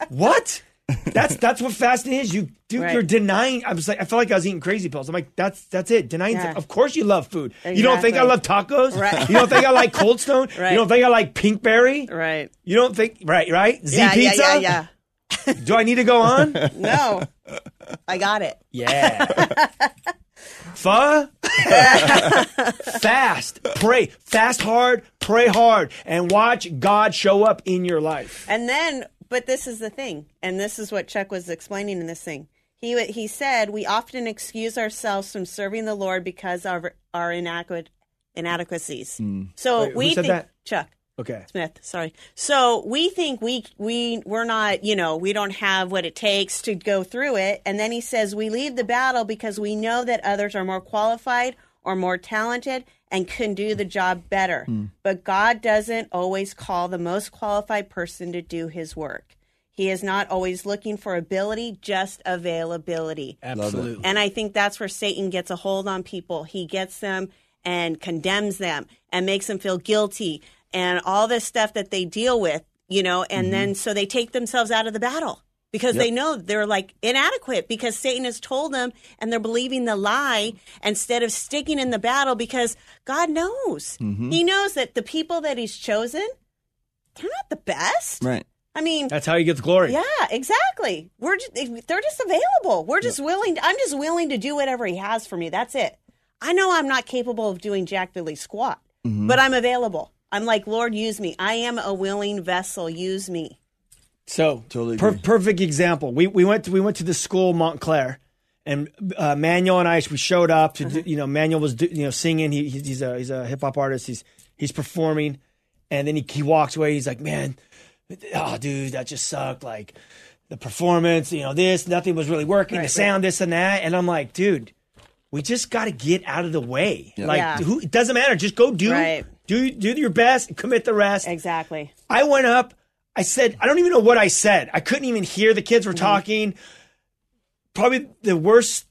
what? 0.09 0.63
That's 1.07 1.37
that's 1.37 1.61
what 1.63 1.73
fasting 1.73 2.13
is. 2.15 2.33
You 2.35 2.49
dude, 2.69 2.83
Right. 2.83 2.93
you're 2.93 3.03
denying. 3.03 3.65
I 3.65 3.73
was 3.75 3.87
like, 3.89 4.01
I 4.01 4.05
felt 4.05 4.19
like 4.19 4.31
I 4.31 4.35
was 4.35 4.47
eating 4.47 4.61
crazy 4.61 4.89
pills. 4.89 5.09
I'm 5.09 5.13
like, 5.13 5.35
that's 5.37 5.65
that's 5.67 5.91
it. 5.91 6.09
Denying. 6.09 6.37
Yeah. 6.37 6.55
Of 6.57 6.69
course, 6.69 6.97
you 6.97 7.05
love 7.05 7.27
food. 7.29 7.53
You 7.65 7.83
don't 7.83 8.01
think 8.01 8.17
I 8.17 8.23
love 8.23 8.43
tacos? 8.43 8.97
Right. 8.99 9.29
You 9.29 9.35
don't 9.37 9.49
think 9.49 9.65
I 9.65 9.71
like 9.71 9.93
Cold 9.93 10.21
Stone? 10.21 10.49
Right. 10.59 10.71
You 10.73 10.77
don't 10.79 10.89
think 10.89 11.05
I 11.05 11.09
like 11.09 11.35
Pinkberry? 11.35 12.11
Right. 12.11 12.51
You 12.65 12.77
don't 12.77 12.95
think 12.97 13.23
right? 13.25 13.51
Right? 13.51 13.87
Z 13.87 13.97
yeah, 13.97 14.15
pizza. 14.15 14.43
yeah, 14.43 14.57
yeah, 14.59 14.87
yeah. 15.47 15.53
Do 15.65 15.75
I 15.77 15.83
need 15.85 15.97
to 15.97 16.05
go 16.05 16.21
on? 16.23 16.53
No, 16.77 17.23
I 18.09 18.19
got 18.19 18.43
it. 18.43 18.57
Yeah. 18.71 19.27
Pho? 20.75 21.29
Fast. 23.01 23.63
Pray. 23.77 24.07
Fast 24.25 24.63
hard. 24.63 25.03
Pray 25.19 25.47
hard. 25.49 25.93
And 26.05 26.31
watch 26.31 26.79
God 26.79 27.15
show 27.15 27.45
up 27.45 27.63
in 27.65 27.85
your 27.85 28.01
life. 28.01 28.47
And 28.49 28.69
then, 28.69 29.05
but 29.31 29.47
this 29.47 29.67
is 29.67 29.79
the 29.79 29.89
thing, 29.89 30.27
and 30.43 30.61
this 30.61 30.79
is 30.79 30.93
what 30.93 31.09
Chuck 31.09 31.31
was 31.31 31.49
explaining 31.49 32.01
in 32.01 32.07
this 32.07 32.23
thing. 32.23 32.49
He 32.77 33.03
he 33.07 33.27
said 33.27 33.71
we 33.71 33.87
often 33.87 34.27
excuse 34.27 34.77
ourselves 34.77 35.33
from 35.33 35.47
serving 35.47 35.87
the 35.87 35.95
Lord 35.95 36.23
because 36.23 36.67
of 36.67 36.85
our 37.15 37.33
inadequate 37.33 37.89
inadequacies. 38.35 39.17
Hmm. 39.17 39.45
So 39.57 39.87
Wait, 39.87 39.97
we 39.97 40.15
said 40.15 40.25
think 40.25 40.33
that? 40.33 40.51
Chuck 40.65 40.89
Okay. 41.21 41.45
Smith, 41.51 41.79
sorry. 41.83 42.15
So 42.35 42.83
we 42.87 43.11
think 43.11 43.43
we 43.43 43.65
we 43.77 44.23
we're 44.25 44.45
not, 44.45 44.85
you 44.85 44.97
know, 44.97 45.19
we 45.19 45.35
don't 45.35 45.55
have 45.57 45.93
what 45.93 46.07
it 46.07 46.17
takes 46.17 46.63
to 46.63 46.75
go 46.75 47.05
through 47.05 47.37
it. 47.37 47.61
And 47.67 47.79
then 47.79 47.93
he 47.93 48.01
says 48.01 48.35
we 48.35 48.49
leave 48.49 48.75
the 48.75 48.85
battle 48.85 49.25
because 49.25 49.61
we 49.61 49.77
know 49.77 50.03
that 50.03 50.25
others 50.25 50.55
are 50.55 50.65
more 50.65 50.81
qualified 50.81 51.57
or 51.85 51.95
more 51.95 52.17
talented 52.17 52.85
and 53.11 53.27
can 53.27 53.55
do 53.55 53.75
the 53.75 53.85
mm. 53.85 53.89
job 53.89 54.29
better. 54.29 54.65
Mm. 54.69 54.91
But 55.03 55.25
God 55.25 55.61
doesn't 55.61 56.09
always 56.13 56.55
call 56.55 56.89
the 56.89 56.99
most 56.99 57.33
qualified 57.33 57.91
person 57.91 58.33
to 58.33 58.43
do 58.43 58.69
his 58.69 58.97
work. 58.97 59.37
He 59.73 59.89
is 59.89 60.03
not 60.03 60.29
always 60.29 60.67
looking 60.67 60.97
for 60.97 61.17
ability, 61.17 61.79
just 61.81 62.21
availability. 62.27 63.39
Absolutely. 63.43 64.05
And 64.05 64.19
I 64.19 64.29
think 64.29 64.53
that's 64.53 64.79
where 64.79 64.89
Satan 64.89 65.31
gets 65.31 65.51
a 65.51 65.57
hold 65.57 65.89
on 65.89 66.03
people. 66.03 66.45
He 66.45 66.67
gets 66.67 67.01
them 67.01 67.31
and 67.65 68.01
condemns 68.01 68.59
them 68.59 68.87
and 69.11 69.25
makes 69.25 69.47
them 69.47 69.59
feel 69.59 69.79
guilty 69.79 70.43
and 70.73 71.01
all 71.05 71.29
this 71.29 71.45
stuff 71.45 71.73
that 71.75 71.91
they 71.91 72.05
deal 72.05 72.41
with, 72.41 72.63
you 72.89 73.03
know, 73.03 73.25
and 73.25 73.47
mm-hmm. 73.47 73.53
then 73.53 73.75
so 73.75 73.95
they 73.95 74.07
take 74.07 74.33
themselves 74.33 74.71
out 74.71 74.87
of 74.87 74.93
the 74.93 75.01
battle 75.01 75.43
because 75.73 75.97
they 75.97 76.11
know 76.11 76.37
they're 76.37 76.67
like 76.67 76.95
inadequate 77.03 77.69
because 77.69 77.97
Satan 77.97 78.25
has 78.25 78.41
told 78.41 78.73
them 78.73 78.93
and 79.19 79.33
they're 79.33 79.39
believing 79.41 79.85
the 79.85 79.97
lie 79.97 80.53
instead 80.83 81.23
of 81.23 81.33
sticking 81.33 81.79
in 81.79 81.91
the 81.91 81.99
battle 81.99 82.35
because 82.35 82.77
God 83.05 83.31
knows. 83.31 83.97
Mm-hmm. 83.99 84.31
He 84.31 84.45
knows 84.45 84.75
that 84.75 84.95
the 84.95 85.03
people 85.03 85.41
that 85.43 85.59
he's 85.59 85.77
chosen, 85.77 86.27
they're 87.15 87.31
not 87.31 87.51
the 87.51 87.57
best. 87.57 88.25
Right. 88.25 88.45
I 88.75 88.83
mean, 88.83 89.09
That's 89.09 89.27
how 89.27 89.37
he 89.37 89.45
gets 89.45 89.61
glory. 89.61 89.93
yeah, 89.93 90.03
exactly. 90.31 91.11
We're 91.19 91.37
just, 91.37 91.55
they're 91.55 92.01
just 92.01 92.21
available. 92.21 92.85
We're 92.85 93.01
just 93.01 93.19
willing. 93.19 93.57
I'm 93.61 93.77
just 93.79 93.99
willing 93.99 94.29
to 94.29 94.39
do 94.39 94.55
whatever 94.55 94.87
he 94.87 94.97
has 94.97 95.27
for 95.27 95.37
me. 95.37 95.49
That's 95.49 95.75
it. 95.75 95.99
I 96.41 96.53
know 96.53 96.73
I'm 96.73 96.89
not 96.89 97.05
capable 97.05 97.51
of 97.51 97.61
doing 97.61 97.85
jack 97.85 98.15
diddly 98.15 98.39
squat, 98.39 98.81
mm-hmm. 99.07 99.27
but 99.27 99.39
I'm 99.39 99.55
available. 99.55 100.13
I'm 100.33 100.45
like, 100.45 100.67
Lord, 100.67 100.95
use 100.95 101.21
me. 101.21 101.35
I 101.39 101.55
am 101.55 101.79
a 101.79 101.93
willing 101.93 102.43
vessel. 102.43 102.89
Use 102.89 103.29
me. 103.29 103.59
So 104.31 104.63
Totally 104.69 104.97
per- 104.97 105.19
perfect 105.19 105.61
example. 105.61 106.13
We 106.13 106.29
we 106.29 106.45
went 106.45 106.67
to, 106.67 106.71
we 106.71 106.81
went 106.81 106.99
to 106.99 107.05
the 107.05 107.15
school 107.15 107.53
Montclair, 107.53 108.21
and 108.65 108.89
uh, 109.17 109.35
Manuel 109.35 109.81
and 109.81 109.89
I 109.89 110.01
we 110.09 110.17
showed 110.17 110.53
up 110.53 110.75
to 110.75 110.85
do- 110.85 111.03
you 111.05 111.17
know 111.17 111.27
Manuel 111.27 111.59
was 111.61 111.75
do, 111.75 111.87
you 111.87 112.05
know 112.05 112.11
singing. 112.11 112.53
He, 112.53 112.69
he's 112.69 112.87
he's 112.87 113.03
a 113.03 113.19
he's 113.19 113.31
a 113.31 113.45
hip 113.45 113.61
hop 113.61 113.77
artist. 113.77 114.07
He's 114.07 114.23
he's 114.57 114.71
performing, 114.71 115.39
and 115.91 116.07
then 116.07 116.15
he 116.15 116.25
he 116.29 116.45
walks 116.45 116.77
away. 116.77 116.95
He's 116.95 117.09
like, 117.09 117.21
man, 117.21 117.57
oh 118.33 118.57
dude, 118.57 118.93
that 118.93 119.09
just 119.09 119.27
sucked. 119.27 119.65
Like 119.65 119.95
the 120.49 120.57
performance, 120.57 121.33
you 121.33 121.41
know, 121.41 121.53
this 121.53 121.89
nothing 121.89 122.15
was 122.15 122.29
really 122.29 122.45
working. 122.45 122.81
the 122.81 122.89
sound, 122.89 123.25
this 123.25 123.41
and 123.41 123.53
that, 123.53 123.83
and 123.83 123.97
I'm 123.97 124.07
like, 124.07 124.33
dude. 124.33 124.73
We 125.33 125.43
just 125.43 125.71
got 125.71 125.85
to 125.85 125.93
get 125.93 126.25
out 126.27 126.45
of 126.45 126.51
the 126.51 126.61
way. 126.61 127.15
Like, 127.17 127.39
Yeah. 127.39 127.59
who? 127.59 127.79
It 127.79 127.93
doesn't 127.93 128.15
matter. 128.15 128.35
Just 128.35 128.57
go 128.57 128.73
do, 128.75 128.91
Right. 128.91 129.25
do, 129.47 129.71
do 129.71 129.93
your 129.93 130.11
best. 130.11 130.57
Commit 130.57 130.85
the 130.85 130.93
rest. 130.93 131.29
Exactly. 131.29 131.93
I 132.11 132.25
went 132.25 132.47
up. 132.47 132.75
I 133.17 133.23
said, 133.23 133.57
I 133.61 133.67
don't 133.67 133.79
even 133.79 133.93
know 133.93 133.99
what 133.99 134.19
I 134.19 134.29
said. 134.29 134.71
I 134.73 134.81
couldn't 134.81 135.05
even 135.05 135.23
hear 135.23 135.53
the 135.53 135.63
kids 135.63 135.87
were 135.87 135.93
mm-hmm. 135.93 136.05
talking. 136.05 136.55
Probably 137.75 138.09
the 138.23 138.37
worst 138.37 138.87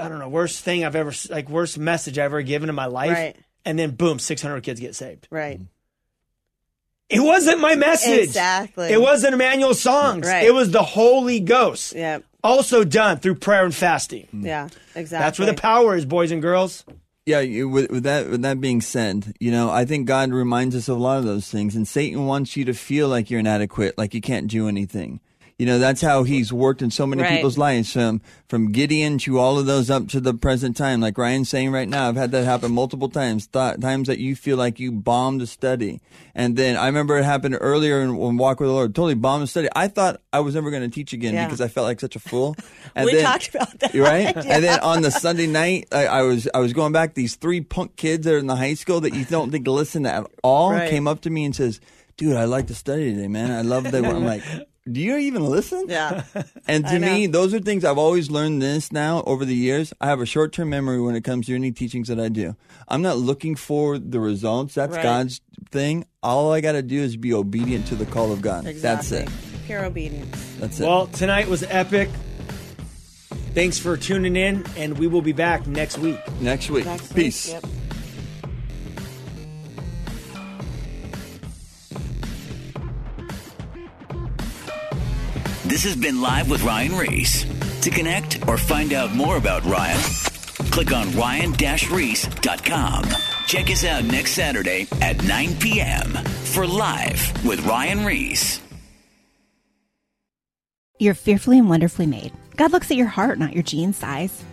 I 0.00 0.08
don't 0.08 0.18
know, 0.18 0.28
worst 0.28 0.64
thing 0.64 0.84
I've 0.84 0.96
ever 0.96 1.12
like 1.28 1.48
worst 1.48 1.78
message 1.78 2.18
I've 2.18 2.26
ever 2.26 2.42
given 2.42 2.68
in 2.68 2.74
my 2.74 2.86
life. 2.86 3.12
Right. 3.12 3.36
And 3.64 3.78
then 3.78 3.90
boom, 3.92 4.18
600 4.18 4.62
kids 4.62 4.80
get 4.80 4.94
saved. 4.94 5.28
Right. 5.30 5.60
It 7.08 7.20
wasn't 7.20 7.60
my 7.60 7.74
message. 7.74 8.20
Exactly. 8.20 8.88
It 8.88 9.00
wasn't 9.00 9.34
Emmanuel 9.34 9.74
songs. 9.74 10.26
Right. 10.26 10.46
It 10.46 10.54
was 10.54 10.70
the 10.70 10.82
Holy 10.82 11.40
Ghost. 11.40 11.94
Yeah. 11.94 12.20
Also 12.42 12.84
done 12.84 13.18
through 13.18 13.34
prayer 13.34 13.64
and 13.64 13.74
fasting. 13.74 14.28
Yeah. 14.32 14.68
Exactly. 14.94 15.24
That's 15.24 15.38
where 15.38 15.46
the 15.46 15.60
power 15.60 15.96
is, 15.96 16.06
boys 16.06 16.30
and 16.30 16.40
girls. 16.40 16.84
Yeah, 17.30 17.38
you, 17.38 17.68
with, 17.68 17.92
with 17.92 18.02
that 18.02 18.28
with 18.28 18.42
that 18.42 18.60
being 18.60 18.80
said, 18.80 19.36
you 19.38 19.52
know, 19.52 19.70
I 19.70 19.84
think 19.84 20.08
God 20.08 20.30
reminds 20.30 20.74
us 20.74 20.88
of 20.88 20.96
a 20.96 21.00
lot 21.00 21.18
of 21.18 21.24
those 21.24 21.48
things, 21.48 21.76
and 21.76 21.86
Satan 21.86 22.26
wants 22.26 22.56
you 22.56 22.64
to 22.64 22.74
feel 22.74 23.08
like 23.08 23.30
you're 23.30 23.38
inadequate, 23.38 23.96
like 23.96 24.14
you 24.14 24.20
can't 24.20 24.48
do 24.48 24.66
anything. 24.66 25.20
You 25.60 25.66
know, 25.66 25.78
that's 25.78 26.00
how 26.00 26.22
he's 26.22 26.50
worked 26.54 26.80
in 26.80 26.90
so 26.90 27.06
many 27.06 27.20
Right. 27.22 27.32
people's 27.36 27.58
lives, 27.58 27.92
from 27.92 28.22
from 28.48 28.72
Gideon 28.72 29.18
to 29.18 29.38
all 29.38 29.58
of 29.58 29.66
those 29.66 29.90
up 29.90 30.08
to 30.08 30.18
the 30.18 30.32
present 30.32 30.74
time. 30.74 31.02
Like 31.02 31.18
Ryan's 31.18 31.50
saying 31.50 31.70
right 31.70 31.86
now, 31.86 32.08
I've 32.08 32.16
had 32.16 32.30
that 32.32 32.46
happen 32.46 32.72
multiple 32.72 33.10
times. 33.10 33.46
Th- 33.46 33.78
times 33.78 34.08
that 34.08 34.18
you 34.18 34.34
feel 34.34 34.56
like 34.56 34.80
you 34.80 34.90
bombed 34.90 35.42
a 35.42 35.46
study, 35.46 36.00
and 36.34 36.56
then 36.56 36.78
I 36.78 36.86
remember 36.86 37.18
it 37.18 37.24
happened 37.26 37.58
earlier 37.60 38.00
in, 38.00 38.08
in 38.08 38.38
Walk 38.38 38.58
with 38.60 38.70
the 38.70 38.72
Lord. 38.72 38.94
Totally 38.94 39.14
bombed 39.14 39.44
a 39.44 39.46
study. 39.46 39.68
I 39.76 39.88
thought 39.88 40.22
I 40.32 40.40
was 40.40 40.54
never 40.54 40.70
going 40.70 40.82
to 40.82 40.88
teach 40.88 41.12
again 41.12 41.34
Yeah. 41.34 41.44
because 41.44 41.60
I 41.60 41.68
felt 41.68 41.84
like 41.86 42.00
such 42.00 42.16
a 42.16 42.20
fool. 42.20 42.56
And 42.96 43.04
we 43.04 43.12
then, 43.16 43.24
talked 43.24 43.54
about 43.54 43.78
that. 43.80 43.94
right. 43.94 44.34
And 44.52 44.64
then 44.64 44.80
on 44.80 45.02
the 45.02 45.10
Sunday 45.10 45.46
night, 45.46 45.88
I, 45.92 46.06
I 46.06 46.22
was 46.22 46.48
I 46.54 46.58
was 46.60 46.72
going 46.72 46.92
back. 46.92 47.12
These 47.14 47.36
three 47.36 47.60
punk 47.60 47.96
kids 47.96 48.24
that 48.24 48.34
are 48.34 48.38
in 48.38 48.46
the 48.46 48.56
high 48.56 48.74
school 48.74 49.00
that 49.02 49.12
you 49.14 49.26
don't 49.26 49.50
think 49.52 49.66
listen 49.68 50.06
at 50.06 50.26
all 50.42 50.72
Right. 50.72 50.88
came 50.90 51.06
up 51.06 51.20
to 51.20 51.30
me 51.30 51.44
and 51.44 51.54
says, 51.54 51.80
"Dude, 52.16 52.34
I 52.34 52.46
like 52.46 52.66
to 52.68 52.74
study 52.74 53.12
today, 53.14 53.28
man. 53.28 53.50
I 53.52 53.60
love 53.60 53.84
that." 53.92 54.04
I'm 54.06 54.24
like, 54.24 54.42
"Do 54.92 55.00
you 55.00 55.16
even 55.16 55.44
listen?" 55.44 55.84
Yeah. 55.88 56.24
And 56.68 56.86
to 56.86 56.98
me, 56.98 57.26
those 57.26 57.52
are 57.52 57.58
things 57.58 57.84
I've 57.84 57.98
always 57.98 58.30
learned. 58.30 58.62
This 58.62 58.92
now 58.92 59.22
over 59.26 59.44
the 59.44 59.54
years, 59.54 59.92
I 60.00 60.06
have 60.06 60.20
a 60.20 60.26
short 60.26 60.52
term 60.52 60.70
memory 60.70 61.00
when 61.00 61.14
it 61.16 61.24
comes 61.24 61.46
to 61.46 61.54
any 61.54 61.72
teachings 61.72 62.08
that 62.08 62.20
I 62.20 62.28
do. 62.28 62.54
I'm 62.88 63.02
not 63.02 63.18
looking 63.18 63.56
for 63.56 63.98
the 63.98 64.20
results. 64.20 64.74
That's 64.74 64.94
Right. 64.94 65.02
God's 65.02 65.40
thing. 65.70 66.04
All 66.22 66.52
I 66.52 66.60
got 66.60 66.72
to 66.72 66.82
do 66.82 67.00
is 67.00 67.16
be 67.16 67.32
obedient 67.32 67.86
to 67.88 67.94
the 67.96 68.06
call 68.06 68.32
of 68.32 68.40
God. 68.42 68.64
That's 68.64 69.10
it. 69.12 69.28
Pure 69.66 69.84
obedience. 69.86 70.36
That's 70.58 70.80
it. 70.80 70.86
Well, 70.86 71.06
tonight 71.08 71.48
was 71.48 71.62
epic. 71.64 72.08
Thanks 73.54 73.78
for 73.78 73.96
tuning 73.96 74.36
in, 74.36 74.64
and 74.76 74.96
we 74.96 75.08
will 75.08 75.22
be 75.22 75.32
back 75.32 75.66
next 75.66 75.98
week. 75.98 76.20
Next 76.40 76.70
week. 76.70 76.84
Next 76.84 77.08
week, 77.08 77.16
Peace. 77.16 77.48
Yep. 77.50 77.64
This 85.70 85.84
has 85.84 85.94
been 85.94 86.20
Live 86.20 86.50
with 86.50 86.64
Ryan 86.64 86.98
Ries. 86.98 87.46
To 87.82 87.90
connect 87.90 88.48
or 88.48 88.58
find 88.58 88.92
out 88.92 89.14
more 89.14 89.36
about 89.36 89.64
Ryan, 89.64 90.00
click 90.72 90.90
on 90.90 91.12
ryan-reese.com. 91.12 93.04
Check 93.46 93.70
us 93.70 93.84
out 93.84 94.02
next 94.02 94.32
Saturday 94.32 94.88
at 95.00 95.22
9 95.22 95.54
p.m. 95.60 96.08
for 96.50 96.66
Live 96.66 97.44
with 97.44 97.64
Ryan 97.64 98.04
Ries. 98.04 98.60
You're 100.98 101.14
fearfully 101.14 101.60
and 101.60 101.68
wonderfully 101.68 102.06
made. 102.06 102.32
God 102.56 102.72
looks 102.72 102.90
at 102.90 102.96
your 102.96 103.06
heart, 103.06 103.38
not 103.38 103.54
your 103.54 103.62
jean 103.62 103.92
size. 103.92 104.42